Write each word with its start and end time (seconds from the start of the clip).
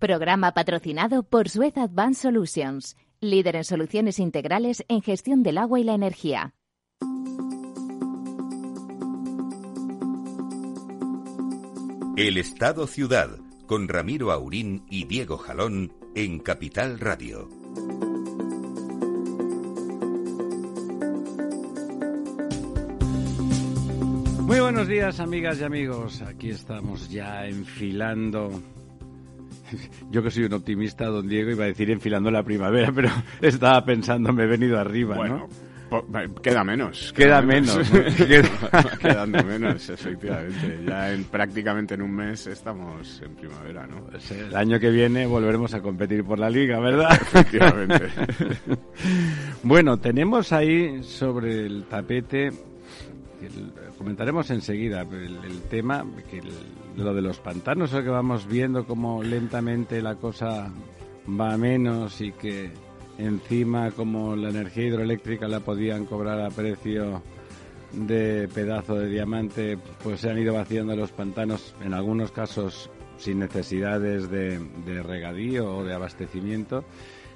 Programa 0.00 0.54
patrocinado 0.54 1.22
por 1.22 1.50
Suez 1.50 1.76
Advanced 1.76 2.22
Solutions, 2.22 2.96
líder 3.20 3.56
en 3.56 3.64
soluciones 3.64 4.18
integrales 4.18 4.82
en 4.88 5.02
gestión 5.02 5.42
del 5.42 5.58
agua 5.58 5.78
y 5.78 5.84
la 5.84 5.92
energía. 5.92 6.54
El 12.16 12.38
Estado 12.38 12.86
Ciudad, 12.86 13.28
con 13.66 13.88
Ramiro 13.88 14.32
Aurín 14.32 14.86
y 14.88 15.04
Diego 15.04 15.36
Jalón 15.36 15.92
en 16.14 16.38
Capital 16.38 16.98
Radio. 16.98 17.50
Muy 24.46 24.60
buenos 24.60 24.88
días, 24.88 25.20
amigas 25.20 25.60
y 25.60 25.64
amigos. 25.64 26.22
Aquí 26.22 26.48
estamos 26.48 27.10
ya 27.10 27.46
enfilando. 27.46 28.62
Yo 30.10 30.22
que 30.22 30.30
soy 30.30 30.44
un 30.44 30.54
optimista, 30.54 31.06
don 31.06 31.28
Diego, 31.28 31.50
iba 31.50 31.64
a 31.64 31.68
decir 31.68 31.90
enfilando 31.90 32.30
la 32.30 32.42
primavera, 32.42 32.92
pero 32.94 33.10
estaba 33.40 33.84
pensando, 33.84 34.32
me 34.32 34.44
he 34.44 34.46
venido 34.46 34.78
arriba, 34.78 35.16
bueno, 35.16 35.48
Queda 36.40 36.62
menos. 36.62 37.12
Queda, 37.12 37.42
menos. 37.42 37.90
Quedando 39.00 39.42
menos, 39.42 39.88
efectivamente. 39.88 40.78
Ya 40.86 41.12
en, 41.12 41.24
prácticamente 41.24 41.94
en 41.94 42.02
un 42.02 42.12
mes 42.12 42.46
estamos 42.46 43.20
en 43.24 43.34
primavera, 43.34 43.88
¿no? 43.88 44.04
Pues 44.04 44.30
el 44.30 44.54
año 44.54 44.78
que 44.78 44.90
viene 44.90 45.26
volveremos 45.26 45.74
a 45.74 45.80
competir 45.80 46.24
por 46.24 46.38
la 46.38 46.48
liga, 46.48 46.78
¿verdad? 46.78 47.10
Efectivamente. 47.20 48.08
bueno, 49.64 49.98
tenemos 49.98 50.52
ahí 50.52 51.02
sobre 51.02 51.66
el 51.66 51.84
tapete 51.84 52.52
comentaremos 53.96 54.50
enseguida 54.50 55.02
el, 55.02 55.62
tema, 55.70 56.04
que 56.30 56.42
lo 56.96 57.14
de 57.14 57.22
los 57.22 57.38
pantanos, 57.38 57.90
que 57.90 58.00
vamos 58.02 58.46
viendo 58.46 58.86
cómo 58.86 59.22
lentamente 59.22 60.02
la 60.02 60.16
cosa 60.16 60.72
va 61.28 61.56
menos 61.56 62.20
y 62.20 62.32
que 62.32 62.70
encima 63.18 63.90
como 63.90 64.36
la 64.36 64.50
energía 64.50 64.86
hidroeléctrica 64.86 65.48
la 65.48 65.60
podían 65.60 66.06
cobrar 66.06 66.40
a 66.40 66.50
precio 66.50 67.22
de 67.92 68.48
pedazo 68.54 68.94
de 68.94 69.08
diamante, 69.08 69.78
pues 70.02 70.20
se 70.20 70.30
han 70.30 70.38
ido 70.38 70.54
vaciando 70.54 70.94
los 70.96 71.12
pantanos, 71.12 71.74
en 71.84 71.92
algunos 71.92 72.30
casos 72.32 72.90
sin 73.16 73.40
necesidades 73.40 74.30
de, 74.30 74.58
de 74.86 75.02
regadío 75.02 75.76
o 75.76 75.84
de 75.84 75.94
abastecimiento 75.94 76.84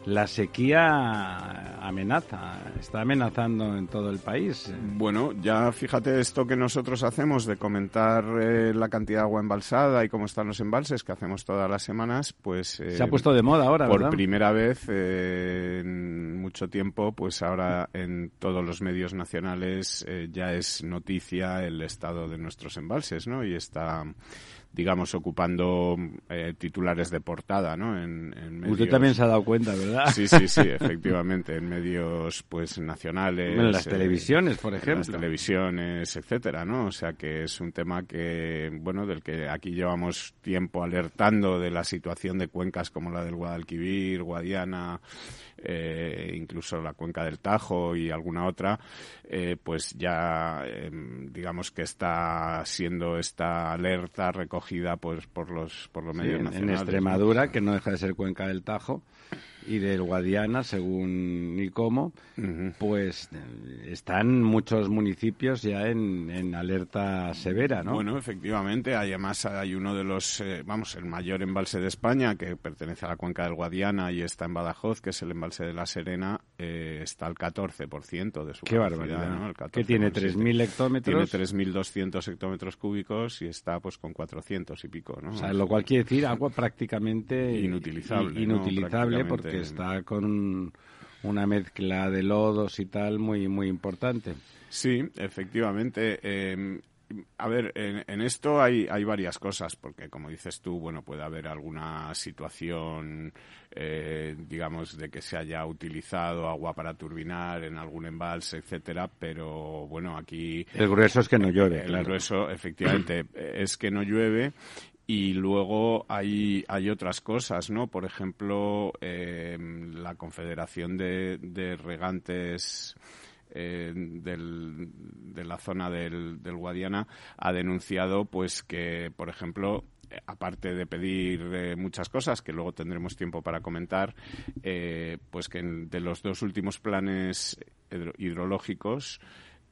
la 0.07 0.27
sequía 0.27 1.79
amenaza, 1.81 2.61
está 2.79 3.03
amenazando 3.03 3.77
en 3.77 3.87
todo 3.89 4.11
el 4.11 4.19
país. 4.19 4.73
Bueno, 4.97 5.33
ya 5.41 5.71
fíjate 5.73 6.21
esto 6.21 6.47
que 6.47 6.57
nosotros 6.57 7.03
hacemos 7.03 7.47
de 7.47 7.57
comentar 7.57 8.25
eh, 8.41 8.75
la 8.75 8.89
cantidad 8.89 9.21
de 9.21 9.25
agua 9.25 9.41
embalsada 9.41 10.05
y 10.05 10.09
cómo 10.09 10.27
están 10.27 10.47
los 10.47 10.61
embalses 10.61 11.03
que 11.05 11.13
hacemos 11.13 11.45
todas 11.45 11.71
las 11.71 11.83
semanas, 11.83 12.33
pues... 12.33 12.83
Se 12.89 13.03
ha 13.03 13.07
puesto 13.07 13.33
de 13.33 13.43
moda 13.43 13.67
ahora, 13.67 13.87
Por 13.87 14.11
primera 14.11 14.53
vez 14.53 14.87
eh, 14.89 15.81
en 15.81 16.41
mucho 16.41 16.69
tiempo, 16.69 17.13
pues 17.13 17.43
ahora 17.43 17.89
en 17.93 18.31
todos 18.39 18.65
los 18.65 18.83
medios 18.83 19.15
nacionales 19.15 20.05
eh, 20.07 20.29
ya 20.31 20.53
es 20.53 20.83
noticia 20.85 21.65
el 21.65 21.81
estado 21.83 22.29
de 22.29 22.39
nuestros 22.39 22.77
embalses, 22.77 23.27
¿no? 23.27 23.45
Y 23.45 23.55
está 23.55 24.05
digamos, 24.75 25.15
ocupando 25.15 25.97
eh, 26.29 26.53
titulares 26.59 27.09
de 27.11 27.21
portada, 27.21 27.77
¿no? 27.77 27.97
En, 27.97 28.65
Usted 28.67 28.89
también 28.89 29.15
se 29.15 29.23
ha 29.23 29.29
dado 29.29 29.45
cuenta, 29.45 29.73
¿verdad? 29.73 29.94
Sí, 30.13 30.29
sí, 30.29 30.49
sí, 30.49 30.61
efectivamente, 30.81 31.57
en 31.57 31.69
medios, 31.69 32.43
pues, 32.49 32.79
nacionales. 32.79 33.59
En 33.59 33.73
las 33.73 33.87
eh, 33.87 33.91
televisiones, 33.91 34.59
por 34.59 34.75
ejemplo. 34.75 34.93
En 34.93 34.99
las 34.99 35.11
televisiones, 35.11 36.17
etcétera, 36.17 36.65
¿no? 36.65 36.87
O 36.87 36.93
sea 36.93 37.13
que 37.13 37.45
es 37.45 37.61
un 37.61 37.73
tema 37.73 38.03
que, 38.05 38.71
bueno, 38.81 39.07
del 39.07 39.23
que 39.23 39.49
aquí 39.49 39.71
llevamos 39.71 40.35
tiempo 40.41 40.83
alertando 40.83 41.59
de 41.59 41.71
la 41.71 41.85
situación 41.85 42.39
de 42.39 42.49
cuencas 42.49 42.91
como 42.91 43.11
la 43.11 43.25
del 43.25 43.35
Guadalquivir, 43.35 44.23
Guadiana, 44.23 45.01
eh, 45.57 46.33
incluso 46.35 46.81
la 46.81 46.93
cuenca 46.93 47.25
del 47.25 47.39
Tajo 47.39 47.97
y 47.97 48.11
alguna 48.11 48.47
otra, 48.47 48.79
eh, 49.25 49.57
pues 49.63 49.95
ya 49.97 50.63
em, 50.67 51.33
digamos 51.33 51.71
que 51.71 51.83
está 51.83 52.63
siendo 52.67 53.19
esta 53.19 53.73
alerta 53.73 54.31
recogida 54.33 54.97
pues 54.97 55.27
por 55.27 55.51
los 55.51 55.89
por 55.93 56.05
los 56.05 56.15
medios 56.15 56.43
nacionales. 56.43 56.63
En 56.63 56.71
Extremadura, 56.71 57.51
que 57.51 57.61
no 57.61 57.73
deja 57.73 57.93
de 57.93 57.97
ser 57.97 58.15
cuenca 58.15 58.47
del 58.47 58.63
Tajo, 58.63 59.03
y 59.67 59.79
del 59.79 60.03
Guadiana, 60.03 60.63
según 60.63 61.57
Nicomo, 61.57 62.13
pues 62.79 63.29
eh, 63.33 63.93
están 63.93 64.43
muchos 64.43 64.89
municipios 64.89 65.63
ya 65.63 65.89
en, 65.89 66.55
alerta 66.55 67.33
severa, 67.35 67.83
¿no? 67.83 67.95
Bueno, 67.95 68.19
efectivamente, 68.19 68.95
además 68.95 69.47
hay 69.47 69.75
uno 69.75 69.95
de 69.95 70.05
los, 70.05 70.41
eh, 70.41 70.63
vamos, 70.65 70.95
el 70.97 71.05
mayor 71.05 71.43
embalse 71.43 71.81
de 71.81 71.89
España, 71.89 72.37
que 72.37 72.57
pertenece 72.57 73.07
a 73.07 73.11
la 73.11 73.17
cuenca 73.17 73.45
del 73.45 73.55
Guadiana 73.55 74.13
y 74.13 74.23
está 74.23 74.45
en 74.45 74.55
Badajoz, 74.55 75.01
que 75.01 75.11
es 75.11 75.23
el 75.23 75.31
embalse 75.31 75.65
de 75.65 75.73
La 75.73 75.87
Serena, 75.87 76.41
eh, 76.59 77.01
está 77.03 77.27
al 77.27 77.35
14% 77.35 78.45
de 78.45 78.55
su 78.55 78.65
Qué 78.65 78.79
barbaridad, 78.79 79.29
¿no? 79.29 79.53
que 79.71 79.85
tiene 79.85 80.13
3.000 80.13 80.61
hectómetros. 80.63 81.31
Tiene 81.31 81.45
3.200 81.45 82.33
hectómetros 82.33 82.77
cúbicos 82.77 83.43
y 83.43 83.47
está 83.47 83.81
pues 83.81 83.99
con 83.99 84.13
400 84.13 84.83
y 84.85 84.89
pico, 84.89 85.19
¿no? 85.23 85.31
O 85.31 85.37
sea, 85.37 85.53
lo 85.53 85.67
cual 85.67 85.85
quiere 85.85 86.05
decir 86.05 86.27
agua 86.27 86.51
prácticamente 86.51 87.59
inutilizable, 87.61 88.41
inutilizable 88.41 89.25
porque 89.25 89.54
está 89.61 90.03
con 90.03 90.73
una 91.23 91.47
mezcla 91.47 92.11
de 92.11 92.23
lodos 92.23 92.79
y 92.79 92.87
tal 92.87 93.19
muy 93.19 93.49
muy 93.49 93.69
importante. 93.69 94.35
Sí, 94.69 95.05
efectivamente. 95.17 96.19
Em, 96.23 96.81
a 97.39 97.49
ver, 97.49 97.73
en, 97.75 98.21
esto 98.23 98.61
hay, 98.61 98.87
hay 98.91 99.05
varias 99.05 99.39
cosas, 99.39 99.77
porque 99.77 100.09
como 100.09 100.31
dices 100.31 100.61
tú, 100.61 100.79
bueno, 100.79 101.03
puede 101.03 101.23
haber 101.23 101.47
alguna 101.47 102.15
situación, 102.15 103.33
eh, 103.71 104.35
digamos, 104.37 104.97
de 104.97 105.11
que 105.11 105.21
se 105.21 105.37
haya 105.37 105.65
utilizado 105.67 106.49
agua 106.49 106.73
para 106.73 106.95
turbinar 106.95 107.63
en 107.65 107.77
algún 107.77 108.07
embalse, 108.07 108.59
etcétera, 108.59 109.09
pero 109.19 109.87
bueno, 109.87 110.17
aquí... 110.17 110.67
El 110.75 110.89
grueso 110.89 111.21
es 111.21 111.29
que 111.29 111.39
no 111.39 111.51
llueve, 111.51 111.85
El 111.85 112.03
grueso, 112.05 112.51
efectivamente, 112.51 113.27
es 113.35 113.77
que 113.77 113.91
no 113.91 114.03
llueve 114.03 114.53
y 115.07 115.35
luego 115.35 116.07
hay, 116.09 116.65
hay 116.69 116.91
otras 116.91 117.21
cosas, 117.21 117.71
¿no? 117.71 117.89
Por 117.89 118.05
ejemplo, 118.05 118.93
eh, 119.01 119.59
la 119.95 120.15
Confederación 120.15 120.97
de, 120.97 121.79
Regantes 121.83 122.95
eh, 123.51 123.93
del, 123.95 124.89
de 125.35 125.45
la 125.45 125.59
zona 125.59 125.91
del, 125.91 126.43
del, 126.43 126.57
Guadiana 126.57 127.07
ha 127.37 127.53
denunciado, 127.53 128.25
pues, 128.25 128.63
que, 128.63 129.13
por 129.15 129.29
ejemplo, 129.29 129.85
aparte 130.27 130.75
de 130.75 130.87
pedir 130.87 131.41
eh, 131.53 131.77
muchas 131.77 132.09
cosas 132.09 132.43
que 132.43 132.53
luego 132.53 132.73
tendremos 132.73 133.17
tiempo 133.17 133.43
para 133.43 133.61
comentar, 133.61 134.15
eh, 134.63 135.19
pues 135.31 135.49
que 135.49 135.63
de 135.63 136.01
los 136.01 136.23
dos 136.23 136.43
últimos 136.43 136.79
planes 136.79 137.59
hidrológicos 138.19 139.21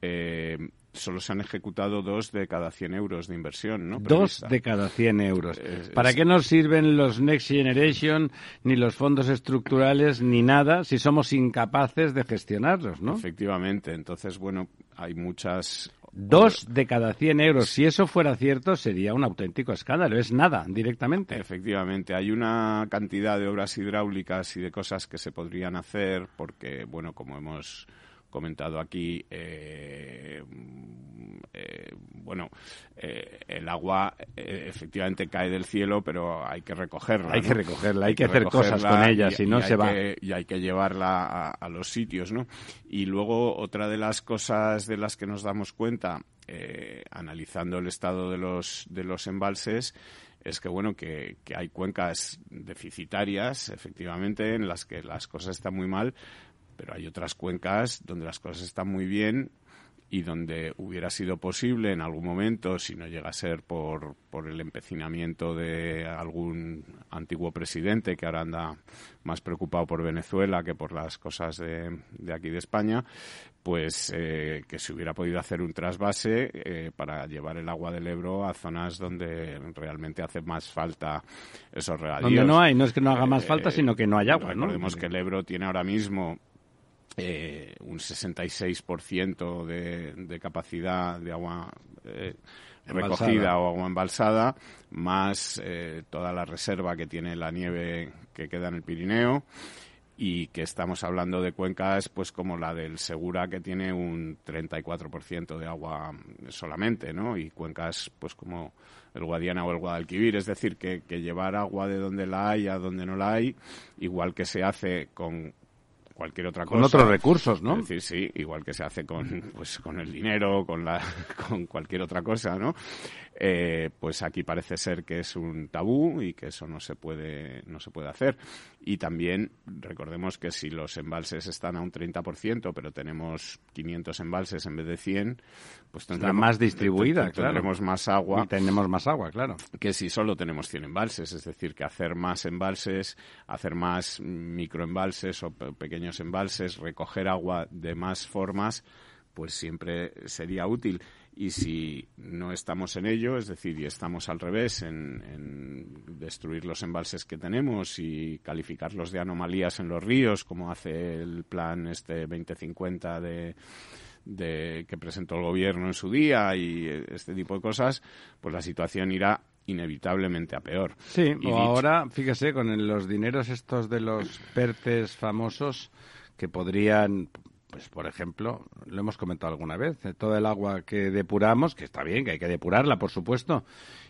eh, 0.01 0.59
solo 0.93 1.21
se 1.21 1.33
han 1.33 1.41
ejecutado 1.41 2.03
dos 2.03 2.33
de 2.33 2.47
cada 2.47 2.71
100 2.71 2.95
euros 2.95 3.29
de 3.29 3.35
inversión, 3.35 3.89
¿no? 3.89 3.99
Dos 3.99 4.45
de 4.49 4.61
cada 4.61 4.89
100 4.89 5.21
euros. 5.21 5.61
¿Para 5.95 6.15
qué 6.15 6.25
nos 6.25 6.47
sirven 6.47 6.97
los 6.97 7.21
Next 7.21 7.49
Generation, 7.49 8.31
ni 8.65 8.77
los 8.77 8.95
fondos 8.95 9.29
estructurales, 9.29 10.23
ni 10.23 10.43
nada, 10.43 10.85
si 10.85 10.99
somos 10.99 11.33
incapaces 11.33 12.15
de 12.15 12.25
gestionarlos, 12.25 13.01
no? 13.01 13.15
Efectivamente. 13.15 13.93
Entonces, 13.93 14.39
bueno, 14.39 14.69
hay 14.97 15.15
muchas 15.15 15.91
Dos 16.15 16.67
de 16.69 16.87
cada 16.87 17.15
100 17.15 17.41
euros. 17.41 17.71
Si 17.71 17.87
eso 17.87 18.07
fuera 18.07 18.37
cierto, 18.37 18.77
sería 18.77 19.15
un 19.15 19.25
auténtico 19.25 19.73
escándalo. 19.73 20.19
Es 20.19 20.31
nada, 20.31 20.67
directamente. 20.69 21.39
Efectivamente. 21.39 22.15
Hay 22.15 22.31
una 22.31 22.87
cantidad 22.91 23.39
de 23.39 23.49
obras 23.49 23.79
hidráulicas 23.79 24.55
y 24.59 24.61
de 24.61 24.71
cosas 24.71 25.07
que 25.07 25.17
se 25.17 25.33
podrían 25.33 25.75
hacer 25.75 26.29
porque, 26.37 26.85
bueno, 26.85 27.15
como 27.15 27.39
hemos 27.39 27.87
comentado 28.33 28.81
aquí, 28.81 29.25
eh, 29.31 30.43
eh, 31.53 31.95
bueno, 31.95 32.49
eh, 32.97 33.41
el 33.47 33.69
agua 33.69 34.17
efectivamente 34.35 35.29
cae 35.29 35.51
del 35.51 35.65
cielo, 35.67 36.03
pero 36.03 36.45
hay 36.45 36.63
que 36.63 36.75
recogerla. 36.75 37.35
Hay 37.35 37.43
que 37.43 37.55
recogerla, 37.55 38.07
hay, 38.07 38.15
que, 38.15 38.25
hacer 38.25 38.45
cosas 38.45 38.83
con 38.83 39.05
ella, 39.05 39.31
si 39.31 39.47
no 39.47 39.61
se 39.61 39.77
va. 39.77 39.93
y 40.21 40.33
hay 40.33 40.45
que 40.47 40.61
llevarla 40.61 41.51
a, 41.51 41.69
los 41.69 41.91
sitios, 41.91 42.33
¿no? 42.33 42.47
Y 42.89 43.05
luego 43.05 43.57
otra 43.57 43.87
de 43.89 43.99
las 43.99 44.23
cosas 44.23 44.87
de 44.87 44.97
las 44.97 45.17
que 45.17 45.27
nos 45.27 45.43
damos 45.43 45.73
cuenta, 45.73 46.23
analizando 47.11 47.79
el 47.79 47.87
estado 47.87 48.31
de 48.31 48.39
los, 48.39 48.87
de 48.89 49.05
los 49.05 49.27
embalses, 49.27 49.95
es 50.43 50.59
que 50.59 50.69
bueno 50.69 50.95
que, 50.95 51.37
que, 51.45 51.55
hay 51.57 51.69
cuencas 51.69 52.41
deficitarias 52.51 53.69
efectivamente 53.69 54.57
en 54.57 54.67
las 54.67 54.85
que 54.85 55.01
las 55.03 55.29
cosas 55.29 55.57
están 55.57 55.75
muy 55.75 55.87
mal 55.87 56.15
pero 56.83 56.95
hay 56.95 57.07
otras 57.07 57.37
cuencas 57.37 58.03
donde 58.05 58.25
las 58.25 58.41
cosas 58.41 58.65
están 58.65 58.89
muy 58.89 59.07
bien 59.07 59.53
y 60.11 60.23
donde 60.23 60.75
hubiera 60.79 61.11
sido 61.11 61.37
posible 61.37 61.93
en 61.93 62.01
algún 62.01 62.25
momento, 62.25 62.79
si 62.81 62.97
no 62.97 63.07
llega 63.07 63.31
a 63.31 63.33
ser 63.33 63.63
por, 63.63 64.17
por 64.31 64.49
el 64.49 64.61
empecinamiento 64.61 65.55
de 65.55 66.07
algún 66.07 66.85
antiguo 67.11 67.53
presidente 67.53 68.17
que 68.17 68.27
ahora 68.27 68.41
anda 68.41 68.77
más 69.23 69.41
preocupado 69.41 69.87
por 69.87 70.03
Venezuela 70.03 70.65
que 70.65 70.75
por 70.75 70.93
las 70.93 71.19
cosas 71.19 71.57
de, 71.57 71.99
de 72.19 72.35
aquí 72.35 72.51
de 72.51 72.59
España, 72.59 73.05
pues 73.63 74.13
eh, 74.15 74.65
que 74.69 74.79
se 74.79 74.93
hubiera 74.93 75.15
podido 75.15 75.39
hacer 75.39 75.63
un 75.63 75.73
trasvase 75.73 76.51
eh, 76.53 76.91
para 76.95 77.27
llevar 77.27 77.57
el 77.59 77.69
agua 77.69 77.93
del 77.93 78.07
Ebro 78.09 78.45
a 78.45 78.53
zonas 78.53 78.99
donde 78.99 79.59
realmente 79.75 80.23
hace 80.23 80.43
más 80.43 80.69
falta 80.69 81.23
esos 81.73 81.99
regadíos. 81.99 82.31
Donde 82.31 82.45
no 82.45 82.61
hay, 82.61 82.75
no 82.75 82.85
es 82.85 82.93
que 82.93 83.01
no 83.01 83.13
haga 83.13 83.25
más 83.25 83.47
falta, 83.47 83.69
eh, 83.69 83.73
sino 83.73 83.95
que 83.95 84.07
no 84.07 84.19
hay 84.19 84.29
agua, 84.29 84.55
¿no? 84.55 84.67
Recordemos 84.67 84.97
que 84.97 85.07
el 85.07 85.17
Ebro 85.17 85.43
tiene 85.45 85.65
ahora 85.65 85.85
mismo 85.85 86.39
eh, 87.17 87.75
un 87.81 87.99
66% 87.99 89.67
de, 89.67 90.15
de 90.15 90.41
capacidad 90.41 91.21
de 91.21 91.33
agua 91.33 91.71
eh, 92.05 92.35
recogida 92.87 93.59
o 93.59 93.69
agua 93.69 93.87
embalsada, 93.87 94.57
más 94.91 95.61
eh, 95.63 96.03
toda 96.11 96.33
la 96.33 96.45
reserva 96.45 96.97
que 96.97 97.07
tiene 97.07 97.37
la 97.37 97.51
nieve 97.51 98.13
que 98.33 98.49
queda 98.49 98.69
en 98.69 98.75
el 98.75 98.83
Pirineo 98.83 99.45
y 100.17 100.49
que 100.49 100.63
estamos 100.63 101.05
hablando 101.05 101.41
de 101.41 101.53
cuencas 101.53 102.09
pues 102.09 102.33
como 102.33 102.57
la 102.57 102.75
del 102.75 102.99
Segura 102.99 103.49
que 103.49 103.61
tiene 103.61 103.93
un 103.93 104.39
34% 104.45 105.59
de 105.59 105.67
agua 105.67 106.13
solamente, 106.49 107.13
¿no? 107.13 107.37
Y 107.37 107.51
cuencas 107.51 108.11
pues 108.19 108.35
como 108.35 108.73
el 109.15 109.25
Guadiana 109.25 109.65
o 109.65 109.71
el 109.71 109.79
Guadalquivir, 109.79 110.37
es 110.37 110.47
decir, 110.47 110.77
que, 110.77 111.03
que 111.03 111.21
llevar 111.21 111.57
agua 111.57 111.87
de 111.89 111.99
donde 111.99 112.27
la 112.27 112.51
hay 112.51 112.69
a 112.69 112.79
donde 112.79 113.05
no 113.05 113.17
la 113.17 113.35
hay, 113.35 113.55
igual 113.99 114.35
que 114.35 114.45
se 114.45 114.63
hace 114.63 115.09
con 115.13 115.55
cualquier 116.15 116.49
otra 116.49 116.65
cosa. 116.65 116.77
Con 116.77 116.85
otros 116.85 117.09
recursos, 117.09 117.63
¿no? 117.63 117.75
Es 117.75 117.89
decir, 117.89 118.03
sí, 118.03 118.31
igual 118.41 118.65
que 118.65 118.73
se 118.73 118.85
hace 118.85 119.05
con, 119.05 119.53
pues, 119.55 119.79
con 119.79 120.01
el 120.01 120.13
dinero, 120.13 120.65
con, 120.67 120.85
la, 120.85 121.01
con 121.49 121.67
cualquier 121.67 122.03
otra 122.03 122.23
cosa, 122.23 122.57
¿no? 122.57 122.75
Eh, 123.35 123.91
pues 123.99 124.23
aquí 124.23 124.43
parece 124.43 124.77
ser 124.77 125.05
que 125.05 125.21
es 125.21 125.37
un 125.37 125.69
tabú 125.69 126.21
y 126.21 126.35
que 126.35 126.49
eso 126.49 126.67
no 126.67 126.81
se 126.81 126.97
puede, 126.97 127.63
no 127.67 127.81
se 127.81 127.91
puede 127.91 128.09
hacer. 128.09 128.37
Y 128.81 128.99
también 128.99 129.53
recordemos 129.67 130.39
que 130.39 130.51
si 130.51 130.71
los 130.71 130.97
embalses 130.97 131.47
están 131.47 131.77
a 131.77 131.81
un 131.81 131.91
30%, 131.91 132.73
pero 132.75 132.93
tenemos 132.93 133.61
500 133.73 134.21
embalses 134.21 134.67
en 134.67 134.77
vez 134.77 134.87
de 134.87 134.97
100, 134.97 135.43
pues 135.91 136.07
tendremos 136.07 136.41
más 136.41 136.59
distribuida, 136.59 137.31
tendremos 137.31 137.81
más 137.81 138.09
agua. 138.09 138.45
Y 138.45 138.49
tenemos 138.49 138.89
más 138.89 139.07
agua, 139.07 139.31
claro. 139.31 139.57
Que 139.81 139.93
si 139.93 140.11
solo 140.11 140.37
tenemos 140.37 140.69
100 140.69 140.85
embalses, 140.85 141.33
es 141.33 141.45
decir, 141.45 141.75
que 141.75 141.85
hacer 141.85 142.15
más 142.15 142.45
embalses, 142.45 143.17
hacer 143.47 143.75
más 143.75 144.21
microembalses 144.21 145.43
o 145.43 145.51
pequeños 145.51 146.21
embalses, 146.21 146.77
recoger 146.77 147.29
agua 147.29 147.67
de 147.71 147.95
más 147.95 148.27
formas, 148.27 148.85
pues 149.35 149.55
siempre 149.55 150.13
sería 150.27 150.67
útil 150.67 151.01
y 151.35 151.51
si 151.51 152.09
no 152.19 152.53
estamos 152.53 152.97
en 152.97 153.07
ello, 153.07 153.37
es 153.37 153.47
decir, 153.47 153.79
y 153.79 153.87
estamos 153.87 154.29
al 154.29 154.39
revés 154.39 154.83
en, 154.83 155.95
destruir 156.19 156.65
los 156.65 156.83
embalses 156.83 157.25
que 157.25 157.39
tenemos 157.39 157.99
y 157.99 158.39
calificarlos 158.41 159.11
de 159.11 159.21
anomalías 159.21 159.81
en 159.81 159.89
los 159.89 160.03
ríos, 160.03 160.45
como 160.45 160.71
hace 160.71 161.23
el 161.23 161.45
plan 161.45 161.89
este 161.89 162.27
2050 162.27 163.21
de, 163.21 163.57
de 164.25 164.85
que 164.87 164.99
presentó 164.99 165.37
el 165.37 165.43
gobierno 165.43 165.87
en 165.87 165.95
su 165.95 166.11
día 166.11 166.55
y 166.55 166.87
este 167.09 167.35
tipo 167.35 167.55
de 167.55 167.61
cosas, 167.61 168.03
pues 168.41 168.53
la 168.53 168.63
situación 168.63 169.11
irá 169.11 169.41
inevitablemente 169.67 170.55
a 170.55 170.61
peor. 170.61 170.95
Sí, 170.99 171.35
o 171.47 171.57
ahora, 171.57 172.09
fíjese, 172.11 172.53
con 172.53 172.87
los 172.87 173.09
dineros 173.09 173.49
estos 173.49 173.89
de 173.89 174.01
los 174.01 174.39
PERTES 174.55 175.17
famosos 175.17 175.91
que 176.37 176.49
podrían 176.49 177.31
pues 177.73 177.89
por 177.89 178.07
ejemplo, 178.07 178.67
lo 178.85 179.01
hemos 179.01 179.17
comentado 179.17 179.51
alguna 179.51 179.79
vez, 179.79 179.97
eh, 180.05 180.13
todo 180.13 180.37
el 180.37 180.45
agua 180.45 180.83
que 180.83 181.11
depuramos, 181.11 181.75
que 181.75 181.85
está 181.85 182.05
bien, 182.05 182.23
que 182.23 182.33
hay 182.33 182.39
que 182.39 182.47
depurarla, 182.47 182.99
por 182.99 183.11
supuesto, 183.11 183.65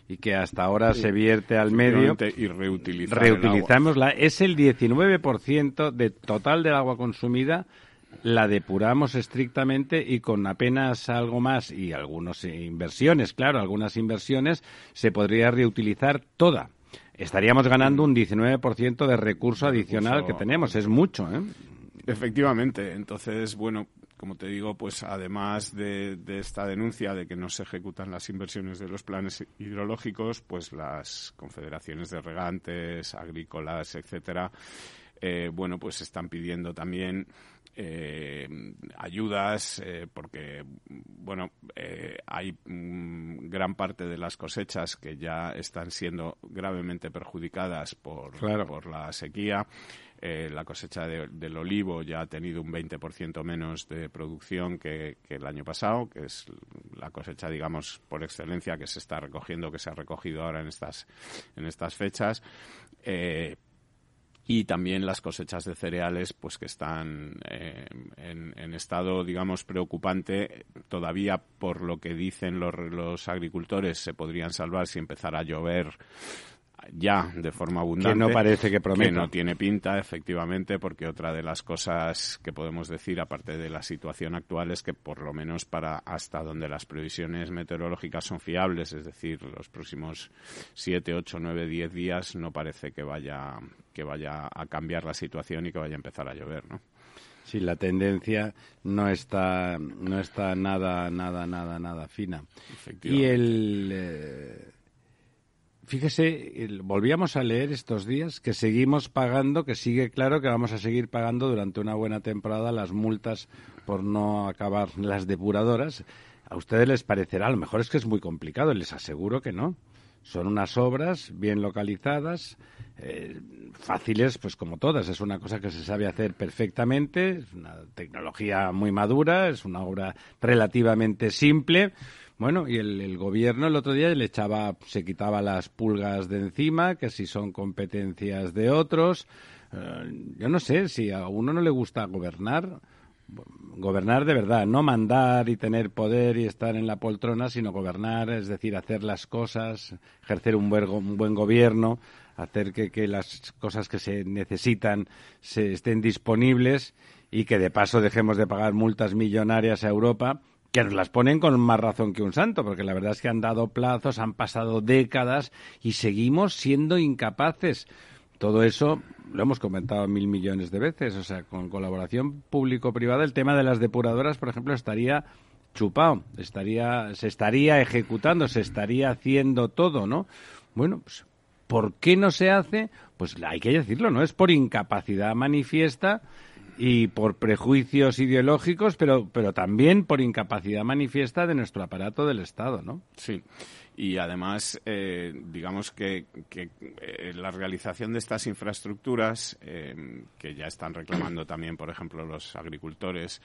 y 0.09 0.17
que 0.17 0.35
hasta 0.35 0.65
ahora 0.65 0.93
se 0.93 1.13
vierte 1.13 1.57
al 1.57 1.71
medio 1.71 2.17
y 2.35 2.47
reutilizar 2.47 3.17
reutilizamosla, 3.17 4.09
es 4.09 4.41
el 4.41 4.57
19% 4.57 5.91
de 5.91 6.09
total 6.09 6.61
del 6.61 6.73
agua 6.73 6.97
consumida 6.97 7.65
la 8.21 8.49
depuramos 8.49 9.15
estrictamente 9.15 10.03
y 10.05 10.19
con 10.19 10.45
apenas 10.45 11.07
algo 11.07 11.39
más 11.39 11.71
y 11.71 11.93
algunas 11.93 12.43
inversiones, 12.43 13.31
claro, 13.31 13.59
algunas 13.59 13.95
inversiones 13.95 14.61
se 14.91 15.13
podría 15.13 15.51
reutilizar 15.51 16.21
toda. 16.35 16.69
Estaríamos 17.13 17.67
ganando 17.69 18.03
un 18.03 18.13
19% 18.13 19.07
de 19.07 19.17
recurso 19.17 19.67
adicional 19.67 20.25
que 20.25 20.33
tenemos, 20.33 20.75
es 20.75 20.87
mucho, 20.87 21.31
¿eh? 21.33 21.41
Efectivamente. 22.05 22.91
Entonces, 22.91 23.55
bueno, 23.55 23.87
como 24.17 24.35
te 24.35 24.47
digo, 24.47 24.75
pues 24.75 25.03
además 25.03 25.75
de, 25.75 26.17
esta 26.27 26.65
denuncia 26.65 27.13
de 27.13 27.27
que 27.27 27.35
no 27.35 27.49
se 27.49 27.63
ejecutan 27.63 28.11
las 28.11 28.29
inversiones 28.29 28.79
de 28.79 28.87
los 28.87 29.03
planes 29.03 29.45
hidrológicos, 29.59 30.41
pues 30.41 30.71
las 30.73 31.33
confederaciones 31.35 32.09
de 32.09 32.21
regantes, 32.21 33.15
agrícolas, 33.15 33.95
etcétera, 33.95 34.51
eh, 35.19 35.49
bueno, 35.53 35.79
pues 35.79 36.01
están 36.01 36.29
pidiendo 36.29 36.73
también 36.73 37.27
eh, 37.75 38.47
ayudas 38.97 39.81
eh, 39.83 40.05
porque 40.13 40.63
bueno 40.95 41.49
hay 42.27 42.55
mm, 42.65 43.49
gran 43.49 43.73
parte 43.73 44.05
de 44.05 44.17
las 44.17 44.37
cosechas 44.37 44.95
que 44.95 45.17
ya 45.17 45.49
están 45.51 45.89
siendo 45.89 46.37
gravemente 46.43 47.09
perjudicadas 47.09 47.95
por, 47.95 48.37
por 48.67 48.85
la 48.85 49.11
sequía 49.11 49.65
eh, 50.25 50.49
la 50.49 50.63
cosecha 50.63 51.05
del 51.05 51.57
olivo 51.57 52.01
ya 52.01 52.21
ha 52.21 52.27
tenido 52.27 52.61
un 52.61 52.71
20% 52.71 53.43
menos 53.43 53.89
de 53.89 54.07
producción 54.07 54.79
que, 54.79 55.17
el 55.27 55.45
año 55.45 55.65
pasado, 55.65 56.07
que 56.09 56.27
es 56.27 56.45
la 56.95 57.09
cosecha, 57.09 57.49
digamos, 57.49 57.99
por 58.07 58.23
excelencia 58.23 58.77
que 58.77 58.87
se 58.87 58.99
está 58.99 59.19
recogiendo, 59.19 59.69
que 59.69 59.79
se 59.79 59.89
ha 59.89 59.93
recogido 59.93 60.43
ahora 60.43 60.61
en 60.61 60.67
estas, 60.67 61.07
en 61.57 61.65
estas 61.65 61.95
fechas. 61.95 62.41
Eh, 63.03 63.57
y 64.45 64.63
también 64.63 65.05
las 65.05 65.19
cosechas 65.19 65.65
de 65.65 65.75
cereales 65.75 66.31
pues 66.31 66.57
que 66.57 66.67
están 66.67 67.33
eh, 67.49 67.85
en, 68.15 68.73
estado 68.73 69.23
digamos 69.23 69.63
preocupante 69.63 70.65
todavía 70.89 71.37
por 71.37 71.81
lo 71.81 71.97
que 71.97 72.13
dicen 72.13 72.59
los, 72.59 72.73
los 72.75 73.29
agricultores 73.29 73.99
se 73.99 74.13
podrían 74.13 74.51
salvar 74.51 74.87
si 74.87 74.99
empezara 74.99 75.39
a 75.39 75.43
llover 75.43 75.97
ya 76.91 77.31
de 77.35 77.51
forma 77.51 77.81
abundante. 77.81 78.17
Que 78.17 78.19
no 78.19 78.29
parece 78.29 78.69
que 78.69 78.81
prometa. 78.81 79.09
Que 79.09 79.15
no 79.15 79.29
tiene 79.29 79.55
pinta, 79.55 79.97
efectivamente, 79.97 80.79
porque 80.79 81.07
otra 81.07 81.31
de 81.31 81.43
las 81.43 81.63
cosas 81.63 82.39
que 82.43 82.51
podemos 82.51 82.87
decir, 82.87 83.19
aparte 83.19 83.57
de 83.57 83.69
la 83.69 83.81
situación 83.81 84.35
actual, 84.35 84.71
es 84.71 84.83
que 84.83 84.93
por 84.93 85.21
lo 85.21 85.33
menos 85.33 85.65
para 85.65 85.97
hasta 85.99 86.43
donde 86.43 86.67
las 86.67 86.85
previsiones 86.85 87.51
meteorológicas 87.51 88.25
son 88.25 88.39
fiables, 88.39 88.93
es 88.93 89.05
decir, 89.05 89.41
los 89.43 89.69
próximos 89.69 90.31
7, 90.73 91.13
8, 91.13 91.39
9, 91.39 91.67
10 91.67 91.93
días, 91.93 92.35
no 92.35 92.51
parece 92.51 92.91
que 92.91 93.03
vaya, 93.03 93.59
que 93.93 94.03
vaya 94.03 94.49
a 94.53 94.65
cambiar 94.65 95.03
la 95.03 95.13
situación 95.13 95.65
y 95.65 95.71
que 95.71 95.79
vaya 95.79 95.95
a 95.95 95.97
empezar 95.97 96.27
a 96.27 96.33
llover, 96.33 96.69
¿no? 96.69 96.81
Sí, 97.45 97.59
la 97.59 97.75
tendencia 97.75 98.53
no 98.83 99.09
está, 99.09 99.77
no 99.77 100.19
está 100.19 100.55
nada, 100.55 101.09
nada, 101.09 101.45
nada, 101.45 101.77
nada 101.77 102.07
fina. 102.07 102.43
Y 103.01 103.23
el, 103.23 103.89
eh, 103.91 104.72
Fíjese, 105.85 106.69
volvíamos 106.81 107.35
a 107.35 107.43
leer 107.43 107.73
estos 107.73 108.05
días 108.05 108.39
que 108.39 108.53
seguimos 108.53 109.09
pagando, 109.09 109.65
que 109.65 109.75
sigue 109.75 110.11
claro 110.11 110.39
que 110.39 110.47
vamos 110.47 110.71
a 110.71 110.77
seguir 110.77 111.09
pagando 111.09 111.49
durante 111.49 111.81
una 111.81 111.93
buena 111.93 112.21
temporada 112.21 112.71
las 112.71 112.93
multas 112.93 113.49
por 113.85 114.01
no 114.01 114.47
acabar 114.47 114.97
las 114.97 115.27
depuradoras. 115.27 116.05
A 116.49 116.55
ustedes 116.55 116.87
les 116.87 117.03
parecerá, 117.03 117.47
a 117.47 117.51
lo 117.51 117.57
mejor 117.57 117.81
es 117.81 117.89
que 117.89 117.97
es 117.97 118.05
muy 118.05 118.21
complicado, 118.21 118.73
les 118.73 118.93
aseguro 118.93 119.41
que 119.41 119.51
no. 119.51 119.75
Son 120.21 120.47
unas 120.47 120.77
obras 120.77 121.33
bien 121.33 121.61
localizadas, 121.61 122.57
eh, 122.97 123.41
fáciles, 123.73 124.37
pues 124.37 124.55
como 124.55 124.77
todas. 124.77 125.09
Es 125.09 125.19
una 125.19 125.37
cosa 125.37 125.59
que 125.59 125.69
se 125.69 125.83
sabe 125.83 126.07
hacer 126.07 126.33
perfectamente, 126.33 127.39
es 127.39 127.53
una 127.53 127.75
tecnología 127.93 128.71
muy 128.71 128.93
madura, 128.93 129.49
es 129.49 129.65
una 129.65 129.81
obra 129.81 130.15
relativamente 130.39 131.29
simple 131.29 131.91
bueno, 132.37 132.67
y 132.67 132.77
el, 132.77 133.17
gobierno 133.17 133.67
el 133.67 133.75
otro 133.75 133.93
día 133.93 134.09
le 134.09 134.25
echaba, 134.25 134.75
se 134.85 135.05
quitaba 135.05 135.41
las 135.41 135.69
pulgas 135.69 136.27
de 136.29 136.39
encima, 136.39 136.95
que 136.95 137.09
si 137.09 137.25
son 137.25 137.51
competencias 137.51 138.53
de 138.53 138.69
otros. 138.71 139.27
Eh, 139.71 140.33
yo 140.37 140.49
no 140.49 140.59
sé 140.59 140.89
si 140.89 141.11
a 141.11 141.27
uno 141.27 141.53
no 141.53 141.61
le 141.61 141.69
gusta 141.69 142.05
gobernar, 142.05 142.81
gobernar 143.77 144.25
de 144.25 144.33
verdad, 144.33 144.65
no 144.65 144.81
mandar 144.81 145.47
y 145.47 145.57
tener 145.57 145.91
poder 145.91 146.37
y 146.37 146.45
estar 146.45 146.75
en 146.75 146.87
la 146.87 146.97
poltrona, 146.97 147.49
sino 147.49 147.71
gobernar, 147.71 148.29
es 148.31 148.47
decir, 148.47 148.75
hacer 148.75 149.03
las 149.03 149.27
cosas, 149.27 149.95
ejercer 150.23 150.55
un 150.55 150.69
buen, 150.69 151.17
buen 151.17 151.35
gobierno, 151.35 151.99
hacer 152.35 152.73
que, 152.73 152.89
que, 152.89 153.07
las 153.07 153.53
cosas 153.59 153.87
que 153.87 153.99
se 153.99 154.25
necesitan 154.25 155.07
se 155.39 155.71
estén 155.71 156.01
disponibles 156.01 156.95
y 157.29 157.45
que 157.45 157.59
de 157.59 157.69
paso 157.69 158.01
dejemos 158.01 158.37
de 158.37 158.47
pagar 158.47 158.73
multas 158.73 159.13
millonarias 159.13 159.83
a 159.83 159.89
Europa 159.89 160.41
que 160.73 160.83
nos 160.83 160.93
las 160.93 161.09
ponen 161.09 161.39
con 161.39 161.57
más 161.59 161.79
razón 161.79 162.13
que 162.13 162.23
un 162.23 162.33
santo, 162.33 162.63
porque 162.63 162.83
la 162.83 162.95
verdad 162.95 163.11
es 163.11 163.21
que 163.21 163.29
han 163.29 163.41
dado 163.41 163.67
plazos, 163.67 164.17
han 164.17 164.33
pasado 164.33 164.81
décadas 164.81 165.51
y 165.83 165.91
seguimos 165.91 166.55
siendo 166.55 166.97
incapaces. 166.97 167.87
Todo 168.39 168.63
eso 168.63 168.99
lo 169.31 169.43
hemos 169.43 169.59
comentado 169.59 170.07
mil 170.07 170.27
millones 170.27 170.71
de 170.71 170.79
veces, 170.79 171.15
o 171.15 171.23
sea, 171.23 171.43
con 171.43 171.69
colaboración 171.69 172.41
público-privada, 172.49 173.23
el 173.23 173.33
tema 173.33 173.55
de 173.55 173.63
las 173.63 173.79
depuradoras, 173.79 174.39
por 174.39 174.49
ejemplo, 174.49 174.73
estaría 174.73 175.25
chupado, 175.75 176.23
estaría, 176.37 177.13
se 177.13 177.27
estaría 177.27 177.79
ejecutando, 177.79 178.47
se 178.47 178.61
estaría 178.61 179.11
haciendo 179.11 179.69
todo, 179.69 180.07
¿no? 180.07 180.25
Bueno, 180.73 181.01
pues, 181.03 181.23
¿por 181.67 181.93
qué 181.93 182.17
no 182.17 182.31
se 182.31 182.49
hace? 182.49 182.89
Pues 183.17 183.35
hay 183.43 183.59
que 183.59 183.73
decirlo, 183.73 184.09
¿no? 184.09 184.23
Es 184.23 184.33
por 184.33 184.49
incapacidad 184.49 185.35
manifiesta 185.35 186.23
y 186.77 187.07
por 187.07 187.35
prejuicios 187.35 188.19
ideológicos, 188.19 188.95
pero, 188.95 189.29
pero 189.31 189.53
también 189.53 190.05
por 190.05 190.21
incapacidad 190.21 190.83
manifiesta 190.83 191.47
de 191.47 191.55
nuestro 191.55 191.83
aparato 191.83 192.25
del 192.25 192.39
Estado, 192.39 192.81
¿no? 192.81 193.01
Sí 193.15 193.43
y 193.95 194.17
además 194.17 194.81
eh, 194.85 195.33
digamos 195.51 195.91
que, 195.91 196.25
eh, 196.51 197.33
la 197.35 197.51
realización 197.51 198.13
de 198.13 198.19
estas 198.19 198.47
infraestructuras 198.47 199.57
eh, 199.61 200.23
que 200.37 200.55
ya 200.55 200.65
están 200.65 200.93
reclamando 200.93 201.45
también 201.45 201.77
por 201.77 201.89
ejemplo 201.89 202.25
los 202.25 202.55
agricultores 202.55 203.41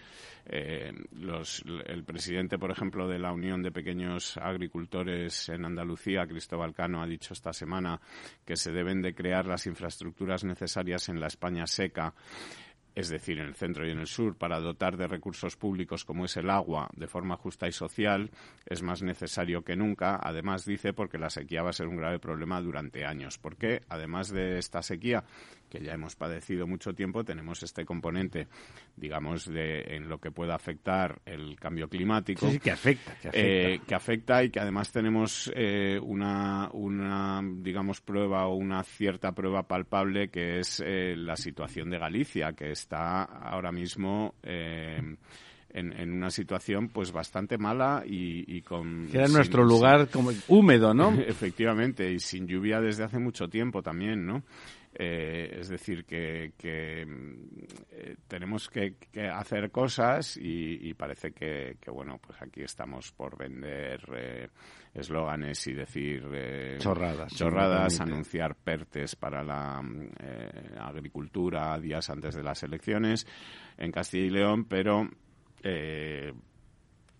el 0.46 2.04
presidente 2.06 2.58
por 2.58 2.70
ejemplo 2.70 3.06
de 3.06 3.18
la 3.18 3.32
Unión 3.32 3.62
de 3.62 3.70
Pequeños 3.70 4.38
Agricultores 4.38 5.50
en 5.50 5.66
Andalucía 5.66 6.26
Cristóbal 6.26 6.72
Cano 6.72 7.02
ha 7.02 7.06
dicho 7.06 7.34
esta 7.34 7.52
semana 7.52 8.00
que 8.46 8.56
se 8.56 8.72
deben 8.72 9.02
de 9.02 9.14
crear 9.14 9.44
las 9.46 9.66
infraestructuras 9.66 10.44
necesarias 10.44 11.08
en 11.10 11.20
la 11.20 11.26
España 11.26 11.66
seca 11.66 12.14
es 12.98 13.10
decir, 13.10 13.38
en 13.38 13.46
el 13.46 13.54
centro 13.54 13.86
y 13.86 13.92
en 13.92 14.00
el 14.00 14.08
sur, 14.08 14.34
para 14.34 14.58
dotar 14.58 14.96
de 14.96 15.06
recursos 15.06 15.54
públicos 15.56 16.04
como 16.04 16.24
es 16.24 16.36
el 16.36 16.50
agua 16.50 16.90
de 16.96 17.06
forma 17.06 17.36
justa 17.36 17.68
y 17.68 17.72
social, 17.72 18.28
es 18.66 18.82
más 18.82 19.02
necesario 19.02 19.62
que 19.62 19.76
nunca. 19.76 20.18
Además, 20.20 20.64
dice, 20.64 20.92
porque 20.92 21.16
la 21.16 21.30
sequía 21.30 21.62
va 21.62 21.70
a 21.70 21.74
ser 21.74 21.86
un 21.86 21.96
grave 21.96 22.18
problema 22.18 22.60
durante 22.60 23.04
años. 23.04 23.38
Porque, 23.38 23.82
además 23.88 24.30
de 24.30 24.58
esta 24.58 24.82
sequía, 24.82 25.22
que 25.68 25.80
ya 25.80 25.92
hemos 25.92 26.16
padecido 26.16 26.66
mucho 26.66 26.94
tiempo, 26.94 27.24
tenemos 27.24 27.62
este 27.62 27.84
componente, 27.84 28.48
digamos, 28.96 29.46
de 29.46 29.96
en 29.96 30.08
lo 30.08 30.18
que 30.18 30.30
pueda 30.30 30.54
afectar 30.54 31.20
el 31.24 31.56
cambio 31.58 31.88
climático. 31.88 32.50
Sí, 32.50 32.58
que 32.58 32.70
afecta, 32.70 33.12
que 33.20 33.28
afecta. 33.28 33.38
Eh, 33.38 33.80
que 33.86 33.94
afecta 33.94 34.44
y 34.44 34.50
que 34.50 34.60
además 34.60 34.90
tenemos 34.90 35.50
eh, 35.54 35.98
una, 36.02 36.70
una, 36.72 37.40
digamos, 37.42 38.00
prueba 38.00 38.46
o 38.46 38.56
una 38.56 38.82
cierta 38.82 39.32
prueba 39.32 39.64
palpable 39.64 40.28
que 40.28 40.60
es 40.60 40.82
eh, 40.84 41.14
la 41.16 41.36
situación 41.36 41.90
de 41.90 41.98
Galicia, 41.98 42.52
que 42.52 42.70
está 42.70 43.22
ahora 43.24 43.72
mismo... 43.72 44.34
en, 44.42 45.18
una 45.70 46.30
situación 46.30 46.88
pues 46.88 47.12
bastante 47.12 47.58
mala 47.58 48.02
y, 48.04 48.62
con 48.62 49.06
que 49.06 49.18
era 49.18 49.28
nuestro 49.28 49.62
lugar 49.62 50.08
como 50.08 50.30
húmedo 50.48 50.94
no 50.94 51.12
efectivamente 51.20 52.10
y 52.10 52.18
sin 52.18 52.48
lluvia 52.48 52.80
desde 52.80 53.04
hace 53.04 53.18
mucho 53.18 53.48
tiempo 53.48 53.82
también 53.82 54.26
no 54.26 54.42
eh, 54.94 55.58
es 55.60 55.68
decir, 55.68 56.04
que, 56.04 56.52
eh, 56.60 58.16
tenemos 58.26 58.68
que, 58.68 58.96
hacer 59.32 59.70
cosas 59.70 60.36
y, 60.40 60.92
parece 60.94 61.32
que, 61.32 61.76
bueno, 61.92 62.18
pues 62.18 62.40
aquí 62.40 62.62
estamos 62.62 63.12
por 63.12 63.36
vender 63.36 64.00
eh, 64.16 64.48
eslóganes 64.94 65.66
y 65.66 65.74
decir 65.74 66.26
chorradas, 66.78 67.34
chorradas 67.34 68.00
anunciar 68.00 68.56
PERTES 68.56 69.16
para 69.16 69.44
la 69.44 69.82
agricultura 70.80 71.78
días 71.78 72.08
antes 72.10 72.34
de 72.34 72.42
las 72.42 72.62
elecciones 72.62 73.26
en 73.76 73.92
Castilla 73.92 74.26
y 74.26 74.30
León, 74.30 74.64
pero 74.64 75.08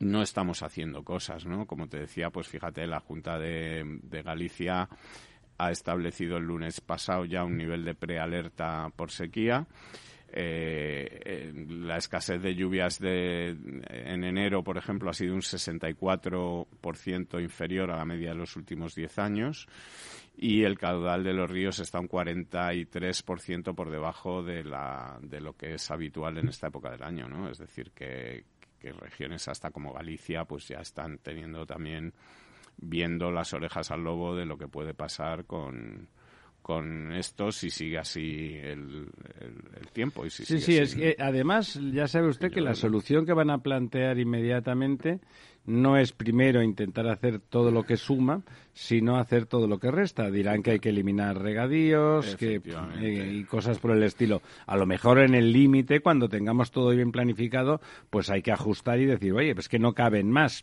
no 0.01 0.23
estamos 0.23 0.63
haciendo 0.63 1.05
cosas, 1.05 1.45
¿no? 1.45 1.67
Como 1.67 1.89
te 1.89 1.99
decía, 1.99 2.31
pues 2.31 2.49
fíjate, 2.49 2.87
la 2.87 3.01
Junta 3.01 3.39
de, 3.39 4.01
de 4.03 4.23
Galicia 4.23 4.89
ha 5.59 5.71
establecido 5.71 6.39
el 6.39 6.45
lunes 6.45 6.81
pasado 6.81 7.25
ya 7.25 7.45
un 7.45 7.57
nivel 7.57 7.85
de 7.85 7.95
prealerta 7.95 8.91
por 8.95 9.11
sequía. 9.11 9.67
Eh, 10.31 11.55
la 11.69 11.97
escasez 11.97 12.43
de 12.43 12.55
lluvias 12.55 12.99
de, 12.99 13.57
en 13.89 14.25
enero, 14.25 14.63
por 14.63 14.77
ejemplo, 14.77 15.09
ha 15.11 15.15
sido 15.15 15.35
un 15.35 15.41
64% 15.41 17.43
inferior 17.43 17.91
a 17.91 17.97
la 17.97 18.05
media 18.05 18.31
de 18.31 18.37
los 18.37 18.57
últimos 18.57 18.95
10 18.95 19.19
años 19.19 19.67
y 20.37 20.65
el 20.65 20.79
caudal 20.79 21.25
de 21.25 21.33
los 21.33 21.51
ríos 21.51 21.79
está 21.81 21.99
un 21.99 22.09
43% 22.09 23.75
por 23.75 23.91
debajo 23.91 24.43
de, 24.43 24.65
la, 24.65 25.19
de 25.23 25.41
lo 25.41 25.57
que 25.57 25.75
es 25.75 25.91
habitual 25.91 26.39
en 26.39 26.49
esta 26.49 26.69
época 26.69 26.91
del 26.91 27.03
año, 27.03 27.27
¿no? 27.27 27.51
Es 27.51 27.59
decir, 27.59 27.91
que, 27.93 28.45
que 28.79 28.93
regiones 28.93 29.49
hasta 29.49 29.71
como 29.71 29.93
Galicia 29.93 30.45
pues 30.45 30.69
ya 30.69 30.81
están 30.81 31.19
teniendo 31.19 31.67
también 31.67 32.13
viendo 32.79 33.31
las 33.31 33.53
orejas 33.53 33.91
al 33.91 34.05
lobo 34.05 34.35
de 34.35 34.47
lo 34.47 34.57
que 34.57 34.69
puede 34.69 34.95
pasar 34.95 35.45
con, 35.45 36.09
con 36.63 37.13
esto 37.13 37.51
si 37.51 37.71
sigue 37.71 37.99
así 37.99 38.55
el, 38.63 39.09
el, 39.41 39.89
tiempo. 39.93 40.27
Y 40.27 40.31
si 40.31 40.45
sí, 40.45 40.61
sí, 40.61 40.77
es 40.77 40.95
que 40.95 41.17
además 41.19 41.81
ya 41.93 42.07
sabe 42.07 42.29
usted 42.29 42.53
que 42.53 42.61
la 42.61 42.75
solución 42.75 43.27
que 43.27 43.33
van 43.33 43.51
a 43.51 43.59
plantear 43.59 44.19
inmediatamente 44.19 45.21
no 45.65 45.99
es 45.99 46.13
primero 46.13 46.63
intentar 46.63 47.07
hacer 47.09 47.41
todo 47.41 47.71
lo 47.71 47.85
que 47.85 47.97
suma, 47.97 48.43
sino 48.73 49.19
hacer 49.19 49.45
todo 49.47 49.67
lo 49.67 49.79
que 49.79 49.91
resta. 49.91 50.31
Dirán 50.31 50.63
que 50.63 50.73
hay 50.73 50.79
que 50.79 50.89
eliminar 50.89 51.39
regadíos 51.39 52.37
que, 52.37 52.63
eh, 53.01 53.33
y 53.35 53.45
cosas 53.45 53.79
por 53.79 53.91
el 53.91 54.03
estilo. 54.03 54.41
A 54.67 54.77
lo 54.77 54.87
mejor 54.87 55.19
en 55.19 55.35
el 55.35 55.53
límite, 55.53 56.01
cuando 56.01 56.29
tengamos 56.29 56.71
todo 56.71 56.91
bien 56.91 57.13
planificado, 57.13 57.81
pues 58.09 58.31
hay 58.31 58.41
que 58.41 58.53
ajustar 58.53 58.99
y 58.99 59.07
decir, 59.07 59.33
oye, 59.35 59.55
pues 59.55 59.69
que 59.69 59.79
no 59.79 59.93
caben 59.93 60.31
más 60.31 60.63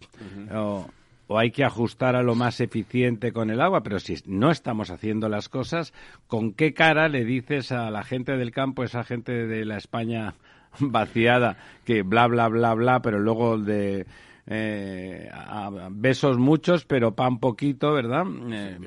o 0.52 0.88
hay 1.30 1.52
que 1.52 1.64
ajustar 1.64 2.16
a 2.16 2.24
lo 2.24 2.36
más 2.36 2.60
eficiente 2.62 3.32
con 3.32 3.50
el 3.50 3.62
agua, 3.62 3.82
pero 3.84 4.00
si 4.00 4.16
no 4.26 4.52
estamos 4.52 4.92
haciendo 4.92 5.30
las 5.30 5.50
cosas, 5.50 5.94
¿con 6.28 6.54
qué 6.54 6.74
cara 6.74 7.10
le 7.10 7.26
dices 7.26 7.72
a 7.72 7.90
la 7.90 8.04
gente 8.04 8.38
del 8.38 8.52
campo, 8.52 8.84
esa 8.84 9.04
gente 9.04 9.48
de 9.48 9.66
la 9.66 9.78
España 9.78 10.36
vaciada, 10.80 11.58
que 11.84 12.04
bla, 12.04 12.28
bla, 12.28 12.48
bla, 12.48 12.74
bla, 12.74 13.02
pero 13.02 13.20
luego 13.20 13.58
de 13.58 14.06
eh, 14.48 15.30
besos 15.92 16.38
muchos, 16.38 16.86
pero 16.86 17.16
pan 17.16 17.40
poquito, 17.40 17.94
¿verdad? 17.94 18.26
Eh, 18.52 18.78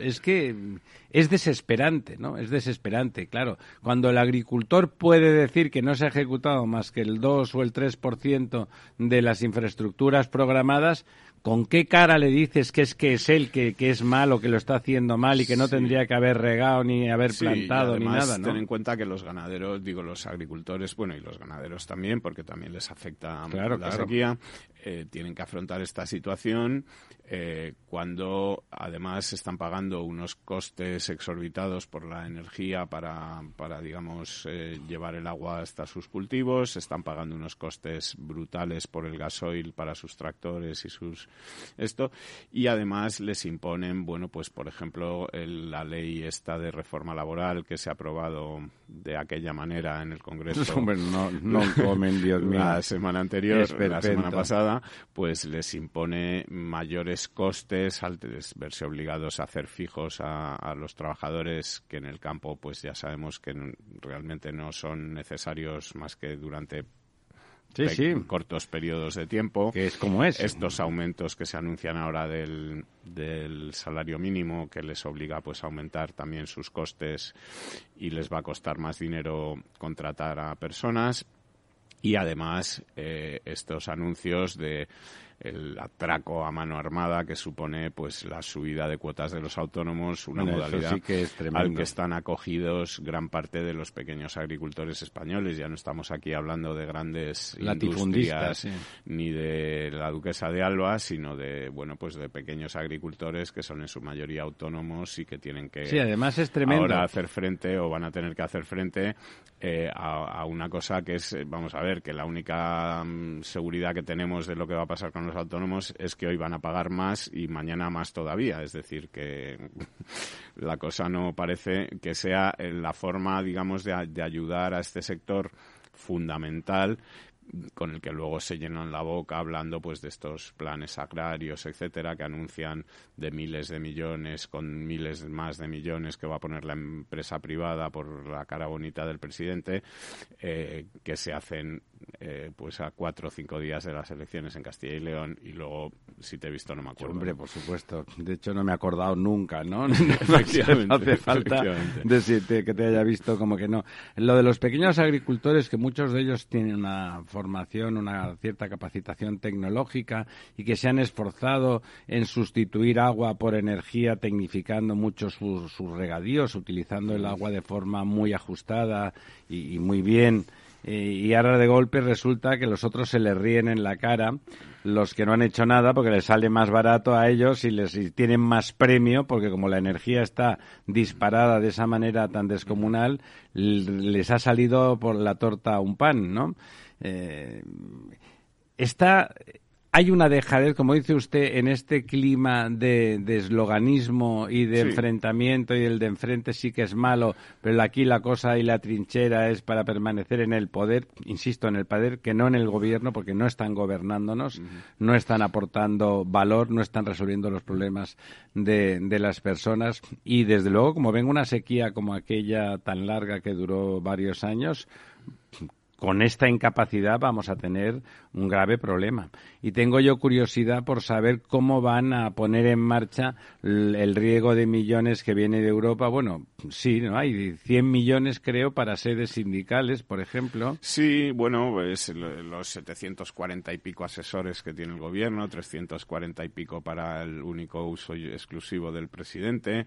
es 0.00 0.20
que 0.20 0.78
es 1.10 1.28
desesperante, 1.28 2.16
¿no? 2.18 2.38
Es 2.38 2.48
desesperante, 2.48 3.26
claro. 3.26 3.58
Cuando 3.82 4.08
el 4.08 4.16
agricultor 4.16 4.90
puede 4.90 5.32
decir 5.32 5.70
que 5.70 5.82
no 5.82 5.94
se 5.94 6.06
ha 6.06 6.08
ejecutado 6.08 6.64
más 6.66 6.92
que 6.92 7.02
el 7.02 7.20
2 7.20 7.54
o 7.54 7.62
el 7.62 7.72
3% 7.72 8.68
de 8.98 9.22
las 9.22 9.42
infraestructuras 9.42 10.28
programadas, 10.28 11.04
¿con 11.42 11.66
qué 11.66 11.86
cara 11.86 12.18
le 12.18 12.28
dices 12.28 12.72
que 12.72 12.82
es 12.82 12.94
que 12.94 13.14
es 13.14 13.28
él 13.28 13.50
que, 13.50 13.74
que 13.74 13.90
es 13.90 14.02
malo, 14.02 14.40
que 14.40 14.48
lo 14.48 14.56
está 14.56 14.76
haciendo 14.76 15.18
mal 15.18 15.40
y 15.40 15.46
que 15.46 15.56
no 15.56 15.68
tendría 15.68 16.06
que 16.06 16.14
haber 16.14 16.38
regado 16.38 16.84
ni 16.84 17.10
haber 17.10 17.32
plantado 17.36 17.98
ni 17.98 18.06
nada? 18.06 18.38
¿no? 18.38 18.46
Ten 18.46 18.56
en 18.56 18.66
cuenta 18.66 18.96
que 18.96 19.04
los 19.04 19.24
ganaderos, 19.24 19.82
digo 19.82 20.02
los 20.02 20.26
agricultores, 20.26 20.94
bueno, 20.94 21.16
y 21.16 21.20
los 21.20 21.38
ganaderos 21.38 21.86
también, 21.86 22.20
porque 22.20 22.44
también 22.44 22.72
les 22.72 22.90
afecta 22.90 23.46
la 23.48 23.92
sequía, 23.92 24.38
eh, 24.84 25.06
tienen 25.10 25.34
que 25.34 25.42
afrontar 25.42 25.80
esta 25.80 26.06
situación 26.06 26.86
eh, 27.34 27.74
cuando 27.86 28.64
además 28.70 29.32
están 29.32 29.56
pagando 29.56 30.02
unos 30.02 30.34
costes 30.34 31.08
exorbitados 31.08 31.86
por 31.86 32.04
la 32.04 32.26
energía 32.26 32.86
para, 32.86 33.42
para 33.56 33.80
digamos, 33.80 34.46
eh, 34.50 34.78
llevar 34.86 35.14
el 35.14 35.26
agua 35.26 35.60
hasta 35.60 35.86
sus 35.86 36.08
cultivos, 36.08 36.76
están 36.76 37.02
pagando 37.02 37.34
unos 37.34 37.56
costes 37.56 38.16
brutales 38.18 38.86
por 38.86 39.06
el 39.06 39.16
gasoil 39.16 39.72
para 39.72 39.94
sus 39.94 40.16
tractores 40.16 40.84
y 40.84 40.90
sus 40.90 41.28
esto 41.76 42.10
y 42.50 42.66
además 42.66 43.20
les 43.20 43.44
imponen, 43.44 44.04
bueno, 44.04 44.28
pues 44.28 44.50
por 44.50 44.68
ejemplo, 44.68 45.28
la 45.32 45.84
ley 45.84 46.22
esta 46.22 46.58
de 46.58 46.70
reforma 46.70 47.14
laboral 47.14 47.64
que 47.64 47.76
se 47.76 47.90
ha 47.90 47.92
aprobado 47.92 48.60
de 48.88 49.16
aquella 49.16 49.52
manera 49.52 50.02
en 50.02 50.12
el 50.12 50.22
Congreso. 50.22 50.80
no, 50.80 51.30
no 51.30 51.62
comen, 51.74 52.22
Dios 52.22 52.42
mío. 52.42 52.58
La 52.58 52.82
semana 52.82 53.20
anterior, 53.20 53.68
la 53.80 54.02
semana 54.02 54.30
pasada, 54.30 54.82
pues 55.12 55.44
les 55.44 55.74
impone 55.74 56.44
mayores 56.48 57.28
costes 57.28 58.02
al 58.02 58.18
verse 58.56 58.84
obligados 58.84 59.40
a 59.40 59.44
hacer 59.44 59.66
fijos 59.66 60.20
a, 60.20 60.74
los 60.76 60.94
trabajadores 60.94 61.82
que 61.88 61.98
en 61.98 62.06
el 62.06 62.18
campo, 62.18 62.56
pues 62.56 62.82
ya 62.82 62.94
sabemos 62.94 63.38
que 63.38 63.52
realmente 64.00 64.52
no 64.52 64.72
son 64.72 65.14
necesarios 65.14 65.94
más 65.94 66.16
que 66.16 66.36
durante 66.36 66.84
cortos 68.26 68.66
periodos 68.66 69.14
de 69.14 69.26
tiempo. 69.26 69.72
Que 69.72 69.86
es 69.86 69.96
como 69.96 70.24
es. 70.24 70.40
Estos 70.40 70.80
aumentos 70.80 71.36
que 71.36 71.46
se 71.46 71.56
anuncian 71.56 71.96
ahora 71.96 72.26
del, 72.26 72.84
del 73.04 73.74
salario 73.74 74.18
mínimo 74.18 74.68
que 74.68 74.82
les 74.82 75.04
obliga 75.06 75.40
pues 75.40 75.62
a 75.62 75.66
aumentar 75.66 76.12
también 76.12 76.46
sus 76.46 76.70
costes 76.70 77.34
y 77.96 78.10
les 78.10 78.32
va 78.32 78.38
a 78.38 78.42
costar 78.42 78.78
más 78.78 78.98
dinero 78.98 79.56
contratar 79.78 80.38
a 80.38 80.54
personas 80.56 81.26
y 82.02 82.16
además 82.16 82.82
eh, 82.96 83.40
estos 83.44 83.88
anuncios 83.88 84.58
de 84.58 84.88
el 85.42 85.76
atraco 85.78 86.44
a 86.44 86.52
mano 86.52 86.78
armada 86.78 87.24
que 87.24 87.34
supone 87.34 87.90
pues 87.90 88.24
la 88.24 88.40
subida 88.42 88.88
de 88.88 88.96
cuotas 88.96 89.32
de 89.32 89.40
los 89.40 89.58
autónomos, 89.58 90.28
una 90.28 90.44
modalidad 90.44 91.00
que 91.00 91.26
al 91.52 91.74
que 91.74 91.82
están 91.82 92.12
acogidos 92.12 93.00
gran 93.00 93.28
parte 93.28 93.62
de 93.62 93.74
los 93.74 93.90
pequeños 93.90 94.36
agricultores 94.36 95.02
españoles. 95.02 95.56
Ya 95.56 95.68
no 95.68 95.74
estamos 95.74 96.12
aquí 96.12 96.32
hablando 96.32 96.74
de 96.74 96.86
grandes 96.86 97.58
industrias 97.58 98.68
ni 99.04 99.30
de 99.30 99.90
la 99.90 100.10
duquesa 100.10 100.48
de 100.50 100.62
Alba, 100.62 100.98
sino 100.98 101.36
de 101.36 101.68
bueno 101.68 101.96
pues 101.96 102.14
de 102.14 102.28
pequeños 102.28 102.76
agricultores 102.76 103.50
que 103.50 103.62
son 103.62 103.80
en 103.80 103.88
su 103.88 104.00
mayoría 104.00 104.42
autónomos 104.42 105.18
y 105.18 105.24
que 105.24 105.38
tienen 105.38 105.70
que 105.70 105.86
sí, 105.86 105.98
además 105.98 106.38
es 106.38 106.50
tremendo. 106.50 106.82
ahora 106.82 107.04
hacer 107.04 107.26
frente 107.26 107.78
o 107.78 107.88
van 107.88 108.04
a 108.04 108.10
tener 108.12 108.36
que 108.36 108.42
hacer 108.42 108.64
frente 108.64 109.16
eh, 109.64 109.88
a, 109.94 110.44
una 110.44 110.68
cosa 110.68 111.02
que 111.02 111.14
es, 111.14 111.36
vamos 111.46 111.72
a 111.76 111.80
ver, 111.80 112.02
que 112.02 112.12
la 112.12 112.24
única 112.24 113.04
mm, 113.04 113.42
seguridad 113.42 113.94
que 113.94 114.02
tenemos 114.02 114.48
de 114.48 114.56
lo 114.56 114.66
que 114.66 114.74
va 114.74 114.82
a 114.82 114.86
pasar 114.86 115.12
con 115.12 115.24
los 115.24 115.36
autónomos 115.36 115.94
es 116.00 116.16
que 116.16 116.26
hoy 116.26 116.36
van 116.36 116.52
a 116.52 116.58
pagar 116.58 116.90
más 116.90 117.30
y 117.32 117.46
mañana 117.46 117.88
más 117.88 118.12
todavía. 118.12 118.60
Es 118.60 118.72
decir, 118.72 119.08
que 119.10 119.70
la 120.56 120.78
cosa 120.78 121.08
no 121.08 121.32
parece 121.32 121.86
que 122.02 122.12
sea 122.12 122.52
la 122.58 122.92
forma, 122.92 123.40
digamos, 123.40 123.84
de, 123.84 123.94
de 124.08 124.22
ayudar 124.24 124.74
a 124.74 124.80
este 124.80 125.00
sector 125.00 125.52
fundamental 125.92 126.98
con 127.74 127.90
el 127.90 128.00
que 128.00 128.12
luego 128.12 128.40
se 128.40 128.58
llenan 128.58 128.92
la 128.92 129.02
boca 129.02 129.38
hablando 129.38 129.80
pues 129.80 130.00
de 130.00 130.08
estos 130.08 130.52
planes 130.52 130.98
agrarios, 130.98 131.66
etcétera, 131.66 132.16
que 132.16 132.24
anuncian 132.24 132.84
de 133.16 133.30
miles 133.30 133.68
de 133.68 133.80
millones 133.80 134.48
con 134.48 134.86
miles 134.86 135.24
más 135.28 135.58
de 135.58 135.68
millones 135.68 136.16
que 136.16 136.26
va 136.26 136.36
a 136.36 136.40
poner 136.40 136.64
la 136.64 136.72
empresa 136.72 137.38
privada 137.40 137.90
por 137.90 138.26
la 138.26 138.44
cara 138.46 138.66
bonita 138.66 139.06
del 139.06 139.18
presidente, 139.18 139.82
eh, 140.40 140.86
que 141.02 141.16
se 141.16 141.32
hacen 141.32 141.82
eh, 142.20 142.50
pues 142.54 142.80
a 142.80 142.90
cuatro 142.90 143.28
o 143.28 143.30
cinco 143.30 143.58
días 143.58 143.84
de 143.84 143.92
las 143.92 144.10
elecciones 144.10 144.54
en 144.56 144.62
Castilla 144.62 144.94
y 144.94 145.00
León 145.00 145.38
y 145.42 145.52
luego, 145.52 145.92
si 146.20 146.38
te 146.38 146.48
he 146.48 146.50
visto, 146.50 146.74
no 146.74 146.82
me 146.82 146.90
acuerdo. 146.90 147.14
Hombre, 147.14 147.34
por 147.34 147.48
supuesto. 147.48 148.04
De 148.16 148.34
hecho, 148.34 148.54
no 148.54 148.62
me 148.64 148.72
he 148.72 148.74
acordado 148.74 149.16
nunca, 149.16 149.64
¿no? 149.64 149.88
no 149.88 150.94
hace 150.94 151.16
falta 151.16 151.62
decirte 152.04 152.64
que 152.64 152.74
te 152.74 152.86
haya 152.86 153.02
visto 153.02 153.38
como 153.38 153.56
que 153.56 153.68
no. 153.68 153.84
Lo 154.16 154.36
de 154.36 154.42
los 154.42 154.58
pequeños 154.58 154.98
agricultores, 154.98 155.68
que 155.68 155.76
muchos 155.76 156.12
de 156.12 156.20
ellos 156.20 156.46
tienen 156.46 156.76
una 156.76 157.22
formación, 157.26 157.96
una 157.96 158.36
cierta 158.36 158.68
capacitación 158.68 159.38
tecnológica 159.38 160.26
y 160.56 160.64
que 160.64 160.76
se 160.76 160.88
han 160.88 160.98
esforzado 160.98 161.82
en 162.06 162.26
sustituir 162.26 163.00
agua 163.00 163.34
por 163.34 163.54
energía, 163.54 164.16
tecnificando 164.16 164.94
mucho 164.94 165.30
sus, 165.30 165.76
regadíos, 165.78 166.54
utilizando 166.54 167.14
el 167.14 167.26
agua 167.26 167.50
de 167.50 167.62
forma 167.62 168.04
muy 168.04 168.32
ajustada 168.32 169.12
y 169.48 169.78
muy 169.78 170.02
bien 170.02 170.46
y 170.84 171.32
ahora 171.34 171.58
de 171.58 171.66
golpe 171.66 172.00
resulta 172.00 172.58
que 172.58 172.66
los 172.66 172.82
otros 172.82 173.08
se 173.10 173.20
les 173.20 173.36
ríen 173.36 173.68
en 173.68 173.82
la 173.82 173.96
cara, 173.96 174.32
los 174.82 175.14
que 175.14 175.24
no 175.24 175.32
han 175.32 175.42
hecho 175.42 175.64
nada 175.64 175.94
porque 175.94 176.10
les 176.10 176.24
sale 176.24 176.48
más 176.48 176.70
barato 176.70 177.14
a 177.14 177.28
ellos 177.28 177.64
y 177.64 177.70
les 177.70 178.14
tienen 178.14 178.40
más 178.40 178.72
premio 178.72 179.26
porque 179.26 179.50
como 179.50 179.68
la 179.68 179.78
energía 179.78 180.22
está 180.22 180.58
disparada 180.86 181.60
de 181.60 181.68
esa 181.68 181.86
manera 181.86 182.28
tan 182.28 182.48
descomunal, 182.48 183.20
les 183.54 184.30
ha 184.30 184.38
salido 184.38 184.98
por 184.98 185.14
la 185.14 185.36
torta 185.36 185.78
un 185.78 185.96
pan, 185.96 186.34
¿no? 186.34 186.54
Eh, 187.00 187.62
está 188.76 189.34
hay 189.94 190.10
una 190.10 190.30
dejadez, 190.30 190.74
como 190.74 190.94
dice 190.94 191.14
usted, 191.14 191.58
en 191.58 191.68
este 191.68 192.06
clima 192.06 192.70
de, 192.70 193.22
esloganismo 193.26 194.48
y 194.48 194.64
de 194.64 194.80
enfrentamiento 194.80 195.76
y 195.76 195.84
el 195.84 195.98
de 195.98 196.06
enfrente 196.06 196.54
sí 196.54 196.72
que 196.72 196.80
es 196.80 196.94
malo, 196.94 197.36
pero 197.60 197.80
aquí 197.82 198.06
la 198.06 198.20
cosa 198.20 198.56
y 198.56 198.62
la 198.62 198.78
trinchera 198.78 199.50
es 199.50 199.60
para 199.60 199.84
permanecer 199.84 200.40
en 200.40 200.54
el 200.54 200.68
poder, 200.68 201.08
insisto, 201.26 201.68
en 201.68 201.76
el 201.76 201.84
poder, 201.84 202.20
que 202.20 202.32
no 202.32 202.46
en 202.46 202.54
el 202.54 202.70
gobierno, 202.70 203.12
porque 203.12 203.34
no 203.34 203.46
están 203.46 203.74
gobernándonos, 203.74 204.62
no 204.98 205.14
están 205.14 205.42
aportando 205.42 206.24
valor, 206.24 206.70
no 206.70 206.80
están 206.80 207.04
resolviendo 207.04 207.50
los 207.50 207.62
problemas 207.62 208.16
de, 208.54 208.98
de 208.98 209.18
las 209.18 209.42
personas. 209.42 210.00
Y 210.24 210.44
desde 210.44 210.70
luego, 210.70 210.94
como 210.94 211.12
ven 211.12 211.28
una 211.28 211.44
sequía 211.44 211.92
como 211.92 212.14
aquella 212.14 212.78
tan 212.78 213.06
larga 213.06 213.40
que 213.40 213.52
duró 213.52 214.00
varios 214.00 214.42
años, 214.42 214.88
con 216.02 216.20
esta 216.20 216.48
incapacidad 216.48 217.20
vamos 217.20 217.48
a 217.48 217.54
tener 217.54 218.02
un 218.32 218.48
grave 218.48 218.76
problema. 218.76 219.30
Y 219.62 219.70
tengo 219.70 220.00
yo 220.00 220.16
curiosidad 220.16 220.82
por 220.82 221.00
saber 221.00 221.42
cómo 221.42 221.80
van 221.80 222.12
a 222.12 222.32
poner 222.32 222.66
en 222.66 222.80
marcha 222.80 223.36
el 223.62 224.16
riego 224.16 224.56
de 224.56 224.66
millones 224.66 225.22
que 225.22 225.32
viene 225.32 225.60
de 225.60 225.68
Europa. 225.68 226.08
Bueno, 226.08 226.48
sí, 226.70 227.00
¿no? 227.00 227.16
Hay 227.16 227.52
100 227.52 227.88
millones, 227.88 228.40
creo, 228.40 228.72
para 228.72 228.96
sedes 228.96 229.30
sindicales, 229.30 230.02
por 230.02 230.20
ejemplo. 230.20 230.76
Sí, 230.80 231.30
bueno, 231.30 231.70
pues 231.72 232.08
los 232.08 232.66
740 232.66 233.72
y 233.72 233.78
pico 233.78 234.02
asesores 234.02 234.60
que 234.64 234.74
tiene 234.74 234.94
el 234.94 234.98
gobierno, 234.98 235.48
340 235.48 236.44
y 236.44 236.48
pico 236.48 236.80
para 236.80 237.22
el 237.22 237.40
único 237.40 237.86
uso 237.86 238.14
exclusivo 238.14 238.90
del 238.90 239.06
presidente, 239.06 239.86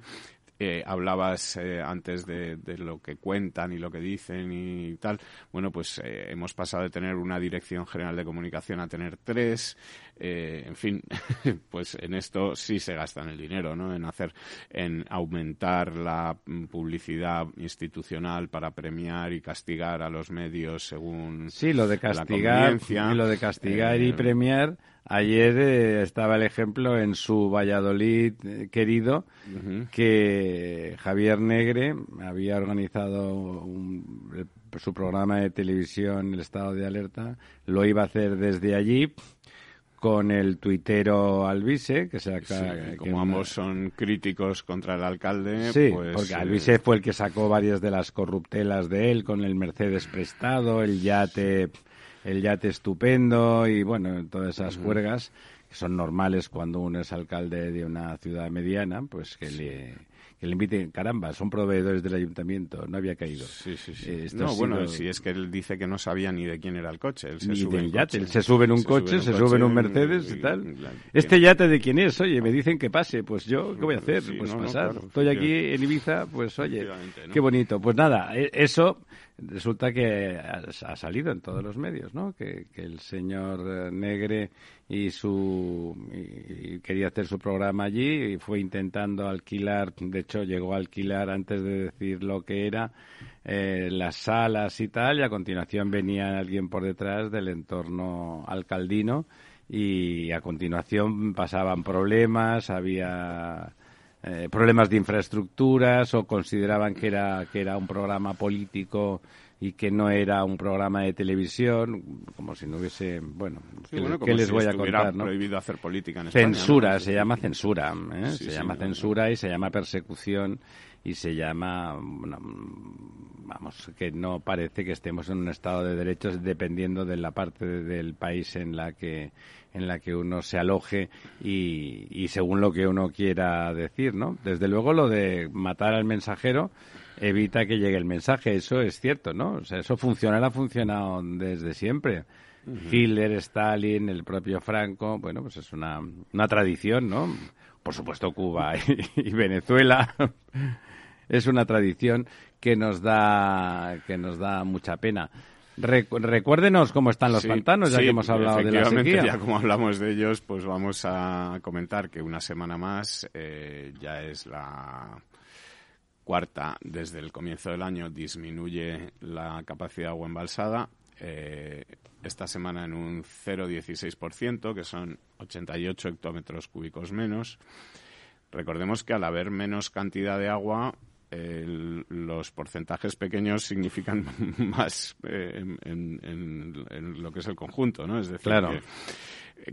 eh, 0.57 0.83
hablabas 0.85 1.57
eh, 1.57 1.81
antes 1.81 2.25
de, 2.25 2.57
lo 2.77 3.01
que 3.01 3.17
cuentan 3.17 3.73
y 3.73 3.77
lo 3.77 3.91
que 3.91 3.99
dicen 3.99 4.51
y 4.53 4.95
tal. 4.95 5.19
Bueno, 5.51 5.69
pues 5.69 5.99
eh, 6.03 6.27
hemos 6.29 6.53
pasado 6.53 6.83
de 6.83 6.89
tener 6.89 7.15
una 7.15 7.39
dirección 7.39 7.85
general 7.85 8.15
de 8.15 8.23
comunicación 8.23 8.79
a 8.79 8.87
tener 8.87 9.17
tres. 9.17 9.77
en 10.17 10.75
fin, 10.75 11.01
pues 11.69 11.97
en 11.99 12.13
esto 12.13 12.55
sí 12.55 12.79
se 12.79 12.93
gastan 12.93 13.29
el 13.29 13.37
dinero, 13.37 13.75
¿no? 13.75 13.93
En 13.93 14.05
hacer, 14.05 14.33
en 14.69 15.05
aumentar 15.09 15.95
la 15.95 16.37
publicidad 16.69 17.47
institucional 17.57 18.47
para 18.47 18.71
premiar 18.71 19.33
y 19.33 19.41
castigar 19.41 20.01
a 20.01 20.09
los 20.09 20.31
medios 20.31 20.87
según 20.87 21.51
sí, 21.51 21.73
lo 21.73 21.87
de 21.87 21.99
castigar, 21.99 22.79
lo 23.13 23.27
de 23.27 23.37
castigar 23.37 24.01
y 24.01 24.13
premiar 24.13 24.77
Ayer 25.07 25.57
eh, 25.57 26.01
estaba 26.01 26.35
el 26.35 26.43
ejemplo 26.43 26.99
en 26.99 27.13
su 27.13 27.49
Valladolid 27.49 28.33
eh, 28.43 28.69
querido 28.71 29.25
que 29.91 30.95
Javier 30.97 31.39
Negre 31.39 31.95
había 32.21 32.57
organizado 32.57 33.67
su 34.79 34.93
programa 34.93 35.39
de 35.39 35.51
televisión 35.51 36.33
El 36.33 36.39
Estado 36.39 36.73
de 36.73 36.87
Alerta, 36.87 37.37
lo 37.67 37.85
iba 37.85 38.01
a 38.01 38.05
hacer 38.05 38.35
desde 38.37 38.75
allí 38.75 39.13
con 39.95 40.31
el 40.31 40.57
tuitero 40.57 41.47
Alvise, 41.47 42.09
que 42.09 42.19
se 42.19 42.41
como 42.97 43.21
ambos 43.21 43.49
son 43.49 43.91
críticos 43.95 44.63
contra 44.63 44.95
el 44.95 45.03
alcalde, 45.03 45.71
sí, 45.71 45.89
pues, 45.93 46.15
porque 46.15 46.35
Alvise 46.35 46.79
fue 46.79 46.97
el 46.97 47.01
que 47.01 47.13
sacó 47.13 47.47
varias 47.47 47.79
de 47.79 47.91
las 47.91 48.11
corruptelas 48.11 48.89
de 48.89 49.11
él 49.11 49.23
con 49.23 49.43
el 49.43 49.55
Mercedes 49.55 50.07
prestado, 50.07 50.83
el 50.83 51.01
yate 51.01 51.69
el 52.25 52.41
yate 52.41 52.67
estupendo 52.67 53.67
y 53.67 53.83
bueno, 53.83 54.25
todas 54.27 54.49
esas 54.49 54.77
juergas 54.77 55.31
que 55.69 55.75
son 55.75 55.95
normales 55.95 56.49
cuando 56.49 56.79
uno 56.79 56.99
es 56.99 57.13
alcalde 57.13 57.71
de 57.71 57.85
una 57.85 58.17
ciudad 58.17 58.49
mediana, 58.49 59.01
pues 59.03 59.37
que 59.37 59.49
le 59.49 59.95
que 60.39 60.47
le 60.47 60.51
inviten, 60.51 60.91
caramba, 60.91 61.31
son 61.31 61.49
proveedores 61.49 62.03
del 62.03 62.13
ayuntamiento, 62.13 62.85
no 62.87 62.97
había 62.97 63.15
caído. 63.15 63.45
Sí, 63.45 63.77
sí, 63.77 63.93
sí. 63.93 64.09
Eh, 64.09 64.27
no, 64.33 64.53
bueno, 64.55 64.85
si 64.87 65.07
es 65.07 65.21
que 65.21 65.29
él 65.29 65.49
dice 65.49 65.77
que 65.77 65.87
no 65.87 65.97
sabía 65.97 66.31
ni 66.33 66.45
de 66.45 66.59
quién 66.59 66.75
era 66.75 66.89
el 66.89 66.99
coche. 66.99 67.29
Él 67.29 67.39
se 67.39 67.47
ni 67.47 67.55
sube 67.55 67.77
del 67.77 67.91
yate, 67.91 68.27
se 68.27 68.41
sube 68.41 68.65
en 68.65 68.73
un 68.73 68.83
coche, 68.83 69.21
se 69.21 69.31
sube 69.31 69.55
en 69.55 69.63
un 69.63 69.73
Mercedes 69.73 70.29
y, 70.33 70.41
tal. 70.41 70.75
¿Este 71.13 71.39
yate 71.39 71.69
de 71.69 71.79
quién 71.79 71.99
es? 71.99 72.19
Oye, 72.19 72.41
me 72.41 72.51
dicen 72.51 72.77
que 72.77 72.89
pase, 72.89 73.23
pues 73.23 73.45
yo, 73.45 73.75
¿qué 73.77 73.85
voy 73.85 73.95
a 73.95 73.99
hacer? 73.99 74.23
pues 74.37 74.53
pasar. 74.53 74.95
Estoy 75.05 75.29
aquí 75.29 75.53
en 75.73 75.81
Ibiza, 75.81 76.25
pues 76.25 76.59
oye, 76.59 76.85
qué 77.31 77.39
bonito. 77.39 77.79
Pues 77.79 77.95
nada, 77.95 78.35
e, 78.35 78.49
eso 78.51 78.97
resulta 79.37 79.91
que 79.91 80.37
ha 80.37 80.95
salido 80.95 81.31
en 81.31 81.41
todos 81.41 81.63
los 81.63 81.77
medios, 81.77 82.13
¿no? 82.13 82.33
Que, 82.33 82.67
el 82.75 82.99
señor 82.99 83.59
eh, 83.67 83.91
Negre 83.91 84.51
y 84.87 85.09
su 85.09 85.95
quería 86.83 87.07
hacer 87.07 87.27
su 87.27 87.39
programa 87.39 87.85
allí 87.85 88.33
y 88.33 88.37
fue 88.37 88.59
intentando 88.59 89.27
alquilar, 89.27 89.93
de 89.95 90.19
hecho 90.19 90.43
llegó 90.43 90.73
a 90.73 90.77
alquilar 90.77 91.29
antes 91.29 91.61
de 91.63 91.85
decir 91.85 92.23
lo 92.23 92.43
que 92.43 92.67
era 92.67 92.91
eh, 93.43 93.89
las 93.91 94.15
salas 94.15 94.79
y 94.79 94.87
tal 94.87 95.19
y 95.19 95.23
a 95.23 95.29
continuación 95.29 95.89
venía 95.89 96.37
alguien 96.37 96.69
por 96.69 96.83
detrás 96.83 97.31
del 97.31 97.47
entorno 97.47 98.45
alcaldino 98.47 99.25
y 99.67 100.31
a 100.31 100.41
continuación 100.41 101.33
pasaban 101.33 101.83
problemas, 101.83 102.69
había 102.69 103.73
eh, 104.27 104.49
problemas 104.49 104.89
de 104.89 104.97
infraestructuras 104.97 106.11
o 106.15 106.23
consideraban 106.25 106.95
que 106.95 107.07
era, 107.07 107.45
que 107.51 107.61
era 107.61 107.77
un 107.77 107.85
programa 107.85 108.33
político 108.33 109.21
y 109.59 109.73
que 109.73 109.91
no 109.91 110.09
era 110.09 110.43
un 110.43 110.57
programa 110.57 111.03
de 111.03 111.13
televisión, 111.13 112.23
como 112.35 112.55
si 112.55 112.65
no 112.65 112.77
hubiese, 112.77 113.19
bueno, 113.19 113.61
¿qué, 113.89 114.33
les 114.33 114.49
voy 114.49 114.65
a 114.65 114.73
contar? 114.73 115.13
¿no? 115.13 115.25
prohibido 115.25 115.59
hacer 115.59 115.77
política 115.77 116.21
en 116.21 116.27
España. 116.27 116.45
Censura, 116.45 116.99
se 116.99 117.13
llama 117.13 117.37
censura, 117.37 117.93
¿eh? 118.15 118.31
se 118.31 118.51
llama 118.51 118.75
censura 118.75 119.29
y 119.29 119.35
se 119.35 119.47
llama 119.47 119.69
persecución 119.69 120.59
y 121.03 121.13
se 121.13 121.35
llama, 121.35 121.95
vamos, 123.45 123.91
que 123.97 124.11
no 124.11 124.39
parece 124.39 124.83
que 124.83 124.91
estemos 124.91 125.29
en 125.29 125.37
un 125.37 125.49
estado 125.49 125.83
de 125.83 125.95
derechos 125.95 126.43
dependiendo 126.43 127.05
de 127.05 127.17
la 127.17 127.31
parte 127.31 127.65
del 127.65 128.13
país 128.13 128.55
en 128.55 128.75
la 128.75 128.93
que 128.93 129.31
en 129.73 129.87
la 129.87 129.99
que 129.99 130.15
uno 130.15 130.41
se 130.41 130.57
aloje 130.57 131.09
y, 131.41 132.07
y 132.09 132.29
según 132.29 132.61
lo 132.61 132.71
que 132.71 132.87
uno 132.87 133.09
quiera 133.09 133.73
decir, 133.73 134.13
¿no? 134.13 134.37
Desde 134.43 134.69
luego 134.69 134.93
lo 134.93 135.09
de 135.09 135.49
matar 135.51 135.93
al 135.93 136.05
mensajero 136.05 136.71
evita 137.19 137.65
que 137.65 137.77
llegue 137.77 137.97
el 137.97 138.05
mensaje, 138.05 138.55
eso 138.55 138.81
es 138.81 138.99
cierto, 138.99 139.33
¿no? 139.33 139.53
O 139.53 139.63
sea, 139.65 139.79
eso 139.79 139.97
funciona, 139.97 140.45
ha 140.45 140.51
funcionado 140.51 141.21
desde 141.23 141.73
siempre. 141.73 142.23
Hitler, 142.91 143.33
Stalin, 143.33 144.09
el 144.09 144.23
propio 144.23 144.59
Franco, 144.59 145.19
bueno, 145.19 145.41
pues 145.43 145.57
es 145.57 145.71
una, 145.71 145.99
una 146.33 146.47
tradición, 146.47 147.07
¿no? 147.07 147.27
Por 147.83 147.93
supuesto 147.93 148.31
Cuba 148.31 148.73
y, 149.15 149.31
Venezuela. 149.31 150.15
Es 151.29 151.47
una 151.47 151.65
tradición 151.65 152.27
que 152.59 152.75
nos 152.75 153.01
da 153.01 153.97
que 154.07 154.17
nos 154.17 154.37
da 154.37 154.63
mucha 154.63 154.97
pena. 154.97 155.29
recuérdenos 155.77 156.91
cómo 156.91 157.09
están 157.09 157.33
los 157.33 157.45
pantanos, 157.45 157.91
ya 157.91 157.99
que 157.99 158.09
hemos 158.09 158.29
hablado 158.29 158.57
de 158.57 158.71
la 158.71 158.85
sequía. 158.85 159.25
Ya 159.25 159.37
como 159.37 159.57
hablamos 159.57 159.99
de 159.99 160.11
ellos, 160.11 160.41
pues 160.41 160.65
vamos 160.65 161.03
a 161.05 161.59
comentar 161.61 162.09
que 162.09 162.21
una 162.21 162.39
semana 162.39 162.77
más 162.77 163.29
eh, 163.33 163.93
ya 163.99 164.21
es 164.21 164.45
la 164.45 165.21
cuarta 166.23 166.75
desde 166.81 167.19
el 167.19 167.31
comienzo 167.31 167.69
del 167.69 167.83
año 167.83 168.09
disminuye 168.09 169.11
la 169.21 169.61
capacidad 169.63 170.07
de 170.07 170.11
agua 170.11 170.27
embalsada. 170.27 170.89
Eh, 171.19 171.85
esta 172.23 172.47
semana 172.47 172.85
en 172.85 172.93
un 172.93 173.23
0,16%, 173.23 174.73
que 174.73 174.83
son 174.83 175.19
88 175.37 176.09
hectómetros 176.09 176.67
cúbicos 176.67 177.11
menos. 177.11 177.59
Recordemos 178.51 179.03
que 179.03 179.13
al 179.13 179.23
haber 179.23 179.51
menos 179.51 179.89
cantidad 179.89 180.39
de 180.39 180.49
agua, 180.49 180.95
los 181.31 182.51
porcentajes 182.51 183.15
pequeños 183.15 183.63
significan 183.63 184.25
más 184.57 185.15
eh, 185.27 185.63
en, 185.81 187.21
lo 187.21 187.31
que 187.31 187.39
es 187.39 187.47
el 187.47 187.55
conjunto, 187.55 188.07
¿no? 188.07 188.19
Es 188.19 188.29
decir, 188.29 188.51
que 188.51 188.81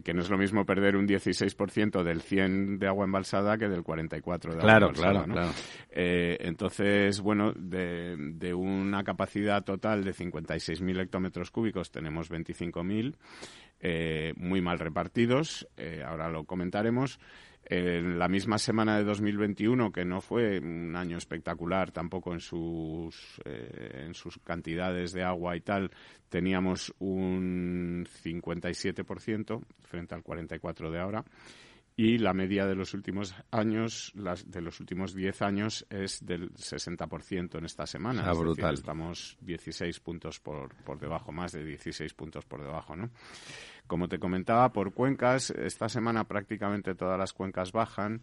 que 0.05 0.15
no 0.15 0.23
es 0.23 0.31
lo 0.31 0.38
mismo 0.38 0.65
perder 0.65 0.97
un 0.97 1.07
16% 1.07 2.03
del 2.03 2.23
100 2.23 2.79
de 2.79 2.87
agua 2.87 3.05
embalsada 3.05 3.59
que 3.59 3.69
del 3.69 3.83
44 3.83 4.55
de 4.55 4.59
agua 4.61 4.73
embalsada. 4.75 5.25
Claro, 5.25 5.33
claro. 5.33 5.51
Eh, 5.91 6.38
entonces, 6.41 7.21
bueno, 7.21 7.53
de, 7.53 8.55
una 8.55 9.03
capacidad 9.03 9.65
total 9.65 10.05
de 10.05 10.15
56.000 10.15 11.01
hectómetros 11.01 11.51
cúbicos 11.51 11.91
tenemos 11.91 12.31
25.000, 12.31 13.17
eh, 13.81 14.33
muy 14.37 14.61
mal 14.61 14.79
repartidos, 14.79 15.67
eh, 15.77 16.03
ahora 16.07 16.31
lo 16.31 16.45
comentaremos. 16.45 17.19
En 17.74 18.18
la 18.18 18.28
misma 18.28 18.58
semana 18.58 18.98
de 18.98 19.04
2021, 19.04 19.92
que 19.92 20.04
no 20.04 20.20
fue 20.20 20.58
un 20.58 20.94
año 20.94 21.16
espectacular 21.16 21.90
tampoco 21.90 22.35
en 22.35 22.40
sus, 22.40 23.40
eh, 23.46 24.04
en 24.04 24.12
sus 24.12 24.37
cantidades 24.40 25.12
de 25.12 25.22
agua 25.22 25.56
y 25.56 25.62
tal, 25.62 25.90
teníamos 26.28 26.94
un 26.98 28.06
57% 28.22 29.62
frente 29.80 30.14
al 30.14 30.22
44% 30.22 30.90
de 30.90 31.00
ahora. 31.00 31.24
Y 31.94 32.18
la 32.18 32.33
media 32.33 32.66
de 32.66 32.74
los 32.74 32.94
últimos 32.94 33.35
años, 33.50 34.12
las, 34.14 34.50
de 34.50 34.62
los 34.62 34.81
últimos 34.81 35.14
10 35.14 35.42
años, 35.42 35.87
es 35.90 36.24
del 36.24 36.52
60% 36.55 37.59
en 37.59 37.64
esta 37.66 37.87
semana. 37.87 38.24
Ah, 38.26 38.33
brutal. 38.33 38.74
estamos 38.74 39.37
16 39.42 40.00
puntos 40.00 40.40
por, 40.40 40.74
por 40.85 40.98
debajo, 40.98 41.33
más 41.33 41.52
de 41.52 41.64
16 41.64 42.14
puntos 42.14 42.46
por 42.46 42.62
debajo, 42.62 42.96
¿no? 42.96 43.11
Como 43.87 44.09
te 44.09 44.18
comentaba, 44.18 44.72
por 44.72 44.94
cuencas, 44.94 45.50
esta 45.50 45.88
semana 45.88 46.24
prácticamente 46.24 46.94
todas 46.94 47.18
las 47.18 47.33
cuencas 47.33 47.72
bajan. 47.72 48.22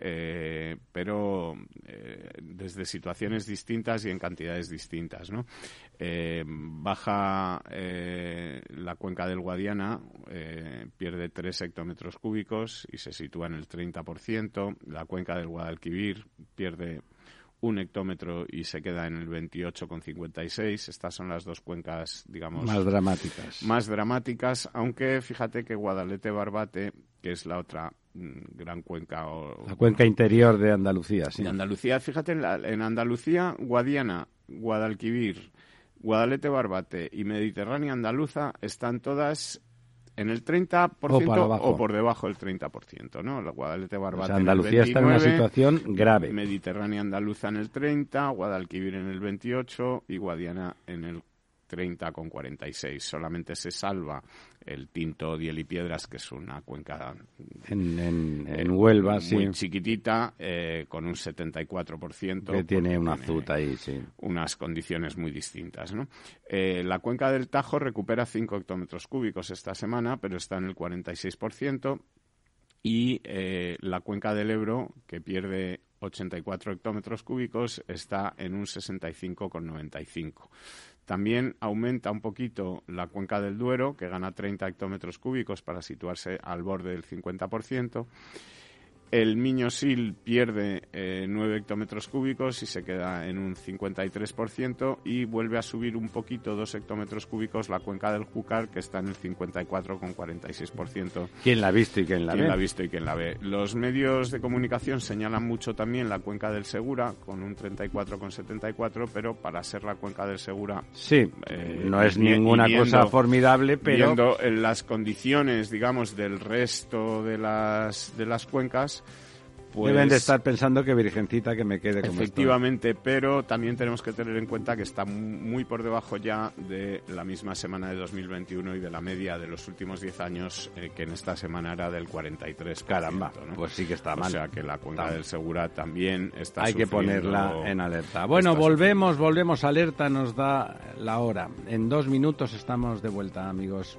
Eh, 0.00 0.76
pero 0.92 1.56
eh, 1.84 2.30
desde 2.40 2.84
situaciones 2.84 3.46
distintas 3.46 4.04
y 4.04 4.10
en 4.10 4.18
cantidades 4.18 4.68
distintas. 4.68 5.30
¿no? 5.30 5.44
Eh, 5.98 6.44
baja 6.46 7.60
la 7.68 8.94
cuenca 8.96 9.26
del 9.26 9.40
Guadiana, 9.40 10.00
pierde 10.96 11.28
3 11.28 11.62
hectómetros 11.62 12.18
cúbicos 12.18 12.86
y 12.90 12.98
se 12.98 13.12
sitúa 13.12 13.46
en 13.46 13.54
el 13.54 13.68
30%. 13.68 14.76
La 14.86 15.04
cuenca 15.04 15.36
del 15.36 15.48
Guadalquivir 15.48 16.26
pierde 16.54 17.00
un 17.60 17.78
hectómetro 17.78 18.46
y 18.48 18.64
se 18.64 18.80
queda 18.80 19.06
en 19.06 19.16
el 19.16 19.28
28,56. 19.28 20.88
Estas 20.88 21.14
son 21.14 21.28
las 21.28 21.44
dos 21.44 21.60
cuencas, 21.60 22.24
digamos... 22.28 22.64
Más 22.64 22.84
dramáticas. 22.84 23.62
Más 23.64 23.86
dramáticas, 23.86 24.68
aunque 24.72 25.20
fíjate 25.20 25.64
que 25.64 25.74
Guadalete-Barbate, 25.74 26.92
que 27.20 27.32
es 27.32 27.46
la 27.46 27.58
otra 27.58 27.92
gran 28.14 28.82
cuenca... 28.82 29.26
O, 29.28 29.66
la 29.66 29.76
cuenca 29.76 30.04
interior 30.04 30.58
de 30.58 30.72
Andalucía, 30.72 31.30
sí. 31.30 31.42
De 31.42 31.48
Andalucía, 31.48 32.00
fíjate, 32.00 32.32
en, 32.32 32.44
en 32.44 32.82
Andalucía, 32.82 33.54
Guadiana, 33.58 34.28
Guadalquivir, 34.48 35.50
Guadalete-Barbate 36.00 37.10
y 37.12 37.24
Mediterránea 37.24 37.92
Andaluza 37.92 38.52
están 38.60 39.00
todas 39.00 39.60
en 40.18 40.30
el 40.30 40.44
30% 40.44 41.58
o, 41.60 41.76
por 41.76 41.92
debajo 41.92 42.26
del 42.26 42.36
30%, 42.36 43.22
¿no? 43.22 43.40
La 43.40 43.52
Guadalete 43.52 43.96
Barbate 43.96 44.32
Andalucía 44.32 44.82
está 44.82 44.98
en 44.98 45.04
una 45.04 45.20
situación 45.20 45.80
grave. 45.86 46.32
Mediterránea 46.32 47.00
Andaluza 47.00 47.48
en 47.48 47.56
el 47.56 47.70
30, 47.70 48.28
Guadalquivir 48.30 48.96
en 48.96 49.06
el 49.06 49.20
28 49.20 50.04
y 50.08 50.16
Guadiana 50.16 50.74
en 50.88 51.04
el 51.04 51.22
30 51.68 52.10
con 52.10 52.28
46. 52.28 53.02
Solamente 53.02 53.54
se 53.54 53.70
salva 53.70 54.20
el 54.64 54.88
Tinto, 54.88 55.36
Diel 55.36 55.58
y 55.60 55.64
Piedras, 55.64 56.06
que 56.06 56.16
es 56.16 56.32
una 56.32 56.60
cuenca 56.62 57.14
en, 57.68 58.46
en, 58.48 58.70
Huelva, 58.70 59.18
muy 59.32 59.50
chiquitita, 59.50 60.34
eh, 60.38 60.86
con 60.88 61.06
un 61.06 61.14
74%. 61.14 62.52
Que 62.52 62.64
tiene 62.64 62.98
una 62.98 63.14
azuta 63.14 63.54
ahí, 63.54 63.76
sí. 63.76 64.00
Unas 64.18 64.56
condiciones 64.56 65.16
muy 65.16 65.30
distintas, 65.30 65.94
¿no? 65.94 66.08
Eh, 66.48 66.82
la 66.84 66.98
cuenca 66.98 67.30
del 67.30 67.48
Tajo 67.48 67.78
recupera 67.78 68.26
5 68.26 68.56
hectómetros 68.56 69.06
cúbicos 69.06 69.50
esta 69.50 69.74
semana, 69.74 70.16
pero 70.16 70.36
está 70.36 70.56
en 70.56 70.64
el 70.64 70.74
46%. 70.74 72.00
Y 72.82 73.20
eh, 73.24 73.76
la 73.80 74.00
cuenca 74.00 74.34
del 74.34 74.50
Ebro, 74.50 74.94
que 75.06 75.20
pierde 75.20 75.80
84 76.00 76.72
hectómetros 76.72 77.22
cúbicos, 77.22 77.82
está 77.88 78.34
en 78.38 78.54
un 78.54 78.64
65,95. 78.64 80.48
También 81.08 81.56
aumenta 81.60 82.10
un 82.10 82.20
poquito 82.20 82.84
la 82.86 83.06
cuenca 83.06 83.40
del 83.40 83.56
Duero, 83.56 83.96
que 83.96 84.10
gana 84.10 84.32
30 84.32 84.68
hectómetros 84.68 85.18
cúbicos 85.18 85.62
para 85.62 85.80
situarse 85.80 86.38
al 86.42 86.62
borde 86.62 86.90
del 86.90 87.02
50%. 87.02 88.04
El 89.10 89.36
Miño-Sil 89.36 90.14
pierde 90.22 90.82
eh, 90.92 91.26
9 91.28 91.56
hectómetros 91.56 92.06
cúbicos 92.08 92.62
y 92.62 92.66
se 92.66 92.84
queda 92.84 93.26
en 93.26 93.38
un 93.38 93.56
53% 93.56 94.98
y 95.04 95.24
vuelve 95.24 95.56
a 95.58 95.62
subir 95.62 95.96
un 95.96 96.10
poquito, 96.10 96.54
2 96.54 96.74
hectómetros 96.74 97.26
cúbicos, 97.26 97.70
la 97.70 97.80
cuenca 97.80 98.12
del 98.12 98.24
Júcar, 98.24 98.68
que 98.68 98.80
está 98.80 98.98
en 98.98 99.08
el 99.08 99.16
54,46%. 99.16 101.28
¿Quién 101.42 101.62
la 101.62 101.68
ha 101.68 101.70
visto 101.70 102.00
y 102.00 102.04
quién 102.04 102.26
la 102.26 102.32
¿Quién 102.32 102.44
ve? 102.44 102.48
la 102.48 102.54
ha 102.54 102.58
visto 102.58 102.82
y 102.82 102.90
quién 102.90 103.06
la 103.06 103.14
ve? 103.14 103.38
Los 103.40 103.74
medios 103.74 104.30
de 104.30 104.40
comunicación 104.40 105.00
señalan 105.00 105.46
mucho 105.46 105.74
también 105.74 106.10
la 106.10 106.18
cuenca 106.18 106.52
del 106.52 106.66
Segura, 106.66 107.14
con 107.24 107.42
un 107.42 107.56
34,74%, 107.56 109.08
pero 109.12 109.34
para 109.34 109.62
ser 109.62 109.84
la 109.84 109.94
cuenca 109.94 110.26
del 110.26 110.38
Segura... 110.38 110.84
Sí, 110.92 111.30
eh, 111.46 111.82
no 111.84 112.02
es 112.02 112.18
ninguna 112.18 112.66
cosa 112.76 113.06
formidable, 113.06 113.78
pero... 113.78 114.14
Viendo 114.14 114.36
las 114.50 114.82
condiciones, 114.82 115.70
digamos, 115.70 116.14
del 116.14 116.40
resto 116.40 117.22
de 117.22 117.38
las, 117.38 118.12
de 118.18 118.26
las 118.26 118.44
cuencas, 118.46 118.97
pues, 119.72 119.92
Deben 119.92 120.08
de 120.08 120.16
estar 120.16 120.42
pensando 120.42 120.82
que 120.82 120.94
Virgencita 120.94 121.54
que 121.54 121.64
me 121.64 121.78
quede 121.78 122.00
como 122.00 122.14
Efectivamente, 122.14 122.94
pero 122.94 123.44
también 123.44 123.76
tenemos 123.76 124.02
que 124.02 124.12
tener 124.12 124.36
en 124.36 124.46
cuenta 124.46 124.76
que 124.76 124.82
está 124.82 125.04
muy 125.04 125.64
por 125.64 125.82
debajo 125.82 126.16
ya 126.16 126.52
de 126.56 127.02
la 127.08 127.22
misma 127.24 127.54
semana 127.54 127.90
de 127.90 127.96
2021 127.96 128.76
y 128.76 128.80
de 128.80 128.90
la 128.90 129.00
media 129.00 129.38
de 129.38 129.46
los 129.46 129.68
últimos 129.68 130.00
10 130.00 130.20
años, 130.20 130.70
eh, 130.74 130.90
que 130.94 131.02
en 131.02 131.12
esta 131.12 131.36
semana 131.36 131.74
era 131.74 131.90
del 131.90 132.08
43%. 132.08 132.84
Caramba, 132.86 133.30
pues 133.54 133.72
sí 133.72 133.84
que 133.84 133.94
está 133.94 134.16
mal. 134.16 134.28
O 134.28 134.30
sea 134.30 134.48
que 134.48 134.62
la 134.62 134.78
cuenca 134.78 135.12
del 135.12 135.24
Segura 135.24 135.68
también 135.68 136.32
está 136.36 136.64
Hay 136.64 136.74
que 136.74 136.86
ponerla 136.86 137.62
en 137.64 137.80
alerta. 137.80 138.24
Bueno, 138.24 138.56
volvemos, 138.56 139.18
volvemos 139.18 139.64
alerta, 139.64 140.08
nos 140.08 140.34
da 140.34 140.80
la 140.98 141.18
hora. 141.18 141.48
En 141.66 141.88
dos 141.88 142.08
minutos 142.08 142.54
estamos 142.54 143.02
de 143.02 143.10
vuelta, 143.10 143.48
amigos. 143.48 143.98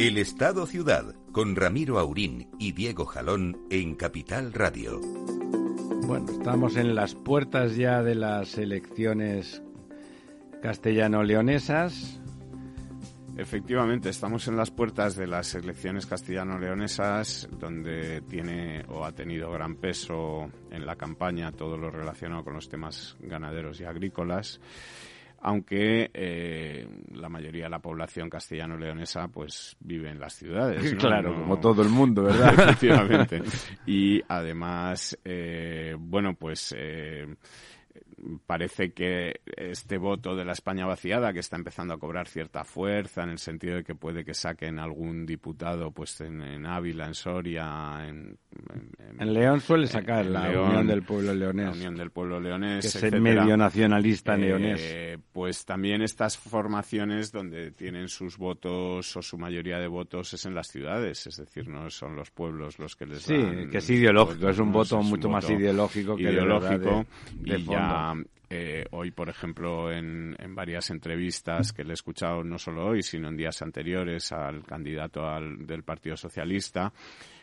El 0.00 0.16
Estado 0.16 0.64
Ciudad 0.64 1.14
con 1.30 1.56
Ramiro 1.56 1.98
Aurín 1.98 2.48
y 2.58 2.72
Diego 2.72 3.04
Jalón 3.04 3.66
en 3.68 3.94
Capital 3.96 4.54
Radio. 4.54 4.98
Bueno, 6.06 6.24
estamos 6.32 6.76
en 6.76 6.94
las 6.94 7.14
puertas 7.14 7.76
ya 7.76 8.02
de 8.02 8.14
las 8.14 8.56
elecciones 8.56 9.62
castellano-leonesas. 10.62 12.18
Efectivamente, 13.36 14.08
estamos 14.08 14.48
en 14.48 14.56
las 14.56 14.70
puertas 14.70 15.16
de 15.16 15.26
las 15.26 15.54
elecciones 15.54 16.06
castellano-leonesas, 16.06 17.50
donde 17.58 18.22
tiene 18.22 18.86
o 18.88 19.04
ha 19.04 19.12
tenido 19.12 19.52
gran 19.52 19.74
peso 19.74 20.50
en 20.70 20.86
la 20.86 20.96
campaña 20.96 21.52
todo 21.52 21.76
lo 21.76 21.90
relacionado 21.90 22.42
con 22.42 22.54
los 22.54 22.70
temas 22.70 23.18
ganaderos 23.20 23.78
y 23.82 23.84
agrícolas 23.84 24.62
aunque 25.40 26.10
eh, 26.12 26.86
la 27.14 27.28
mayoría 27.28 27.64
de 27.64 27.70
la 27.70 27.78
población 27.78 28.28
castellano-leonesa 28.28 29.28
pues 29.28 29.76
vive 29.80 30.10
en 30.10 30.20
las 30.20 30.34
ciudades. 30.34 30.94
Claro, 31.00 31.34
como 31.34 31.58
todo 31.58 31.82
el 31.82 31.88
mundo, 31.88 32.24
¿verdad? 32.24 32.52
Efectivamente. 32.58 33.42
Y 33.86 34.20
además, 34.28 35.18
eh, 35.24 35.96
bueno, 35.98 36.34
pues 36.34 36.74
eh, 36.76 37.26
parece 38.46 38.92
que 38.92 39.40
este 39.56 39.98
voto 39.98 40.36
de 40.36 40.44
la 40.44 40.52
España 40.52 40.86
vaciada, 40.86 41.32
que 41.32 41.40
está 41.40 41.56
empezando 41.56 41.94
a 41.94 41.98
cobrar 41.98 42.28
cierta 42.28 42.64
fuerza 42.64 43.22
en 43.22 43.30
el 43.30 43.38
sentido 43.38 43.76
de 43.76 43.84
que 43.84 43.94
puede 43.94 44.24
que 44.24 44.34
saquen 44.34 44.78
algún 44.78 45.26
diputado 45.26 45.90
pues 45.90 46.20
en, 46.20 46.66
Ávila, 46.66 47.06
en 47.06 47.14
Soria, 47.14 48.06
en, 48.06 48.38
en, 49.18 49.32
León 49.32 49.60
suele 49.60 49.86
sacar 49.86 50.26
la 50.26 50.48
Unión 50.48 50.86
del 50.86 51.02
Pueblo 51.02 51.34
Leonés. 51.34 51.66
La 51.66 51.72
Unión 51.72 51.96
del 51.96 52.10
Pueblo 52.10 52.40
Leonés, 52.40 52.80
que 52.80 52.88
es 52.88 53.02
el 53.12 53.20
medio 53.20 53.56
nacionalista 53.56 54.34
eh, 54.34 54.38
leonés. 54.38 55.18
Pues 55.32 55.64
también 55.64 56.02
estas 56.02 56.36
formaciones 56.36 57.30
donde 57.30 57.70
tienen 57.70 58.08
sus 58.08 58.36
votos 58.36 59.16
o 59.16 59.22
su 59.22 59.38
mayoría 59.38 59.78
de 59.78 59.86
votos 59.86 60.32
es 60.34 60.46
en 60.46 60.54
las 60.54 60.68
ciudades, 60.68 61.26
es 61.26 61.36
decir, 61.36 61.68
no 61.68 61.88
son 61.90 62.16
los 62.16 62.30
pueblos 62.30 62.78
los 62.78 62.96
que 62.96 63.06
les 63.06 63.22
sí, 63.22 63.34
que 63.70 63.78
es 63.78 63.90
ideológico, 63.90 64.48
es 64.48 64.58
un 64.58 64.72
voto 64.72 65.00
mucho 65.02 65.28
más 65.28 65.48
ideológico 65.48 66.16
que 66.16 66.22
ideológico 66.22 67.06
de, 67.34 67.58
y 67.58 67.64
ya 67.64 68.14
eh, 68.52 68.84
hoy, 68.90 69.12
por 69.12 69.28
ejemplo, 69.28 69.92
en, 69.92 70.34
en, 70.40 70.56
varias 70.56 70.90
entrevistas 70.90 71.72
que 71.72 71.84
le 71.84 71.90
he 71.90 71.94
escuchado 71.94 72.42
no 72.42 72.58
solo 72.58 72.86
hoy, 72.86 73.00
sino 73.04 73.28
en 73.28 73.36
días 73.36 73.62
anteriores 73.62 74.32
al 74.32 74.64
candidato 74.64 75.24
al, 75.24 75.64
del 75.64 75.84
Partido 75.84 76.16
Socialista, 76.16 76.92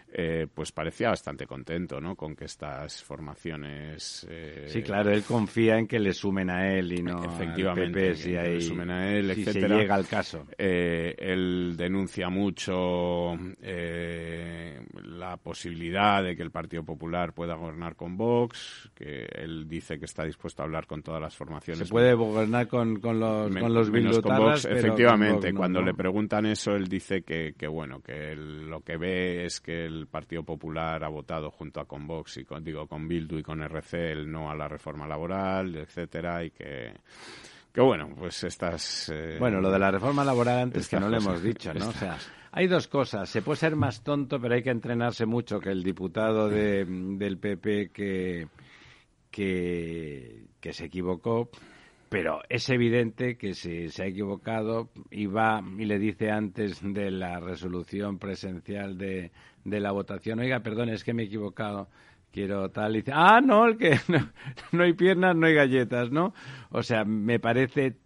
eh, 0.10 0.48
pues 0.54 0.72
parecía 0.72 1.10
bastante 1.10 1.46
contento, 1.46 2.00
¿no? 2.00 2.16
Con 2.16 2.36
que 2.36 2.46
estas 2.46 3.04
formaciones... 3.04 4.26
Eh, 4.30 4.66
sí, 4.68 4.82
claro, 4.82 5.12
él 5.12 5.24
confía 5.24 5.78
en 5.78 5.86
que 5.86 6.00
le 6.00 6.14
sumen 6.14 6.50
a 6.50 6.72
él 6.74 6.94
y 6.94 7.04
no 7.04 7.24
efectivamente, 7.26 8.16
si 8.16 8.32
le 8.32 8.62
sumen 8.62 8.90
a 8.90 9.12
él, 9.12 9.34
si 9.36 9.42
etcétera. 9.42 9.76
se 9.76 9.82
llega 9.82 9.96
al 9.96 10.08
caso. 10.08 10.46
Eh, 10.58 11.14
él 11.18 11.76
denuncia 11.78 12.30
mucho 12.30 13.38
la 15.04 15.38
posibilidad 15.38 16.24
de 16.24 16.36
que 16.36 16.44
el 16.44 16.52
Partido 16.52 16.84
Popular 16.84 17.34
pueda 17.34 17.56
gobernar 17.56 17.96
con 17.96 18.16
Vox, 18.16 18.90
que 18.96 19.28
él 19.34 19.68
dice 19.68 20.00
que 20.00 20.06
está 20.06 20.24
dispuesto 20.24 20.62
a 20.62 20.66
hablar 20.66 20.88
con 20.88 21.04
todas 21.04 21.22
las 21.22 21.36
formaciones. 21.36 21.88
Se 21.88 21.92
puede 21.92 22.14
gobernar 22.14 22.68
con, 22.68 23.00
con 23.02 23.20
los, 23.20 23.54
con 23.54 23.74
los 23.74 23.92
menos 23.92 24.20
con 24.22 24.38
Vox, 24.38 24.66
efectivamente. 24.66 25.54
cuando 25.54 25.82
le 25.82 25.94
preguntan 25.94 26.46
eso, 26.46 26.72
él 26.76 26.88
dice 26.88 27.24
que, 27.24 27.54
que 27.58 27.68
bueno, 27.68 28.00
que 28.02 28.36
lo 28.36 28.82
que 28.82 28.98
ve 28.98 29.46
es 29.46 29.60
que 29.60 29.86
el 29.86 29.97
Partido 30.06 30.44
Popular 30.44 31.04
ha 31.04 31.08
votado 31.08 31.50
junto 31.50 31.80
a 31.80 31.86
Convox 31.86 32.38
y 32.38 32.46
con, 32.46 32.64
digo 32.64 32.86
con 32.86 33.08
Bildu 33.08 33.40
y 33.40 33.44
con 33.44 33.64
RC 33.64 34.12
el 34.12 34.32
no 34.32 34.52
a 34.52 34.56
la 34.56 34.68
reforma 34.68 35.08
laboral, 35.08 35.76
etcétera, 35.76 36.44
y 36.44 36.52
que 36.52 36.94
que 37.74 37.82
bueno, 37.82 38.10
pues 38.18 38.44
estas 38.44 39.10
eh, 39.10 39.38
Bueno, 39.40 39.62
lo 39.62 39.72
de 39.72 39.80
la 39.80 39.92
reforma 39.92 40.24
laboral 40.24 40.60
antes 40.60 40.88
que 40.88 41.00
no 41.00 41.10
lo 41.10 41.18
hemos 41.18 41.42
dicho, 41.42 41.74
¿no? 41.74 41.90
O 41.90 41.94
sea, 41.94 42.18
hay 42.52 42.66
dos 42.68 42.88
cosas. 42.88 43.30
Se 43.30 43.42
puede 43.42 43.58
ser 43.58 43.76
más 43.76 44.04
tonto, 44.04 44.40
pero 44.40 44.56
hay 44.56 44.64
que 44.64 44.72
entrenarse 44.72 45.26
mucho 45.26 45.60
que 45.60 45.70
el 45.70 45.84
diputado 45.84 46.50
de, 46.50 46.86
del 46.86 47.38
PP 47.38 47.92
que, 47.92 48.48
que, 49.30 50.46
que 50.60 50.74
se 50.74 50.86
equivocó 50.86 51.50
pero 52.10 52.42
es 52.50 52.70
evidente 52.70 53.38
que 53.38 53.54
si 53.54 53.90
se 53.90 54.04
ha 54.04 54.08
equivocado 54.08 54.90
y 55.12 55.26
va 55.26 55.62
y 55.78 55.86
le 55.86 56.00
dice 56.00 56.32
antes 56.32 56.82
de 56.82 57.12
la 57.12 57.40
resolución 57.40 58.18
presencial 58.18 58.98
de, 58.98 59.32
de 59.66 59.80
la 59.80 59.92
votación, 59.92 60.40
oiga, 60.40 60.62
perdón, 60.62 60.90
es 60.90 61.04
que 61.04 61.14
me 61.14 61.24
he 61.24 61.26
equivocado, 61.26 61.90
quiero 62.32 62.70
tal, 62.70 62.96
y 62.96 63.00
dice, 63.00 63.12
ah, 63.14 63.42
no, 63.42 63.66
el 63.66 63.78
que 63.78 64.00
no, 64.72 64.84
hay 64.84 64.94
piernas, 64.94 65.36
no 65.36 65.48
hay 65.48 65.54
galletas, 65.54 66.12
¿no? 66.12 66.34
O 66.72 66.82
sea, 66.82 67.04
me 67.04 67.40
parece, 67.40 67.98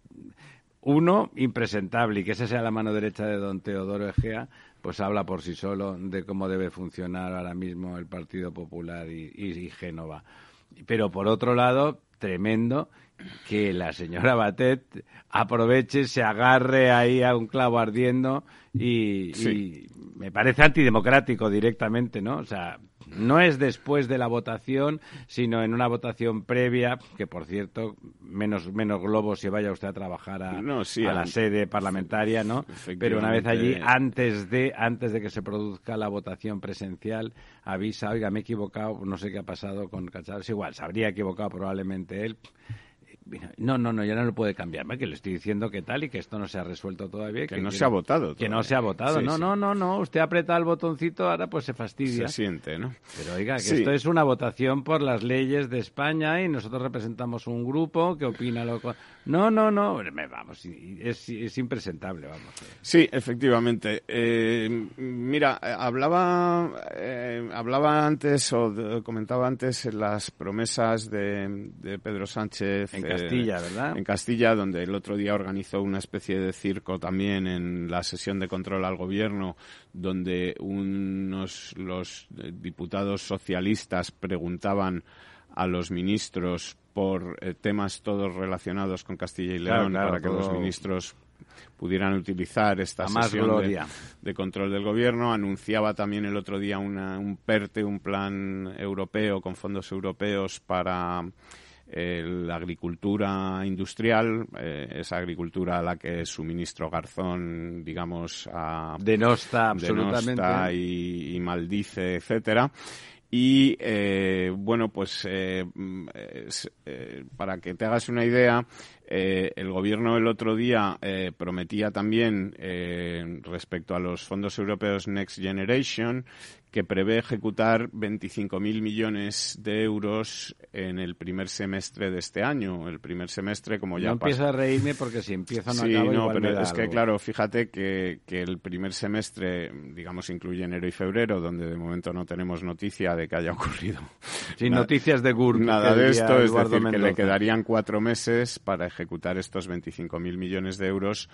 uno, 0.80 1.30
impresentable, 1.36 2.20
y 2.20 2.24
que 2.24 2.32
esa 2.32 2.48
sea 2.48 2.62
la 2.62 2.72
mano 2.72 2.92
derecha 2.92 3.24
de 3.26 3.36
don 3.36 3.60
Teodoro 3.60 4.08
Egea, 4.08 4.48
pues 4.80 4.98
habla 4.98 5.24
por 5.24 5.42
sí 5.42 5.54
solo 5.54 5.96
de 5.96 6.24
cómo 6.24 6.48
debe 6.48 6.70
funcionar 6.70 7.32
ahora 7.32 7.54
mismo 7.54 7.98
el 7.98 8.06
Partido 8.06 8.52
Popular 8.52 9.08
y, 9.08 9.30
y 9.36 9.70
Génova. 9.70 10.24
Pero 10.86 11.10
por 11.10 11.28
otro 11.28 11.54
lado, 11.54 12.00
tremendo 12.22 12.88
que 13.48 13.72
la 13.72 13.92
señora 13.92 14.36
Batet 14.36 15.04
aproveche, 15.28 16.04
se 16.04 16.22
agarre 16.22 16.92
ahí 16.92 17.24
a 17.24 17.34
un 17.34 17.48
clavo 17.48 17.80
ardiendo 17.80 18.44
y, 18.72 19.32
me 20.14 20.30
parece 20.30 20.62
antidemocrático 20.62 21.50
directamente, 21.50 22.22
¿no? 22.22 22.36
O 22.36 22.44
sea, 22.44 22.78
no 23.16 23.40
es 23.40 23.58
después 23.58 24.08
de 24.08 24.18
la 24.18 24.26
votación, 24.26 25.00
sino 25.26 25.62
en 25.62 25.74
una 25.74 25.86
votación 25.86 26.42
previa, 26.44 26.98
que 27.16 27.26
por 27.26 27.44
cierto, 27.44 27.96
menos, 28.20 28.72
menos 28.72 29.00
globos 29.00 29.40
si 29.40 29.48
vaya 29.48 29.72
usted 29.72 29.88
a 29.88 29.92
trabajar 29.92 30.42
a, 30.42 30.60
la 30.62 31.26
sede 31.26 31.66
parlamentaria, 31.66 32.44
¿no? 32.44 32.64
Pero 32.98 33.18
una 33.18 33.30
vez 33.30 33.46
allí, 33.46 33.76
antes 33.82 34.50
de, 34.50 34.72
antes 34.76 35.12
de 35.12 35.20
que 35.20 35.30
se 35.30 35.42
produzca 35.42 35.96
la 35.96 36.08
votación 36.08 36.60
presencial, 36.60 37.32
avisa, 37.64 38.10
oiga, 38.10 38.30
me 38.30 38.40
he 38.40 38.42
equivocado, 38.42 39.00
no 39.04 39.16
sé 39.16 39.30
qué 39.30 39.38
ha 39.38 39.44
pasado 39.44 39.88
con 39.88 40.06
Cachar, 40.06 40.42
igual, 40.48 40.74
se 40.74 40.84
habría 40.84 41.08
equivocado 41.08 41.50
probablemente 41.50 42.24
él 42.24 42.36
no, 43.56 43.78
no, 43.78 43.92
no, 43.92 44.04
ya 44.04 44.14
no 44.14 44.24
lo 44.24 44.34
puede 44.34 44.54
cambiar. 44.54 44.86
Que 44.98 45.06
le 45.06 45.14
estoy 45.14 45.34
diciendo 45.34 45.70
que 45.70 45.82
tal 45.82 46.04
y 46.04 46.08
que 46.08 46.18
esto 46.18 46.38
no 46.38 46.48
se 46.48 46.58
ha 46.58 46.64
resuelto 46.64 47.08
todavía. 47.08 47.46
Que, 47.46 47.60
no 47.60 47.70
se 47.70 47.84
ha 47.84 47.88
votado. 47.88 48.34
Que 48.34 48.48
no 48.48 48.62
se 48.62 48.74
ha 48.74 48.80
votado. 48.80 49.20
no, 49.22 49.38
no, 49.38 49.56
no, 49.56 49.74
no. 49.74 49.98
Usted 49.98 50.20
aprieta 50.20 50.56
el 50.56 50.64
botoncito, 50.64 51.30
ahora 51.30 51.46
pues 51.46 51.64
se 51.64 51.72
fastidia. 51.72 52.28
Se 52.28 52.34
siente, 52.34 52.78
¿no? 52.78 52.94
Pero 53.16 53.34
oiga, 53.34 53.56
que 53.56 53.62
esto 53.62 53.90
es 53.90 54.06
una 54.06 54.22
votación 54.22 54.82
por 54.82 55.02
las 55.02 55.22
leyes 55.22 55.70
de 55.70 55.78
España 55.78 56.42
y 56.42 56.48
nosotros 56.48 56.82
representamos 56.82 57.46
un 57.46 57.64
grupo 57.64 58.16
que 58.16 58.26
opina 58.26 58.64
lo 58.64 58.80
No, 59.26 59.50
no, 59.50 59.70
no. 59.70 60.00
Vamos, 60.30 60.66
es, 60.66 61.28
es 61.28 61.58
impresentable, 61.58 62.26
vamos. 62.26 62.52
Sí, 62.80 63.08
efectivamente. 63.10 64.02
Eh, 64.06 64.68
mira, 64.96 65.54
hablaba, 65.54 66.72
eh, 66.96 67.48
hablaba 67.52 68.06
antes 68.06 68.52
o 68.52 69.02
comentaba 69.02 69.46
antes 69.46 69.92
las 69.94 70.30
promesas 70.30 71.10
de, 71.10 71.70
de 71.80 71.98
Pedro 71.98 72.26
Sánchez. 72.26 72.94
En 72.94 73.11
Castilla, 73.12 73.60
¿verdad? 73.60 73.96
En 73.96 74.04
Castilla, 74.04 74.54
donde 74.54 74.82
el 74.82 74.94
otro 74.94 75.16
día 75.16 75.34
organizó 75.34 75.82
una 75.82 75.98
especie 75.98 76.38
de 76.38 76.52
circo 76.52 76.98
también 76.98 77.46
en 77.46 77.90
la 77.90 78.02
sesión 78.02 78.38
de 78.38 78.48
control 78.48 78.84
al 78.84 78.96
gobierno, 78.96 79.56
donde 79.92 80.54
unos 80.60 81.74
los 81.76 82.26
diputados 82.30 83.22
socialistas 83.22 84.10
preguntaban 84.10 85.04
a 85.54 85.66
los 85.66 85.90
ministros 85.90 86.76
por 86.92 87.38
eh, 87.40 87.54
temas 87.54 88.02
todos 88.02 88.34
relacionados 88.34 89.04
con 89.04 89.16
Castilla 89.16 89.54
y 89.54 89.58
León 89.58 89.92
para 89.92 90.20
que 90.20 90.28
los 90.28 90.52
ministros 90.52 91.14
pudieran 91.76 92.14
utilizar 92.14 92.80
esta 92.80 93.08
sesión 93.08 93.60
de, 94.20 94.34
control 94.34 94.70
del 94.70 94.84
gobierno. 94.84 95.32
Anunciaba 95.32 95.94
también 95.94 96.24
el 96.24 96.36
otro 96.36 96.58
día 96.58 96.78
un 96.78 97.38
PERTE, 97.44 97.84
un 97.84 98.00
plan 98.00 98.72
europeo 98.78 99.40
con 99.40 99.56
fondos 99.56 99.90
europeos 99.90 100.60
para 100.60 101.24
eh, 101.92 102.22
la 102.24 102.56
agricultura 102.56 103.60
industrial, 103.64 104.46
eh, 104.58 104.88
esa 104.96 105.18
agricultura 105.18 105.78
a 105.78 105.82
la 105.82 105.96
que 105.96 106.24
su 106.24 106.42
ministro 106.42 106.88
Garzón, 106.88 107.84
digamos, 107.84 108.48
denosta 108.98 109.70
absolutamente 109.70 110.74
y, 110.74 111.36
y 111.36 111.40
maldice, 111.40 112.16
etcétera. 112.16 112.70
Y 113.34 113.78
eh, 113.80 114.52
bueno, 114.54 114.90
pues 114.90 115.26
eh, 115.26 115.64
mm, 115.64 116.08
eh, 116.12 117.24
para 117.34 117.56
que 117.56 117.72
te 117.72 117.86
hagas 117.86 118.10
una 118.10 118.26
idea, 118.26 118.62
eh, 119.06 119.52
el 119.56 119.70
gobierno 119.70 120.16
el 120.16 120.26
otro 120.26 120.56
día 120.56 120.98
eh, 121.02 121.32
prometía 121.36 121.90
también 121.90 122.54
eh, 122.58 123.40
respecto 123.42 123.94
a 123.94 124.00
los 124.00 124.22
fondos 124.24 124.58
europeos 124.58 125.08
Next 125.08 125.38
Generation 125.40 126.24
que 126.72 126.84
prevé 126.84 127.18
ejecutar 127.18 127.90
25.000 127.90 128.80
millones 128.80 129.58
de 129.60 129.82
euros 129.82 130.56
en 130.72 130.98
el 130.98 131.16
primer 131.16 131.50
semestre 131.50 132.10
de 132.10 132.18
este 132.18 132.42
año. 132.42 132.88
El 132.88 132.98
primer 132.98 133.28
semestre, 133.28 133.78
como 133.78 133.98
ya 133.98 134.06
No 134.06 134.12
empiezo 134.14 134.46
a 134.46 134.52
reírme 134.52 134.94
porque 134.94 135.20
si 135.20 135.34
empieza 135.34 135.74
no 135.74 135.82
sí, 135.82 135.94
acaba, 135.94 136.06
no, 136.06 136.20
igual 136.30 136.40
pero 136.40 136.60
es 136.62 136.72
que 136.72 136.88
claro, 136.88 137.18
fíjate 137.18 137.68
que, 137.68 138.20
que 138.24 138.40
el 138.40 138.58
primer 138.58 138.94
semestre, 138.94 139.70
digamos, 139.92 140.30
incluye 140.30 140.64
enero 140.64 140.88
y 140.88 140.92
febrero, 140.92 141.42
donde 141.42 141.68
de 141.68 141.76
momento 141.76 142.10
no 142.14 142.24
tenemos 142.24 142.62
noticia 142.62 143.14
de 143.14 143.28
que 143.28 143.36
haya 143.36 143.52
ocurrido. 143.52 144.00
Sin 144.56 144.70
nada- 144.70 144.84
noticias 144.84 145.22
de 145.22 145.32
GURC. 145.32 145.60
Nada 145.60 145.94
de 145.94 146.08
esto, 146.08 146.38
es 146.38 146.50
Eduardo 146.50 146.76
decir, 146.76 146.90
que 146.90 146.98
le 146.98 147.14
quedarían 147.14 147.64
cuatro 147.64 148.00
meses 148.00 148.58
para 148.58 148.86
ejecutar 148.92 149.38
estos 149.38 149.68
25.000 149.68 150.36
millones 150.36 150.78
de 150.78 150.86
euros, 150.86 151.28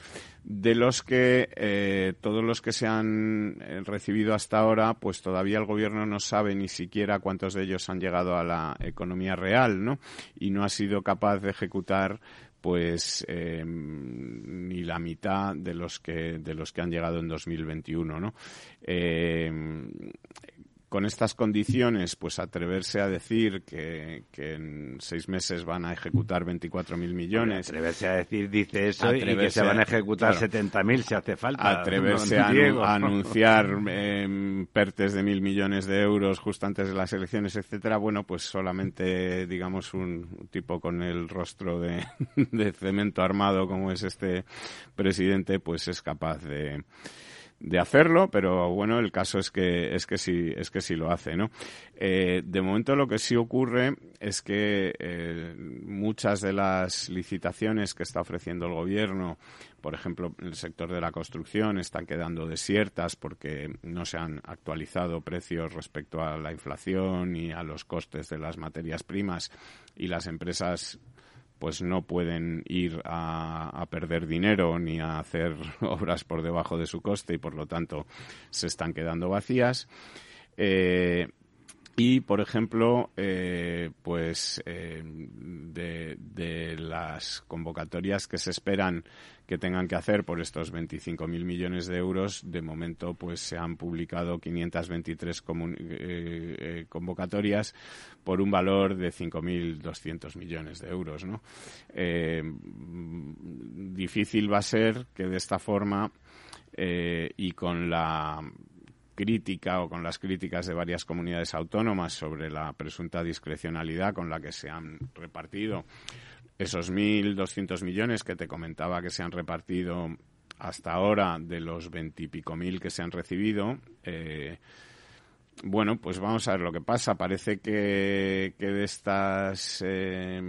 de 0.45 0.75
los 0.75 1.03
que 1.03 1.49
eh, 1.57 2.15
todos 2.21 2.43
los 2.43 2.63
que 2.63 2.73
se 2.73 2.87
han 2.87 3.59
eh, 3.61 3.83
recibido 3.85 4.35
hasta 4.35 4.59
ahora, 4.59 4.95
pues 4.95 5.21
todavía 5.23 5.59
el 5.59 5.67
gobierno 5.67 6.07
no 6.07 6.21
sabe 6.21 6.55
ni 6.55 6.69
siquiera 6.69 7.19
cuántos 7.19 7.55
de 7.55 7.65
ellos 7.65 7.89
han 7.91 8.01
llegado 8.01 8.37
a 8.37 8.45
la 8.45 8.77
economía 8.81 9.37
real, 9.37 9.85
¿no? 9.85 9.99
Y 10.39 10.51
no 10.51 10.65
ha 10.65 10.69
sido 10.69 11.03
capaz 11.03 11.39
de 11.39 11.51
ejecutar 11.51 12.21
pues 12.61 13.25
eh, 13.29 13.63
ni 13.65 14.83
la 14.83 14.99
mitad 14.99 15.55
de 15.55 15.75
los 15.75 16.01
que 16.01 16.39
de 16.39 16.55
los 16.55 16.73
que 16.73 16.81
han 16.81 16.91
llegado 16.91 17.21
en 17.21 17.29
2021 17.29 18.19
no 18.19 18.35
Eh, 18.83 19.51
con 20.89 21.05
estas 21.05 21.35
condiciones, 21.35 22.17
pues 22.17 22.39
atreverse 22.39 23.01
a 23.01 23.09
decir 23.09 23.63
que, 23.63 24.25
que 24.31 24.55
en 24.55 24.97
seis 25.01 25.29
meses 25.29 25.65
van 25.65 25.85
a 25.85 25.93
ejecutar 25.93 26.45
24.000 26.45 26.97
millones, 27.13 27.69
Atreverse 27.69 28.09
a 28.09 28.13
decir, 28.15 28.49
dice 28.49 28.89
eso, 28.89 29.15
y 29.15 29.21
que 29.21 29.51
se 29.51 29.63
van 29.63 29.81
a 29.81 29.83
ejecutar 29.83 30.37
claro. 30.37 30.69
70.000 30.69 31.03
si 31.03 31.15
hace 31.15 31.37
falta. 31.37 31.81
atreverse 31.81 32.39
a, 32.39 32.49
a 32.49 32.95
anunciar 32.95 33.79
eh, 33.89 34.67
pertes 34.73 35.13
de 35.13 35.23
mil 35.23 35.43
millones 35.43 35.87
de 35.87 36.01
euros 36.01 36.39
justo 36.39 36.67
antes 36.67 36.89
de 36.89 36.95
las 36.95 37.13
elecciones, 37.13 37.57
etcétera, 37.57 37.99
bueno, 37.99 38.25
pues 38.25 38.43
solamente, 38.43 39.47
digamos, 39.47 39.93
un 39.93 40.49
tipo 40.51 40.81
con 40.81 41.03
el 41.03 41.29
rostro 41.29 41.81
de, 41.81 42.07
de 42.37 42.73
cemento 42.73 43.23
armado 43.23 43.67
como 43.69 43.93
es 43.93 44.03
este 44.03 44.45
presidente, 44.95 45.61
pues 45.61 45.89
es 45.89 46.03
capaz 46.03 46.43
de 46.45 46.83
de 47.61 47.79
hacerlo, 47.79 48.31
pero 48.31 48.71
bueno, 48.71 49.01
el 49.01 49.11
caso 49.11 49.39
es 49.39 49.51
que 49.51 49.95
es 49.95 50.07
que 50.07 50.17
sí 50.17 50.53
es 50.57 50.71
que 50.71 50.81
sí 50.81 50.95
lo 50.95 51.11
hace, 51.11 51.37
¿no? 51.37 51.51
Eh, 51.95 52.43
de 52.45 52.63
momento 52.63 52.95
lo 52.95 53.09
que 53.09 53.19
sí 53.19 53.35
ocurre 53.35 53.97
es 54.21 54.43
que 54.43 54.95
eh, 54.99 55.55
muchas 55.57 56.41
de 56.41 56.53
las 56.53 57.09
licitaciones 57.09 57.95
que 57.95 58.05
está 58.05 58.21
ofreciendo 58.21 58.67
el 58.67 58.75
gobierno, 58.75 59.39
por 59.81 59.95
ejemplo, 59.95 60.35
en 60.39 60.49
el 60.49 60.55
sector 60.55 60.93
de 60.93 61.01
la 61.01 61.11
construcción, 61.11 61.79
están 61.79 62.07
quedando 62.07 62.47
desiertas 62.47 63.17
porque 63.17 63.75
no 63.83 64.05
se 64.05 64.19
han 64.19 64.41
actualizado 64.45 65.21
precios 65.21 65.75
respecto 65.75 66.23
a 66.23 66.39
la 66.39 66.53
inflación 66.53 67.35
y 67.35 67.51
a 67.51 67.65
los 67.65 67.85
costes 67.85 68.29
de 68.29 68.39
las 68.39 68.57
materias 68.57 69.03
primas 69.03 69.51
y 69.97 70.07
las 70.07 70.29
empresas 70.29 71.01
pues 71.59 71.83
no 71.83 72.03
pueden 72.03 72.63
ir 72.67 73.01
a, 73.05 73.87
perder 73.91 74.27
dinero 74.27 74.79
ni 74.79 75.01
a 75.01 75.19
hacer 75.19 75.57
obras 75.81 76.25
por 76.25 76.43
debajo 76.43 76.79
de 76.79 76.87
su 76.87 77.01
coste 77.01 77.35
y 77.35 77.39
por 77.39 77.55
lo 77.55 77.67
tanto 77.67 78.07
se 78.51 78.67
están 78.67 78.93
quedando 78.93 79.29
vacías. 79.29 79.89
Eh, 80.57 81.29
y, 81.99 82.21
por 82.21 82.41
ejemplo, 82.41 83.11
eh, 83.17 83.91
pues 84.03 84.63
eh, 84.65 85.03
de, 85.05 86.17
de 86.17 86.77
las 86.79 87.43
convocatorias 87.49 88.29
que 88.29 88.39
se 88.39 88.51
esperan 88.51 89.03
que 89.49 89.59
tengan 89.59 89.89
que 89.89 89.97
hacer 89.97 90.25
por 90.25 90.41
estos 90.41 90.73
25.000 90.73 91.45
millones 91.45 91.87
de 91.89 91.97
euros, 91.97 92.43
de 92.49 92.63
momento 92.63 93.15
pues 93.15 93.41
se 93.41 93.57
han 93.59 93.77
publicado 93.77 94.39
523 94.39 95.45
comun- 95.45 95.77
eh, 95.81 96.57
eh, 96.59 96.87
convocatorias 96.89 97.75
por 98.23 98.41
un 98.41 98.51
valor 98.53 98.95
de 98.95 99.11
5.200 99.11 100.37
millones 100.37 100.81
de 100.81 100.91
euros. 100.91 101.25
¿no? 101.25 101.43
Eh, 101.89 102.43
difícil 103.95 104.53
va 104.53 104.59
a 104.59 104.63
ser 104.63 105.07
que 105.15 105.25
de 105.27 105.37
esta 105.37 105.59
forma 105.59 106.13
eh, 106.77 107.31
y 107.37 107.53
con 107.53 107.91
la 107.91 108.41
crítica 109.19 109.81
o 109.81 109.89
con 109.89 110.05
las 110.05 110.21
críticas 110.21 110.67
de 110.67 110.75
varias 110.75 111.05
comunidades 111.05 111.53
autónomas 111.53 112.13
sobre 112.13 112.49
la 112.49 112.73
presunta 112.73 113.25
discrecionalidad 113.25 114.15
con 114.15 114.31
la 114.31 114.39
que 114.39 114.53
se 114.53 114.71
han 114.71 114.97
repartido 115.13 115.85
esos 116.57 116.93
1.200 116.93 117.83
millones 117.83 118.23
que 118.23 118.37
te 118.37 118.47
comentaba 118.47 119.03
que 119.03 119.11
se 119.11 119.25
han 119.25 119.33
repartido 119.33 120.07
hasta 120.61 120.93
ahora 120.93 121.37
de 121.41 121.59
los 121.59 121.91
veintipico 121.91 122.55
mil 122.55 122.79
que 122.79 122.91
se 122.91 123.03
han 123.03 123.11
recibido. 123.11 123.79
eh, 124.05 124.59
bueno, 125.65 125.97
pues 125.97 126.21
vamos 126.21 126.47
a 126.47 126.53
ver 126.53 126.61
lo 126.61 126.71
que 126.71 126.81
pasa. 126.81 127.17
Parece 127.17 127.59
que, 127.59 128.55
que 128.57 128.67
de 128.69 128.85
estas 128.85 129.83
eh, 129.85 130.41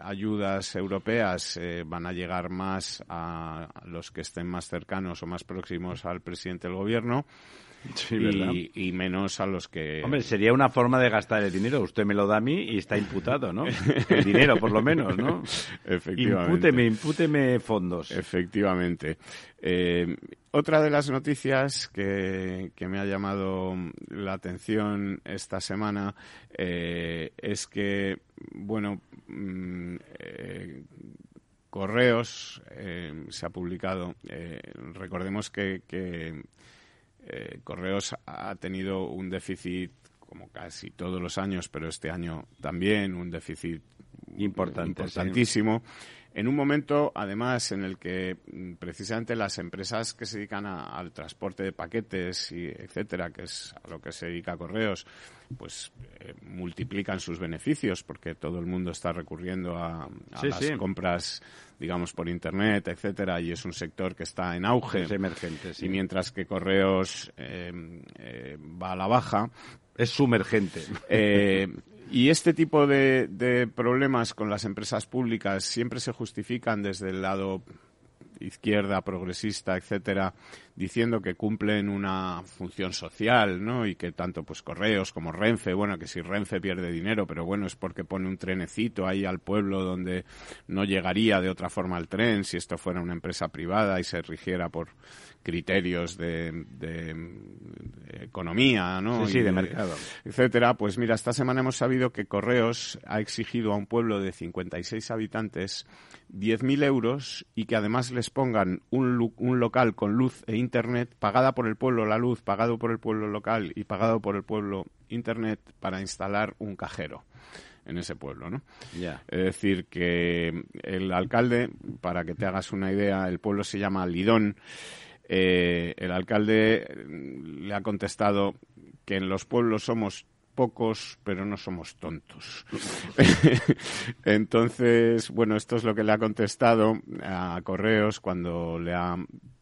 ayudas 0.00 0.74
europeas 0.74 1.58
eh, 1.58 1.84
van 1.84 2.06
a 2.06 2.12
llegar 2.12 2.48
más 2.48 3.04
a 3.10 3.68
los 3.84 4.10
que 4.10 4.22
estén 4.22 4.46
más 4.46 4.66
cercanos 4.66 5.22
o 5.22 5.26
más 5.26 5.44
próximos 5.44 6.06
al 6.06 6.22
presidente 6.22 6.68
del 6.68 6.78
gobierno 6.78 7.26
Y, 8.10 8.88
y 8.88 8.92
menos 8.92 9.40
a 9.40 9.46
los 9.46 9.68
que... 9.68 10.02
Hombre, 10.04 10.22
sería 10.22 10.52
una 10.52 10.68
forma 10.68 10.98
de 11.00 11.08
gastar 11.08 11.42
el 11.42 11.52
dinero. 11.52 11.80
Usted 11.80 12.04
me 12.04 12.14
lo 12.14 12.26
da 12.26 12.36
a 12.36 12.40
mí 12.40 12.62
y 12.62 12.78
está 12.78 12.96
imputado, 12.98 13.52
¿no? 13.52 13.64
El 14.08 14.24
dinero, 14.24 14.56
por 14.56 14.70
lo 14.70 14.82
menos, 14.82 15.16
¿no? 15.16 15.42
Efectivamente. 15.84 16.52
Impúteme, 16.52 16.86
impúteme 16.86 17.60
fondos. 17.60 18.10
Efectivamente. 18.10 19.18
Eh, 19.62 20.16
otra 20.52 20.80
de 20.82 20.90
las 20.90 21.10
noticias 21.10 21.88
que, 21.88 22.72
que 22.74 22.88
me 22.88 22.98
ha 22.98 23.04
llamado 23.04 23.74
la 24.08 24.32
atención 24.32 25.20
esta 25.24 25.60
semana 25.60 26.14
eh, 26.56 27.32
es 27.36 27.66
que, 27.66 28.18
bueno, 28.52 29.00
mm, 29.28 29.96
eh, 30.18 30.82
Correos 31.68 32.60
se 33.28 33.46
ha 33.46 33.50
publicado. 33.50 34.16
recordemos 34.94 35.50
que, 35.50 35.82
que, 35.86 36.42
eh, 37.26 37.60
Correos 37.64 38.14
ha 38.26 38.54
tenido 38.56 39.04
un 39.04 39.30
déficit 39.30 39.92
como 40.18 40.48
casi 40.50 40.90
todos 40.90 41.20
los 41.20 41.38
años, 41.38 41.68
pero 41.68 41.88
este 41.88 42.10
año 42.10 42.46
también 42.60 43.14
un 43.14 43.30
déficit 43.30 43.82
Importante, 44.36 45.02
importantísimo. 45.02 45.82
En 46.32 46.46
un 46.46 46.54
momento, 46.54 47.10
además, 47.14 47.72
en 47.72 47.82
el 47.82 47.98
que 47.98 48.36
mm, 48.52 48.74
precisamente 48.74 49.34
las 49.34 49.58
empresas 49.58 50.14
que 50.14 50.26
se 50.26 50.38
dedican 50.38 50.64
a- 50.66 50.84
al 50.86 51.12
transporte 51.12 51.62
de 51.64 51.72
paquetes 51.72 52.52
y 52.52 52.66
etcétera, 52.66 53.30
que 53.30 53.42
es 53.42 53.74
a 53.82 53.88
lo 53.88 54.00
que 54.00 54.12
se 54.12 54.26
dedica 54.26 54.56
Correos, 54.56 55.06
pues 55.58 55.92
eh, 56.20 56.34
multiplican 56.42 57.18
sus 57.18 57.38
beneficios 57.40 58.04
porque 58.04 58.36
todo 58.36 58.60
el 58.60 58.66
mundo 58.66 58.92
está 58.92 59.12
recurriendo 59.12 59.76
a, 59.76 60.04
a 60.04 60.40
Sí, 60.40 60.48
las 60.48 60.64
sí. 60.64 60.76
compras, 60.76 61.42
digamos, 61.80 62.12
por 62.12 62.28
internet, 62.28 62.86
etcétera, 62.88 63.40
y 63.40 63.50
es 63.50 63.64
un 63.64 63.72
sector 63.72 64.14
que 64.14 64.22
está 64.22 64.54
en 64.54 64.64
auge. 64.64 65.02
Es 65.02 65.10
emergente, 65.10 65.74
sí. 65.74 65.86
Y 65.86 65.88
mientras 65.88 66.30
que 66.30 66.46
Correos 66.46 67.32
eh, 67.36 67.72
eh, 68.18 68.56
va 68.80 68.92
a 68.92 68.96
la 68.96 69.08
baja, 69.08 69.50
Es 70.00 70.10
sumergente. 70.10 70.82
eh, 71.08 71.68
y 72.10 72.30
este 72.30 72.54
tipo 72.54 72.86
de, 72.86 73.28
de 73.28 73.66
problemas 73.66 74.34
con 74.34 74.50
las 74.50 74.64
empresas 74.64 75.06
públicas 75.06 75.62
siempre 75.64 76.00
se 76.00 76.12
justifican 76.12 76.82
desde 76.82 77.10
el 77.10 77.22
lado 77.22 77.62
izquierda, 78.40 79.02
progresista, 79.02 79.76
etcétera, 79.76 80.32
diciendo 80.80 81.20
que 81.20 81.34
cumplen 81.34 81.90
una 81.90 82.42
función 82.42 82.94
social, 82.94 83.62
¿no? 83.62 83.86
Y 83.86 83.96
que 83.96 84.12
tanto 84.12 84.44
pues 84.44 84.62
Correos 84.62 85.12
como 85.12 85.30
Renfe, 85.30 85.74
bueno, 85.74 85.98
que 85.98 86.06
si 86.06 86.22
Renfe 86.22 86.58
pierde 86.58 86.90
dinero, 86.90 87.26
pero 87.26 87.44
bueno, 87.44 87.66
es 87.66 87.76
porque 87.76 88.02
pone 88.02 88.26
un 88.26 88.38
trenecito 88.38 89.06
ahí 89.06 89.26
al 89.26 89.40
pueblo 89.40 89.84
donde 89.84 90.24
no 90.68 90.84
llegaría 90.84 91.42
de 91.42 91.50
otra 91.50 91.68
forma 91.68 91.98
el 91.98 92.08
tren 92.08 92.44
si 92.44 92.56
esto 92.56 92.78
fuera 92.78 93.02
una 93.02 93.12
empresa 93.12 93.48
privada 93.48 94.00
y 94.00 94.04
se 94.04 94.22
rigiera 94.22 94.70
por 94.70 94.88
criterios 95.42 96.16
de, 96.16 96.64
economía, 98.22 99.00
¿no? 99.00 99.26
Sí, 99.26 99.40
de, 99.40 99.52
mercado. 99.52 99.94
Etcétera. 100.24 100.74
Pues 100.74 100.96
mira, 100.98 101.14
esta 101.14 101.32
semana 101.32 101.60
hemos 101.60 101.76
sabido 101.76 102.10
que 102.10 102.26
Correos 102.26 102.98
ha 103.06 103.20
exigido 103.20 103.72
a 103.72 103.76
un 103.76 103.86
pueblo 103.86 104.20
de 104.20 104.32
56 104.32 105.10
habitantes 105.10 105.86
10.000 106.32 106.84
euros 106.84 107.46
y 107.54 107.64
que 107.64 107.76
además 107.76 108.10
les 108.12 108.30
pongan 108.30 108.82
un, 108.90 109.32
un 109.36 109.60
local 109.60 109.94
con 109.94 110.12
luz 110.12 110.42
e 110.46 110.56
internet, 110.56 110.69
pagada 111.18 111.54
por 111.54 111.66
el 111.66 111.76
pueblo 111.76 112.06
la 112.06 112.18
luz, 112.18 112.42
pagado 112.42 112.78
por 112.78 112.90
el 112.90 112.98
pueblo 112.98 113.28
local 113.28 113.72
y 113.74 113.84
pagado 113.84 114.20
por 114.20 114.36
el 114.36 114.42
pueblo 114.42 114.86
internet 115.08 115.60
para 115.80 116.00
instalar 116.00 116.54
un 116.58 116.76
cajero 116.76 117.24
en 117.86 117.98
ese 117.98 118.14
pueblo, 118.14 118.50
¿no? 118.50 118.62
Es 119.28 119.44
decir, 119.44 119.86
que 119.86 120.64
el 120.82 121.12
alcalde, 121.12 121.70
para 122.00 122.24
que 122.24 122.34
te 122.34 122.46
hagas 122.46 122.72
una 122.72 122.92
idea, 122.92 123.28
el 123.28 123.40
pueblo 123.40 123.64
se 123.64 123.78
llama 123.78 124.06
Lidón 124.06 124.56
eh, 125.32 125.94
el 125.96 126.10
alcalde 126.10 126.84
mm, 127.06 127.66
le 127.68 127.74
ha 127.74 127.82
contestado 127.82 128.56
que 129.04 129.14
en 129.16 129.28
los 129.28 129.44
pueblos 129.44 129.84
somos 129.84 130.26
pocos, 130.56 131.20
pero 131.22 131.46
no 131.46 131.56
somos 131.56 131.94
tontos. 131.94 132.66
Entonces, 134.24 135.30
bueno, 135.30 135.54
esto 135.54 135.76
es 135.76 135.84
lo 135.84 135.94
que 135.94 136.02
le 136.02 136.10
ha 136.10 136.18
contestado 136.18 136.94
a 137.22 137.60
Correos 137.62 138.18
cuando 138.18 138.80
le 138.80 138.92
ha 138.92 139.16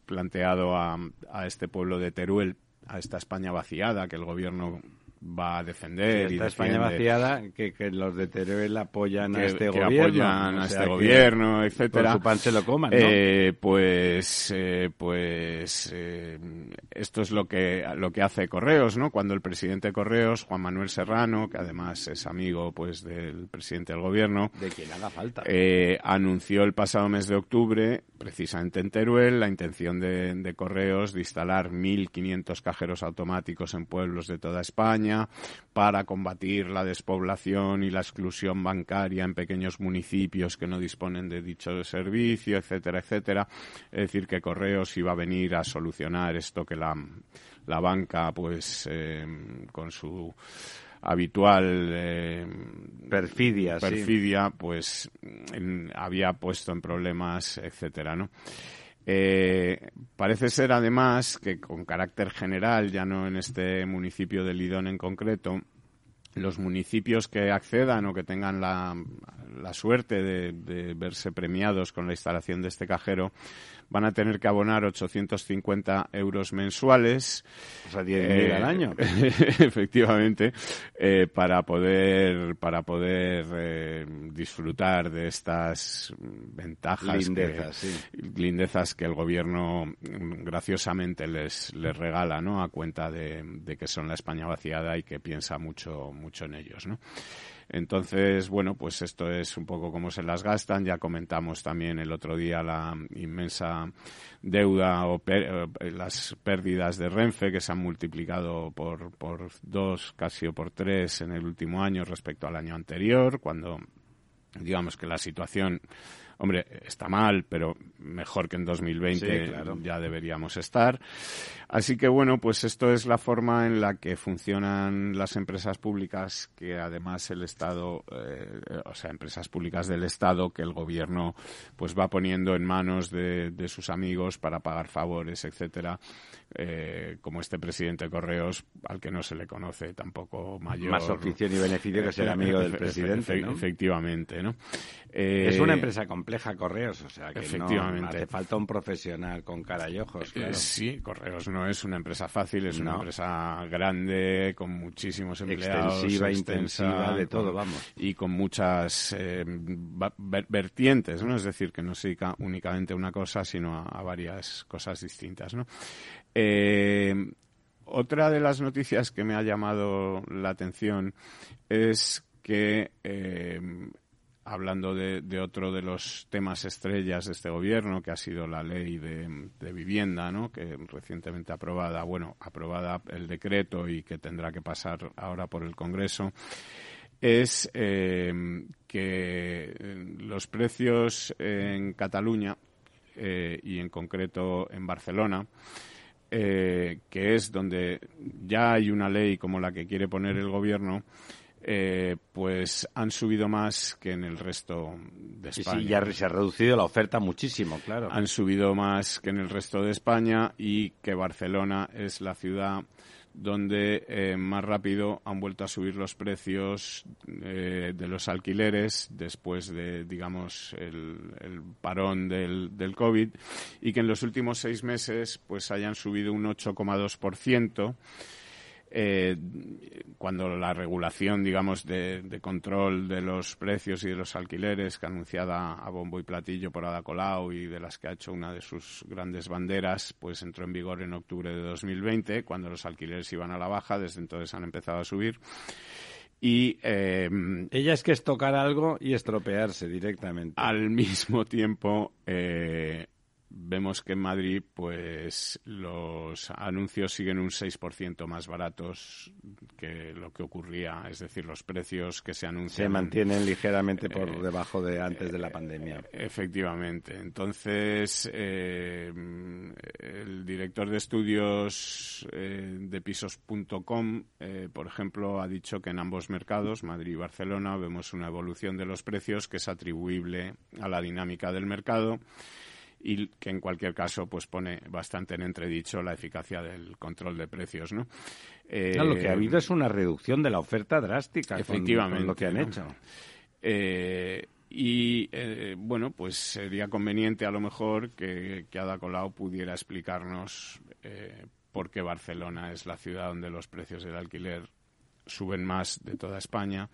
planteado 0.09 0.75
a, 0.75 0.97
a 1.31 1.45
este 1.45 1.67
pueblo 1.67 1.99
de 1.99 2.11
Teruel, 2.11 2.55
a 2.87 2.97
esta 2.97 3.17
España 3.17 3.51
vaciada 3.51 4.07
que 4.07 4.15
el 4.15 4.25
gobierno 4.25 4.81
va 5.21 5.59
a 5.59 5.63
defender. 5.63 6.31
y 6.31 6.39
España 6.39 6.79
vaciada, 6.79 7.41
que, 7.51 7.73
los 7.91 8.15
de 8.15 8.27
Teruel 8.27 8.75
apoyan 8.77 9.35
a 9.35 9.45
este 9.45 9.69
gobierno. 9.69 10.03
apoyan 10.03 10.59
a 10.59 10.65
este 10.65 10.85
gobierno, 10.85 11.63
etcétera. 11.63 12.13
Su 12.13 12.21
pan 12.21 12.37
se 12.37 12.51
lo 12.51 12.63
coman, 12.63 12.91
eh, 12.93 13.53
pues, 13.59 14.53
eh, 14.55 14.89
pues 14.95 15.91
eh, 15.93 16.39
esto 16.91 17.21
es 17.21 17.31
lo 17.31 17.45
que, 17.45 17.85
lo 17.95 18.11
que 18.11 18.21
hace 18.21 18.47
Correos, 18.47 18.97
¿no? 18.97 19.11
Cuando 19.11 19.33
el 19.33 19.41
presidente 19.41 19.89
de 19.89 19.93
Correos, 19.93 20.43
Juan 20.43 20.61
Manuel 20.61 20.89
Serrano, 20.89 21.49
que 21.49 21.57
además 21.57 22.07
es 22.07 22.25
amigo, 22.25 22.71
pues, 22.71 23.03
del 23.03 23.47
presidente 23.47 23.93
del 23.93 24.01
gobierno. 24.01 24.51
De 24.59 24.69
quien 24.69 24.91
haga 24.91 25.09
falta. 25.09 25.43
anunció 26.03 26.63
el 26.63 26.73
pasado 26.73 27.09
mes 27.09 27.27
de 27.27 27.35
octubre, 27.35 28.03
precisamente 28.17 28.79
en 28.79 28.89
Teruel, 28.89 29.39
la 29.39 29.47
intención 29.47 29.99
de, 29.99 30.33
de 30.35 30.53
Correos 30.53 31.13
de 31.13 31.19
instalar 31.19 31.71
1.500 31.71 32.61
cajeros 32.61 33.03
automáticos 33.03 33.73
en 33.73 33.85
pueblos 33.85 34.27
de 34.27 34.37
toda 34.37 34.61
España 34.61 35.08
para 35.73 36.03
combatir 36.03 36.67
la 36.67 36.83
despoblación 36.83 37.83
y 37.83 37.89
la 37.89 38.01
exclusión 38.01 38.63
bancaria 38.63 39.23
en 39.23 39.33
pequeños 39.33 39.79
municipios 39.79 40.57
que 40.57 40.67
no 40.67 40.79
disponen 40.79 41.29
de 41.29 41.41
dicho 41.41 41.83
servicio, 41.83 42.57
etcétera, 42.57 42.99
etcétera. 42.99 43.47
Es 43.91 44.01
decir, 44.01 44.27
que 44.27 44.41
Correos 44.41 44.95
iba 44.97 45.11
a 45.11 45.15
venir 45.15 45.55
a 45.55 45.63
solucionar 45.63 46.35
esto 46.35 46.65
que 46.65 46.75
la, 46.75 46.95
la 47.67 47.79
banca, 47.79 48.31
pues, 48.31 48.87
eh, 48.91 49.25
con 49.71 49.91
su 49.91 50.33
habitual 51.01 51.89
eh, 51.93 52.45
perfidia, 53.09 53.77
perfidia 53.79 54.49
pues 54.49 55.09
había 55.95 56.33
puesto 56.33 56.71
en 56.73 56.81
problemas, 56.81 57.57
etcétera, 57.57 58.15
¿no? 58.15 58.29
Eh, 59.11 59.89
parece 60.15 60.51
ser 60.51 60.71
además 60.71 61.39
que 61.39 61.59
con 61.59 61.83
carácter 61.83 62.29
general, 62.29 62.91
ya 62.91 63.05
no 63.05 63.25
en 63.25 63.37
este 63.37 63.87
municipio 63.87 64.43
de 64.43 64.53
Lidón 64.53 64.85
en 64.85 64.99
concreto, 64.99 65.61
los 66.35 66.59
municipios 66.59 67.27
que 67.27 67.49
accedan 67.49 68.05
o 68.05 68.13
que 68.13 68.23
tengan 68.23 68.61
la, 68.61 68.93
suerte 69.73 70.21
de, 70.21 70.93
verse 70.93 71.31
premiados 71.31 71.91
con 71.91 72.05
la 72.05 72.13
instalación 72.13 72.61
de 72.61 72.67
este 72.67 72.85
cajero 72.85 73.31
van 73.89 74.05
a 74.05 74.11
tener 74.11 74.39
que 74.39 74.47
abonar 74.47 74.85
850 74.85 76.09
euros 76.13 76.53
mensuales. 76.53 77.43
O 77.87 77.91
sea, 77.91 78.03
10.000 78.03 78.53
al 78.53 78.63
año. 78.63 78.93
efectivamente, 78.97 80.53
eh, 80.97 81.27
para 81.27 81.63
poder, 81.63 82.55
para 82.55 82.83
poder 82.83 83.45
eh, 83.53 84.05
disfrutar 84.31 85.09
de 85.11 85.27
estas 85.27 86.13
ventajas. 86.19 87.27
Lindezas, 87.27 87.81
que, 88.11 88.41
Lindezas 88.41 88.95
que 88.95 89.05
el 89.05 89.13
gobierno 89.13 89.85
graciosamente 90.01 91.27
les, 91.27 91.73
les 91.73 91.95
regala, 91.95 92.41
¿no? 92.41 92.63
A 92.63 92.69
cuenta 92.69 93.11
de, 93.11 93.43
de 93.43 93.77
que 93.77 93.87
son 93.87 94.07
la 94.07 94.13
España 94.13 94.45
vaciada 94.45 94.97
y 94.97 95.03
que 95.03 95.19
piensa 95.19 95.57
mucho, 95.57 96.11
mucho 96.13 96.45
en 96.45 96.55
ellos, 96.55 96.87
¿no? 96.87 96.99
Entonces, 97.71 98.49
bueno, 98.49 98.73
pues 98.73 99.01
esto 99.03 99.29
es 99.29 99.55
un 99.55 99.65
poco 99.65 99.91
cómo 99.91 100.09
se 100.09 100.23
las 100.23 100.41
gastan. 100.41 100.83
Ya 100.83 100.97
comentamos 100.97 101.61
también 101.61 101.99
el 101.99 102.11
otro 102.11 102.35
día 102.35 102.63
la 102.63 102.95
inmensa 103.11 103.85
deuda 104.41 105.05
o 105.05 105.21
eh, 105.27 105.67
las 105.91 106.35
pérdidas 106.43 106.97
de 106.97 107.09
Renfe 107.09 107.51
que 107.51 107.61
se 107.61 107.71
han 107.71 107.77
multiplicado 107.77 108.71
por, 108.71 109.11
por 109.15 109.49
dos, 109.61 110.13
casi 110.13 110.47
o 110.47 110.53
por 110.53 110.71
tres 110.71 111.21
en 111.21 111.31
el 111.31 111.45
último 111.45 111.83
año 111.83 112.03
respecto 112.03 112.47
al 112.47 112.55
año 112.55 112.73
anterior, 112.73 113.39
cuando 113.39 113.77
digamos 114.59 114.97
que 114.97 115.05
la 115.05 115.19
situación 115.19 115.79
hombre, 116.39 116.65
está 116.85 117.09
mal, 117.09 117.43
pero 117.47 117.75
mejor 117.99 118.47
que 118.47 118.55
en 118.55 118.65
2020 118.65 119.53
ya 119.83 119.99
deberíamos 119.99 120.55
estar. 120.57 120.99
Así 121.67 121.97
que 121.97 122.07
bueno, 122.07 122.39
pues 122.39 122.63
esto 122.63 122.91
es 122.93 123.05
la 123.05 123.17
forma 123.17 123.67
en 123.67 123.81
la 123.81 123.95
que 123.95 124.15
funcionan 124.15 125.17
las 125.17 125.35
empresas 125.35 125.77
públicas 125.77 126.49
que 126.55 126.79
además 126.79 127.29
el 127.29 127.43
Estado, 127.43 128.03
eh, 128.11 128.61
o 128.85 128.95
sea, 128.95 129.11
empresas 129.11 129.49
públicas 129.49 129.87
del 129.87 130.03
Estado 130.03 130.49
que 130.49 130.61
el 130.61 130.73
gobierno 130.73 131.35
pues 131.75 131.93
va 131.93 132.07
poniendo 132.07 132.55
en 132.55 132.65
manos 132.65 133.11
de, 133.11 133.53
sus 133.67 133.89
amigos 133.89 134.37
para 134.39 134.61
pagar 134.61 134.87
favores, 134.87 135.45
etcétera, 135.45 135.99
eh, 136.55 137.17
como 137.21 137.41
este 137.41 137.59
presidente 137.59 138.05
de 138.05 138.11
Correos 138.11 138.65
al 138.85 138.99
que 138.99 139.11
no 139.11 139.21
se 139.21 139.35
le 139.35 139.45
conoce 139.45 139.93
tampoco 139.93 140.57
mayor. 140.59 140.89
Más 140.89 141.07
oficio 141.09 141.45
y 141.45 141.59
beneficio 141.59 142.01
que 142.01 142.11
ser 142.13 142.29
amigo 142.29 142.59
del 142.59 142.71
presidente, 142.71 143.39
Efectivamente, 143.39 144.41
¿no? 144.41 144.55
es 145.11 145.59
una 145.59 145.73
eh, 145.73 145.75
empresa 145.75 146.05
compleja 146.05 146.28
Correos, 146.57 147.01
o 147.01 147.09
sea 147.09 147.31
que 147.33 147.39
Efectivamente. 147.39 148.01
No, 148.01 148.07
hace 148.09 148.27
falta 148.27 148.55
un 148.55 148.67
profesional 148.67 149.43
con 149.43 149.63
cara 149.63 149.89
y 149.89 149.99
ojos. 149.99 150.31
Claro. 150.31 150.53
sí, 150.53 150.99
Correos 151.01 151.47
no 151.47 151.67
es 151.67 151.83
una 151.83 151.97
empresa 151.97 152.27
fácil, 152.27 152.67
es 152.67 152.79
una 152.79 152.95
empresa 152.95 153.65
grande, 153.69 154.53
con 154.55 154.71
muchísimos 154.71 155.41
empleados. 155.41 156.03
Extensiva, 156.03 156.31
intensiva, 156.31 157.15
de 157.15 157.27
todo, 157.27 157.53
vamos. 157.53 157.93
Y 157.95 158.13
con 158.13 158.31
muchas 158.31 159.15
eh, 159.17 159.43
vertientes, 160.47 161.23
¿no? 161.23 161.35
Es 161.35 161.43
decir, 161.43 161.71
que 161.71 161.81
no 161.81 161.95
se 161.95 162.09
dedica 162.09 162.35
únicamente 162.39 162.93
a 162.93 162.95
una 162.95 163.11
cosa, 163.11 163.43
sino 163.43 163.75
a, 163.75 164.01
varias 164.03 164.65
cosas 164.65 165.01
distintas, 165.01 165.53
¿no? 165.53 165.65
Eh, 166.33 167.13
otra 167.85 168.29
de 168.29 168.39
las 168.39 168.61
noticias 168.61 169.11
que 169.11 169.23
me 169.23 169.35
ha 169.35 169.41
llamado 169.41 170.21
la 170.29 170.49
atención 170.49 171.13
es 171.69 172.23
que 172.43 172.91
eh, 173.03 173.59
hablando 174.45 174.95
de, 174.95 175.39
otro 175.39 175.71
de 175.71 175.81
los 175.81 176.27
temas 176.29 176.65
estrellas 176.65 177.25
de 177.25 177.33
este 177.33 177.49
gobierno, 177.49 178.01
que 178.01 178.11
ha 178.11 178.15
sido 178.15 178.47
la 178.47 178.63
ley 178.63 178.97
de, 178.97 179.73
vivienda, 179.73 180.31
¿no? 180.31 180.51
que 180.51 180.77
recientemente 180.87 181.53
aprobada, 181.53 182.03
bueno, 182.03 182.35
aprobada 182.39 183.01
el 183.09 183.27
decreto 183.27 183.87
y 183.87 184.03
que 184.03 184.17
tendrá 184.17 184.51
que 184.51 184.61
pasar 184.61 185.11
ahora 185.15 185.47
por 185.47 185.63
el 185.63 185.75
Congreso, 185.75 186.31
es 187.21 187.69
eh, 187.73 188.33
que 188.87 189.73
los 190.19 190.47
precios 190.47 191.35
en 191.37 191.93
Cataluña 191.93 192.57
eh, 193.15 193.59
y 193.63 193.79
en 193.79 193.89
concreto 193.89 194.71
en 194.71 194.87
Barcelona, 194.87 195.45
eh, 196.31 196.99
que 197.09 197.35
es 197.35 197.51
donde 197.51 197.99
ya 198.45 198.73
hay 198.73 198.91
una 198.91 199.09
ley 199.09 199.37
como 199.37 199.59
la 199.59 199.71
que 199.73 199.85
quiere 199.85 200.07
poner 200.07 200.37
el 200.37 200.49
gobierno, 200.49 201.03
eh, 201.61 202.15
pues 202.31 202.87
han 202.93 203.11
subido 203.11 203.47
más 203.47 203.95
que 203.99 204.11
en 204.11 204.23
el 204.23 204.37
resto 204.37 204.95
de 205.13 205.49
España. 205.49 205.81
Sí, 205.81 205.87
ya 205.87 206.05
se 206.11 206.25
ha 206.25 206.29
reducido 206.29 206.77
la 206.77 206.83
oferta 206.83 207.19
muchísimo, 207.19 207.79
claro. 207.85 208.09
Han 208.11 208.27
subido 208.27 208.75
más 208.75 209.19
que 209.19 209.29
en 209.29 209.37
el 209.39 209.49
resto 209.49 209.81
de 209.81 209.91
España 209.91 210.53
y 210.57 210.91
que 211.01 211.13
Barcelona 211.13 211.89
es 211.93 212.21
la 212.21 212.35
ciudad 212.35 212.83
donde 213.33 214.05
eh, 214.07 214.35
más 214.37 214.63
rápido 214.63 215.21
han 215.23 215.39
vuelto 215.39 215.63
a 215.63 215.67
subir 215.67 215.95
los 215.95 216.15
precios 216.15 217.05
eh, 217.27 217.93
de 217.95 218.07
los 218.07 218.27
alquileres 218.27 219.07
después 219.11 219.71
de, 219.71 220.03
digamos, 220.03 220.75
el, 220.77 221.33
el 221.39 221.61
parón 221.79 222.27
del, 222.27 222.75
del, 222.75 222.95
COVID 222.95 223.29
y 223.81 223.93
que 223.93 223.99
en 223.99 224.07
los 224.07 224.23
últimos 224.23 224.59
seis 224.59 224.83
meses 224.83 225.39
pues 225.47 225.71
hayan 225.71 225.95
subido 225.95 226.33
un 226.33 226.45
8,2%. 226.45 227.95
Eh, 228.91 229.35
cuando 230.17 230.49
la 230.49 230.73
regulación, 230.73 231.43
digamos, 231.43 231.85
de, 231.85 232.39
control 232.41 233.07
de 233.07 233.21
los 233.21 233.55
precios 233.55 234.03
y 234.03 234.09
de 234.09 234.15
los 234.15 234.35
alquileres, 234.35 234.97
que 234.97 235.05
anunciada 235.05 235.73
a 235.73 235.89
bombo 235.89 236.19
y 236.19 236.23
platillo 236.23 236.71
por 236.71 236.85
Ada 236.85 237.01
Colau 237.01 237.51
y 237.51 237.67
de 237.67 237.79
las 237.79 237.97
que 237.97 238.07
ha 238.07 238.13
hecho 238.13 238.33
una 238.33 238.53
de 238.53 238.61
sus 238.61 239.05
grandes 239.07 239.47
banderas, 239.47 240.13
pues 240.17 240.41
entró 240.41 240.65
en 240.65 240.73
vigor 240.73 241.01
en 241.01 241.13
octubre 241.13 241.53
de 241.53 241.61
2020, 241.61 242.43
cuando 242.43 242.69
los 242.69 242.85
alquileres 242.85 243.31
iban 243.33 243.51
a 243.51 243.57
la 243.57 243.67
baja, 243.67 243.99
desde 243.99 244.21
entonces 244.21 244.53
han 244.53 244.63
empezado 244.63 244.99
a 244.99 245.05
subir. 245.05 245.39
Y 246.41 246.79
eh, 246.83 247.29
ella 247.71 247.93
es 247.93 248.03
que 248.03 248.13
es 248.13 248.23
tocar 248.23 248.55
algo 248.55 248.97
y 248.99 249.13
estropearse 249.13 249.87
directamente. 249.87 250.53
Al 250.57 250.89
mismo 250.89 251.45
tiempo, 251.45 252.13
eh, 252.25 253.07
vemos 253.49 254.01
que 254.01 254.13
en 254.13 254.19
Madrid 254.19 254.63
pues 254.73 255.59
los 255.65 256.51
anuncios 256.51 257.13
siguen 257.13 257.39
un 257.39 257.49
6% 257.49 258.27
más 258.27 258.47
baratos 258.47 259.31
que 259.77 260.13
lo 260.13 260.31
que 260.31 260.43
ocurría, 260.43 261.03
es 261.09 261.19
decir, 261.19 261.45
los 261.45 261.63
precios 261.63 262.21
que 262.21 262.33
se 262.33 262.47
anuncian 262.47 262.85
se 262.85 262.89
mantienen 262.89 263.45
ligeramente 263.45 264.09
por 264.09 264.29
eh, 264.29 264.41
debajo 264.41 264.81
de 264.81 265.01
antes 265.01 265.31
de 265.31 265.39
la 265.39 265.49
pandemia. 265.49 266.03
Efectivamente. 266.11 267.17
Entonces, 267.17 268.29
eh, 268.31 269.11
el 269.99 270.45
director 270.45 270.89
de 270.89 270.97
estudios 270.97 272.27
eh, 272.31 272.77
de 272.79 273.01
pisos.com, 273.01 274.23
por 274.73 274.87
ejemplo, 274.87 275.41
ha 275.41 275.47
dicho 275.47 275.81
que 275.81 275.89
en 275.89 275.99
ambos 275.99 276.29
mercados, 276.29 276.83
Madrid 276.83 277.13
y 277.13 277.15
Barcelona, 277.15 277.77
vemos 277.77 278.13
una 278.13 278.27
evolución 278.27 278.77
de 278.77 278.85
los 278.85 279.03
precios 279.03 279.47
que 279.47 279.57
es 279.57 279.67
atribuible 279.67 280.55
a 280.81 280.87
la 280.87 281.01
dinámica 281.01 281.51
del 281.51 281.65
mercado 281.65 282.19
y 283.01 283.27
que 283.27 283.49
en 283.49 283.59
cualquier 283.59 283.93
caso 283.93 284.27
pues 284.27 284.47
pone 284.47 284.81
bastante 284.89 285.35
en 285.35 285.41
entredicho 285.41 286.01
la 286.01 286.13
eficacia 286.13 286.61
del 286.61 286.97
control 286.97 287.37
de 287.37 287.47
precios, 287.47 287.93
¿no? 287.93 288.07
lo 288.69 289.15
que 289.15 289.27
ha 289.27 289.33
habido 289.33 289.57
es 289.57 289.69
una 289.69 289.87
reducción 289.87 290.43
de 290.43 290.49
la 290.49 290.59
oferta 290.59 290.99
drástica 290.99 291.57
efectivamente, 291.57 292.25
lo 292.25 292.35
que 292.35 292.45
han 292.45 292.57
hecho. 292.57 292.85
Eh, 293.61 294.47
y 294.69 295.27
eh, 295.31 295.75
bueno, 295.77 296.11
pues 296.11 296.35
sería 296.35 296.87
conveniente 296.87 297.45
a 297.45 297.51
lo 297.51 297.59
mejor 297.59 298.11
que, 298.11 298.67
que 298.69 298.79
Ada 298.79 298.99
Colau 298.99 299.31
pudiera 299.31 299.73
explicarnos 299.73 300.79
eh, 301.01 301.45
por 301.71 301.89
qué 301.89 302.01
Barcelona 302.01 302.71
es 302.71 302.85
la 302.85 302.97
ciudad 302.97 303.29
donde 303.29 303.49
los 303.49 303.67
precios 303.67 304.03
del 304.03 304.15
alquiler 304.15 304.69
suben 305.25 305.65
más 305.65 305.99
de 306.03 306.17
toda 306.17 306.37
España 306.37 306.89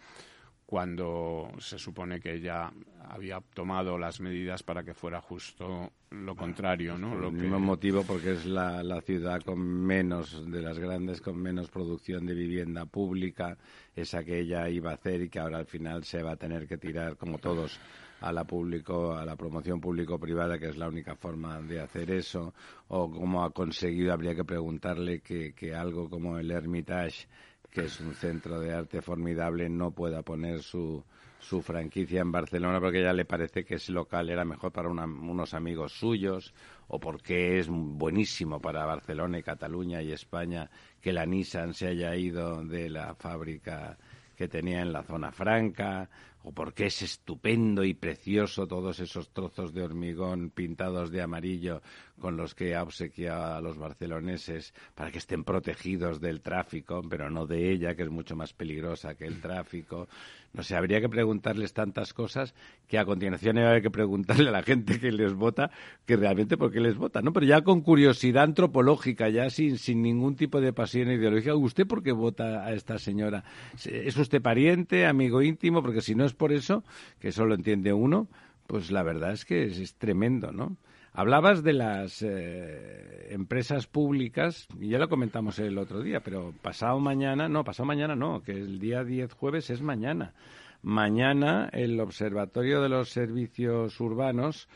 cuando 0.66 1.52
se 1.60 1.78
supone 1.78 2.20
que 2.20 2.40
ya 2.40 2.72
había 3.10 3.40
tomado 3.54 3.98
las 3.98 4.20
medidas 4.20 4.64
para 4.64 4.84
que 4.84 4.96
fuera 4.96 5.22
justo 5.22 5.92
lo 6.10 6.36
contrario, 6.36 6.98
¿no? 6.98 7.14
Lo 7.16 7.28
el 7.28 7.34
mismo 7.34 7.60
motivo 7.60 8.04
porque 8.04 8.32
es 8.32 8.46
la, 8.46 8.82
la, 8.82 9.02
ciudad 9.02 9.42
con 9.42 9.60
menos, 9.60 10.50
de 10.50 10.62
las 10.62 10.80
grandes, 10.80 11.22
con 11.22 11.38
menos 11.38 11.70
producción 11.70 12.26
de 12.26 12.34
vivienda 12.34 12.86
pública, 12.86 13.58
esa 13.96 14.24
que 14.24 14.40
ella 14.40 14.68
iba 14.70 14.92
a 14.92 14.96
hacer 14.96 15.22
y 15.22 15.30
que 15.30 15.40
ahora 15.40 15.60
al 15.60 15.66
final 15.66 16.04
se 16.04 16.24
va 16.24 16.32
a 16.32 16.38
tener 16.38 16.68
que 16.68 16.78
tirar, 16.78 17.18
como 17.18 17.38
todos, 17.38 17.80
a 18.22 18.32
la 18.32 18.46
público, 18.46 19.14
a 19.14 19.26
la 19.26 19.36
promoción 19.36 19.80
público-privada, 19.80 20.58
que 20.58 20.70
es 20.70 20.78
la 20.78 20.88
única 20.88 21.16
forma 21.16 21.62
de 21.62 21.82
hacer 21.82 22.10
eso, 22.12 22.54
o 22.88 23.12
cómo 23.12 23.44
ha 23.44 23.52
conseguido, 23.52 24.14
habría 24.14 24.34
que 24.34 24.46
preguntarle 24.46 25.20
que, 25.20 25.54
que 25.54 25.76
algo 25.76 26.10
como 26.10 26.40
el 26.40 26.50
Hermitage 26.50 27.28
que 27.76 27.86
es 27.86 28.00
un 28.00 28.14
centro 28.14 28.62
de 28.62 28.74
arte 28.74 29.02
formidable, 29.02 29.68
no 29.68 29.92
pueda 29.92 30.22
poner 30.22 30.64
su, 30.64 31.04
su 31.40 31.62
franquicia 31.62 32.22
en 32.22 32.32
Barcelona 32.32 32.80
porque 32.80 33.04
ya 33.04 33.12
le 33.12 33.26
parece 33.26 33.66
que 33.66 33.76
ese 33.76 33.92
local 33.92 34.30
era 34.30 34.46
mejor 34.46 34.72
para 34.72 34.88
unos 34.88 35.54
amigos 35.54 35.92
suyos 35.92 36.54
o 36.88 37.02
porque 37.02 37.60
es 37.60 37.68
buenísimo 37.70 38.62
para 38.62 38.86
Barcelona 38.86 39.40
y 39.40 39.44
Cataluña 39.44 40.02
y 40.02 40.14
España 40.14 40.70
que 41.02 41.12
la 41.12 41.26
Nissan 41.26 41.74
se 41.74 41.88
haya 41.88 42.16
ido 42.16 42.64
de 42.64 42.90
la 42.90 43.14
fábrica 43.14 43.98
que 44.38 44.48
tenía 44.48 44.82
en 44.82 44.94
la 44.94 45.04
zona 45.04 45.34
franca 45.34 46.10
o 46.46 46.52
porque 46.52 46.86
es 46.86 47.02
estupendo 47.02 47.84
y 47.84 47.96
precioso 47.96 48.68
todos 48.68 49.00
esos 49.00 49.30
trozos 49.30 49.74
de 49.74 49.82
hormigón 49.82 50.52
pintados 50.52 51.10
de 51.10 51.24
amarillo 51.24 51.82
con 52.20 52.38
los 52.38 52.54
que 52.54 52.76
ha 52.76 52.84
obsequiado 52.84 53.56
a 53.56 53.62
los 53.62 53.78
barceloneses 53.78 54.74
para 54.94 55.12
que 55.12 55.18
estén 55.18 55.44
protegidos 55.44 56.22
del 56.22 56.42
tráfico, 56.42 57.02
pero 57.10 57.30
no 57.32 57.48
de 57.48 57.72
ella, 57.72 57.96
que 57.96 58.04
es 58.04 58.10
mucho 58.10 58.36
más 58.36 58.54
peligrosa 58.54 59.16
que 59.16 59.26
el 59.26 59.42
tráfico. 59.42 60.08
No 60.54 60.64
sé, 60.64 60.76
habría 60.78 61.02
que 61.02 61.10
preguntarles 61.10 61.74
tantas 61.74 62.14
cosas 62.14 62.56
que 62.88 62.98
a 62.98 63.04
continuación 63.04 63.58
habría 63.58 63.82
que 63.82 63.92
preguntarle 63.92 64.48
a 64.48 64.54
la 64.54 64.64
gente 64.64 65.02
que 65.02 65.12
les 65.12 65.34
vota 65.34 65.70
que 66.06 66.16
realmente 66.16 66.56
por 66.56 66.72
qué 66.72 66.80
les 66.80 66.96
vota, 66.96 67.22
¿no? 67.22 67.34
Pero 67.34 67.46
ya 67.46 67.62
con 67.62 67.82
curiosidad 67.82 68.44
antropológica, 68.44 69.28
ya 69.28 69.50
sin, 69.50 69.78
sin 69.78 70.02
ningún 70.02 70.38
tipo 70.38 70.62
de 70.62 70.72
pasión 70.72 71.12
ideológica, 71.12 71.56
¿usted 71.56 71.86
por 71.86 72.04
qué 72.04 72.14
vota 72.14 72.64
a 72.64 72.74
esta 72.74 73.00
señora? 73.00 73.44
¿Es 73.84 74.16
usted 74.16 74.42
pariente, 74.42 75.06
amigo 75.06 75.42
íntimo? 75.42 75.82
Porque 75.82 76.00
si 76.00 76.16
no 76.16 76.24
es 76.24 76.35
por 76.36 76.52
eso, 76.52 76.84
que 77.20 77.30
eso 77.30 77.46
lo 77.46 77.56
entiende 77.56 77.94
uno, 77.94 78.28
pues 78.68 78.92
la 78.92 79.04
verdad 79.04 79.32
es 79.32 79.46
que 79.46 79.66
es, 79.66 79.96
tremendo, 79.96 80.52
¿no? 80.52 80.78
Hablabas 81.14 81.64
de 81.64 81.74
las 81.74 82.22
eh, 82.22 83.28
empresas 83.30 83.88
públicas, 83.88 84.68
y 84.80 84.90
ya 84.90 85.00
lo 85.00 85.08
comentamos 85.08 85.60
el 85.60 85.78
otro 85.78 86.02
día, 86.02 86.20
pero 86.20 86.54
pasado 86.62 87.00
mañana, 87.00 87.48
no, 87.48 87.64
pasado 87.64 87.88
mañana 87.88 88.16
no, 88.16 88.42
que 88.44 88.52
el 88.52 88.80
día 88.80 89.04
10 89.04 89.34
jueves 89.34 89.70
es 89.70 89.82
mañana. 89.82 90.34
Mañana 90.82 91.70
el 91.72 92.00
Observatorio 92.00 92.82
de 92.82 92.90
los 92.90 93.10
Servicios 93.10 94.00
Urbanos 94.02 94.68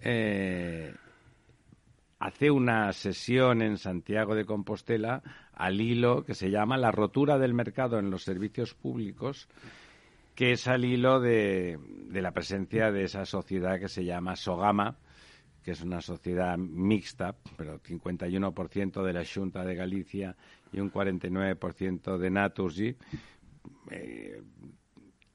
eh, 0.00 0.94
hace 2.18 2.50
una 2.50 2.92
sesión 2.92 3.62
en 3.62 3.78
Santiago 3.78 4.34
de 4.34 4.44
Compostela 4.44 5.22
al 5.52 5.80
hilo 5.80 6.24
que 6.24 6.34
se 6.34 6.50
llama 6.50 6.76
La 6.76 6.90
rotura 6.90 7.38
del 7.38 7.54
mercado 7.54 7.98
en 7.98 8.10
los 8.10 8.24
servicios 8.24 8.74
públicos 8.74 9.48
que 10.34 10.52
es 10.52 10.66
al 10.66 10.84
hilo 10.84 11.20
de, 11.20 11.78
la 12.10 12.32
presencia 12.32 12.90
de 12.90 13.04
esa 13.04 13.24
sociedad 13.24 13.78
que 13.78 13.88
se 13.88 14.04
llama 14.04 14.36
Sogama, 14.36 14.96
que 15.62 15.70
es 15.70 15.80
una 15.80 16.00
sociedad 16.00 16.58
mixta, 16.58 17.36
pero 17.56 17.80
51% 17.80 19.02
de 19.02 19.12
la 19.12 19.24
Junta 19.24 19.64
de 19.64 19.74
Galicia 19.74 20.36
y 20.72 20.80
un 20.80 20.92
49% 20.92 22.18
de 22.18 22.30
Naturgy, 22.30 22.96
eh, 23.90 24.42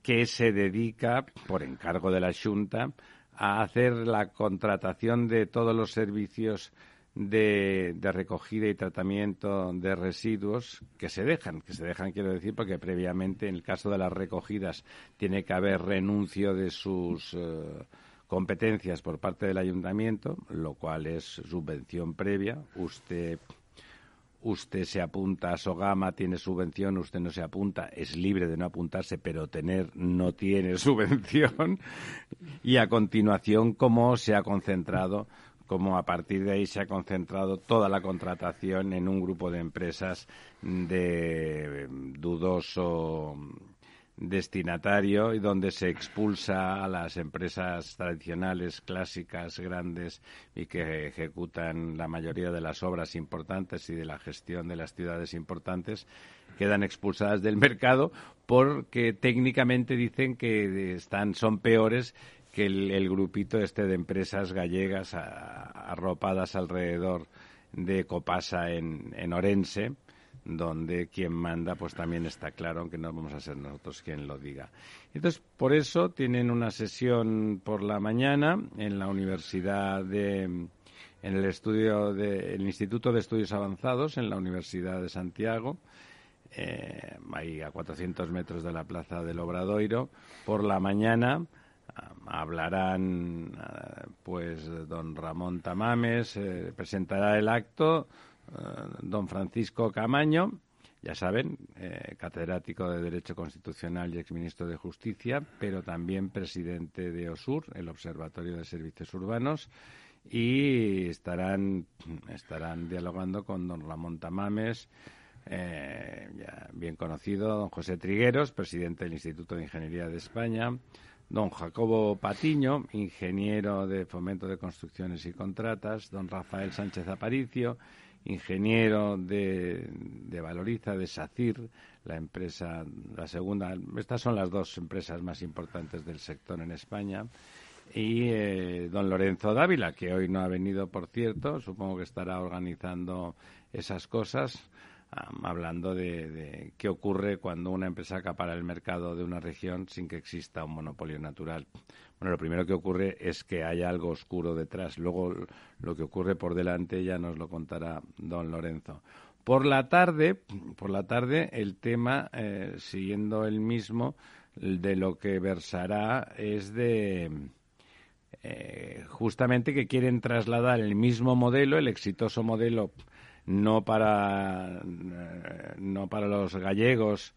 que 0.02 0.26
se 0.26 0.52
dedica, 0.52 1.26
por 1.48 1.64
encargo 1.64 2.12
de 2.12 2.20
la 2.20 2.32
Junta, 2.32 2.92
a 3.34 3.62
hacer 3.62 3.94
la 3.94 4.28
contratación 4.34 5.28
de 5.28 5.46
todos 5.46 5.76
los 5.76 5.92
servicios 5.92 6.74
de, 7.16 7.96
recogida 8.02 8.68
y 8.68 8.76
tratamiento 8.76 9.72
de 9.74 9.96
residuos 9.96 10.84
que 10.98 11.10
se 11.10 11.24
dejan, 11.24 11.62
que 11.62 11.74
se 11.74 11.86
dejan 11.86 12.12
quiero 12.12 12.32
decir 12.32 12.54
porque 12.56 12.80
previamente 12.80 13.48
en 13.48 13.56
el 13.56 13.64
caso 13.64 13.90
de 13.90 13.98
las 13.98 14.12
recogidas 14.14 14.84
tiene 15.18 15.44
que 15.44 15.54
haber 15.54 15.82
renuncio 15.82 16.54
de 16.54 16.70
sus 16.70 17.34
eh, 17.34 17.86
competencias 18.28 19.02
por 19.02 19.20
parte 19.20 19.48
del 19.48 19.58
ayuntamiento, 19.58 20.38
lo 20.50 20.76
cual 20.76 21.08
es 21.08 21.24
subvención 21.24 22.14
previa. 22.14 22.64
Usted 22.76 23.40
usted 24.42 24.86
se 24.86 25.02
apunta 25.02 25.52
a 25.52 25.58
Sogama, 25.58 26.14
tiene 26.14 26.38
subvención, 26.38 26.98
usted 26.98 27.20
no 27.20 27.32
se 27.32 27.42
apunta, 27.42 27.88
es 27.88 28.16
libre 28.16 28.48
de 28.48 28.58
no 28.58 28.66
apuntarse, 28.66 29.18
pero 29.18 29.48
tener 29.48 29.96
no 29.96 30.34
tiene 30.34 30.78
subvención. 30.78 31.80
Y 32.64 32.78
a 32.78 32.88
continuación, 32.88 33.74
cómo 33.74 34.16
se 34.18 34.36
ha 34.36 34.44
concentrado 34.44 35.28
cómo 35.70 36.00
a 36.00 36.04
partir 36.04 36.44
de 36.44 36.54
ahí 36.54 36.66
se 36.66 36.82
ha 36.82 36.88
concentrado 36.88 37.58
toda 37.58 37.88
la 37.90 38.02
contratación 38.02 38.92
en 38.92 39.08
un 39.08 39.22
grupo 39.22 39.52
de 39.52 39.60
empresas 39.60 40.28
de 40.64 41.88
dudoso 42.18 43.36
destinatario 44.18 45.36
y 45.36 45.40
donde 45.40 45.70
se 45.70 45.88
expulsa 45.88 46.84
a 46.84 46.88
las 46.88 47.18
empresas 47.18 47.96
tradicionales, 47.96 48.82
clásicas, 48.82 49.60
grandes 49.60 50.24
y 50.56 50.66
que 50.66 51.08
ejecutan 51.08 51.98
la 51.98 52.08
mayoría 52.08 52.52
de 52.52 52.62
las 52.62 52.82
obras 52.82 53.14
importantes 53.16 53.90
y 53.92 53.96
de 53.96 54.06
la 54.06 54.18
gestión 54.18 54.68
de 54.68 54.76
las 54.76 54.96
ciudades 54.96 55.36
importantes, 55.36 56.08
quedan 56.58 56.82
expulsadas 56.82 57.44
del 57.44 57.58
mercado 57.58 58.12
porque 58.48 59.14
técnicamente 59.14 59.96
dicen 59.96 60.36
que 60.36 60.96
están 60.96 61.36
son 61.36 61.60
peores 61.60 62.16
que 62.60 62.66
el, 62.66 63.10
grupito 63.10 63.58
este 63.60 63.84
de 63.88 63.96
empresas 63.96 64.52
gallegas 64.52 65.14
arropadas 65.14 66.58
alrededor 66.58 67.26
de 67.72 68.04
Copasa 68.04 68.72
en, 68.72 69.14
en 69.16 69.32
Orense, 69.32 69.94
donde 70.44 71.08
quien 71.08 71.32
manda 71.32 71.76
pues 71.76 71.94
también 71.94 72.26
está 72.26 72.52
claro, 72.52 72.82
aunque 72.82 72.98
no 72.98 73.14
vamos 73.14 73.34
a 73.34 73.40
ser 73.40 73.56
nosotros 73.56 74.02
quien 74.02 74.28
lo 74.28 74.38
diga. 74.38 74.72
Entonces, 75.14 75.42
por 75.56 75.74
eso 75.74 76.10
tienen 76.10 76.52
una 76.52 76.70
sesión 76.70 77.62
por 77.64 77.82
la 77.82 78.02
mañana 78.02 78.62
en 78.78 79.00
la 79.00 79.08
Universidad 79.08 80.04
de 80.04 80.44
en 80.44 80.68
el 81.22 81.46
estudio 81.46 82.14
de, 82.14 82.58
Instituto 82.60 83.14
de 83.14 83.20
Estudios 83.20 83.54
Avanzados 83.54 84.18
en 84.18 84.30
la 84.30 84.36
Universidad 84.36 85.02
de 85.02 85.08
Santiago, 85.08 85.78
eh, 86.52 87.16
ahí 87.32 87.62
a 87.62 87.72
400 87.72 88.30
metros 88.32 88.64
de 88.64 88.74
la 88.74 88.84
Plaza 88.84 89.24
del 89.24 89.40
Obradoiro, 89.40 90.10
por 90.46 90.66
la 90.66 90.82
mañana 90.82 91.46
hablarán 92.28 93.52
eh, 93.54 94.08
pues 94.24 94.66
don 94.88 95.16
Ramón 95.16 95.62
Tamames, 95.62 96.38
eh, 96.38 96.74
presentará 96.76 97.38
el 97.38 97.48
acto 97.48 98.08
eh, 98.52 98.56
don 99.02 99.28
Francisco 99.28 99.92
Camaño, 99.92 100.52
ya 101.02 101.16
saben, 101.16 101.58
eh, 101.78 102.16
catedrático 102.18 102.90
de 102.90 103.02
Derecho 103.02 103.36
Constitucional 103.36 104.14
y 104.14 104.20
exministro 104.20 104.68
de 104.68 104.76
Justicia, 104.76 105.42
pero 105.60 105.82
también 105.82 106.30
presidente 106.30 107.12
de 107.12 107.30
OSUR, 107.30 107.66
el 107.76 107.88
Observatorio 107.90 108.58
de 108.58 108.66
Servicios 108.66 109.14
Urbanos, 109.14 109.70
y 110.30 111.08
estarán, 111.08 111.86
estarán 112.34 112.90
dialogando 112.90 113.44
con 113.44 113.68
don 113.68 113.88
Ramón 113.88 114.20
Tamames, 114.20 114.90
eh, 115.46 116.28
bien 116.74 116.96
conocido, 116.96 117.48
don 117.48 117.70
José 117.70 117.98
Trigueros, 117.98 118.52
presidente 118.52 119.06
del 119.06 119.14
Instituto 119.14 119.56
de 119.56 119.64
Ingeniería 119.64 120.08
de 120.08 120.18
España, 120.18 120.78
don 121.30 121.50
Jacobo 121.52 122.16
Patiño, 122.18 122.86
ingeniero 122.92 123.88
de 123.88 124.06
Fomento 124.06 124.48
de 124.48 124.58
Construcciones 124.58 125.26
y 125.26 125.34
Contratas, 125.34 126.10
don 126.10 126.28
Rafael 126.28 126.72
Sánchez 126.72 127.08
Aparicio, 127.08 127.78
ingeniero 128.26 129.18
de, 129.18 129.88
de, 129.92 130.42
Valoriza, 130.42 130.98
de 130.98 131.08
SACIR, 131.08 131.70
la 132.06 132.18
empresa, 132.18 132.84
la 133.16 133.28
segunda, 133.28 133.76
estas 133.98 134.22
son 134.22 134.36
las 134.36 134.50
dos 134.50 134.78
empresas 134.78 135.22
más 135.22 135.42
importantes 135.42 136.04
del 136.04 136.20
sector 136.20 136.60
en 136.62 136.72
España, 136.72 137.26
y 137.94 138.30
eh, 138.30 138.90
don 138.92 139.10
Lorenzo 139.10 139.54
Dávila, 139.54 139.94
que 139.94 140.14
hoy 140.14 140.28
no 140.28 140.42
ha 140.42 140.48
venido, 140.48 140.88
por 140.88 141.08
cierto, 141.08 141.60
supongo 141.60 141.98
que 141.98 142.04
estará 142.04 142.40
organizando 142.40 143.36
esas 143.74 144.08
cosas, 144.08 144.70
hablando 145.12 145.96
de, 145.96 146.74
qué 146.78 146.90
ocurre 146.90 147.38
cuando 147.38 147.72
una 147.72 147.88
empresa 147.88 148.18
acapara 148.18 148.54
el 148.54 148.64
mercado 148.64 149.16
de 149.16 149.24
una 149.24 149.40
región 149.40 149.88
sin 149.88 150.08
que 150.08 150.18
exista 150.18 150.64
un 150.64 150.76
monopolio 150.76 151.20
natural. 151.20 151.66
Bueno, 152.20 152.32
lo 152.32 152.38
primero 152.38 152.66
que 152.66 152.74
ocurre 152.74 153.18
es 153.20 153.44
que 153.44 153.64
haya 153.64 153.90
algo 153.90 154.10
oscuro 154.10 154.54
detrás. 154.54 154.98
Luego, 154.98 155.34
lo 155.80 155.96
que 155.96 156.04
ocurre 156.04 156.36
por 156.36 156.54
delante 156.54 157.04
ya 157.04 157.18
nos 157.18 157.38
lo 157.38 157.48
contará 157.48 158.02
don 158.18 158.52
Lorenzo. 158.52 159.02
Por 159.44 159.66
la 159.66 159.90
tarde, 159.90 160.36
por 160.76 160.90
la 160.90 161.04
tarde, 161.08 161.50
el 161.54 161.78
tema, 161.78 162.30
eh, 162.34 162.76
siguiendo 162.78 163.46
el 163.46 163.60
mismo, 163.60 164.16
de 164.56 164.96
lo 164.96 165.18
que 165.18 165.40
versará 165.40 166.34
es 166.38 166.74
de 166.74 167.32
eh, 168.44 169.06
justamente 169.08 169.74
que 169.74 169.88
quieren 169.88 170.22
trasladar 170.22 170.80
el 170.80 170.96
mismo 170.96 171.36
modelo, 171.36 171.78
el 171.78 171.88
exitoso 171.88 172.44
modelo 172.44 172.92
no 173.50 173.84
para, 173.84 174.78
eh, 174.78 175.74
no 175.80 176.08
para 176.08 176.28
los 176.28 176.56
gallegos 176.56 177.34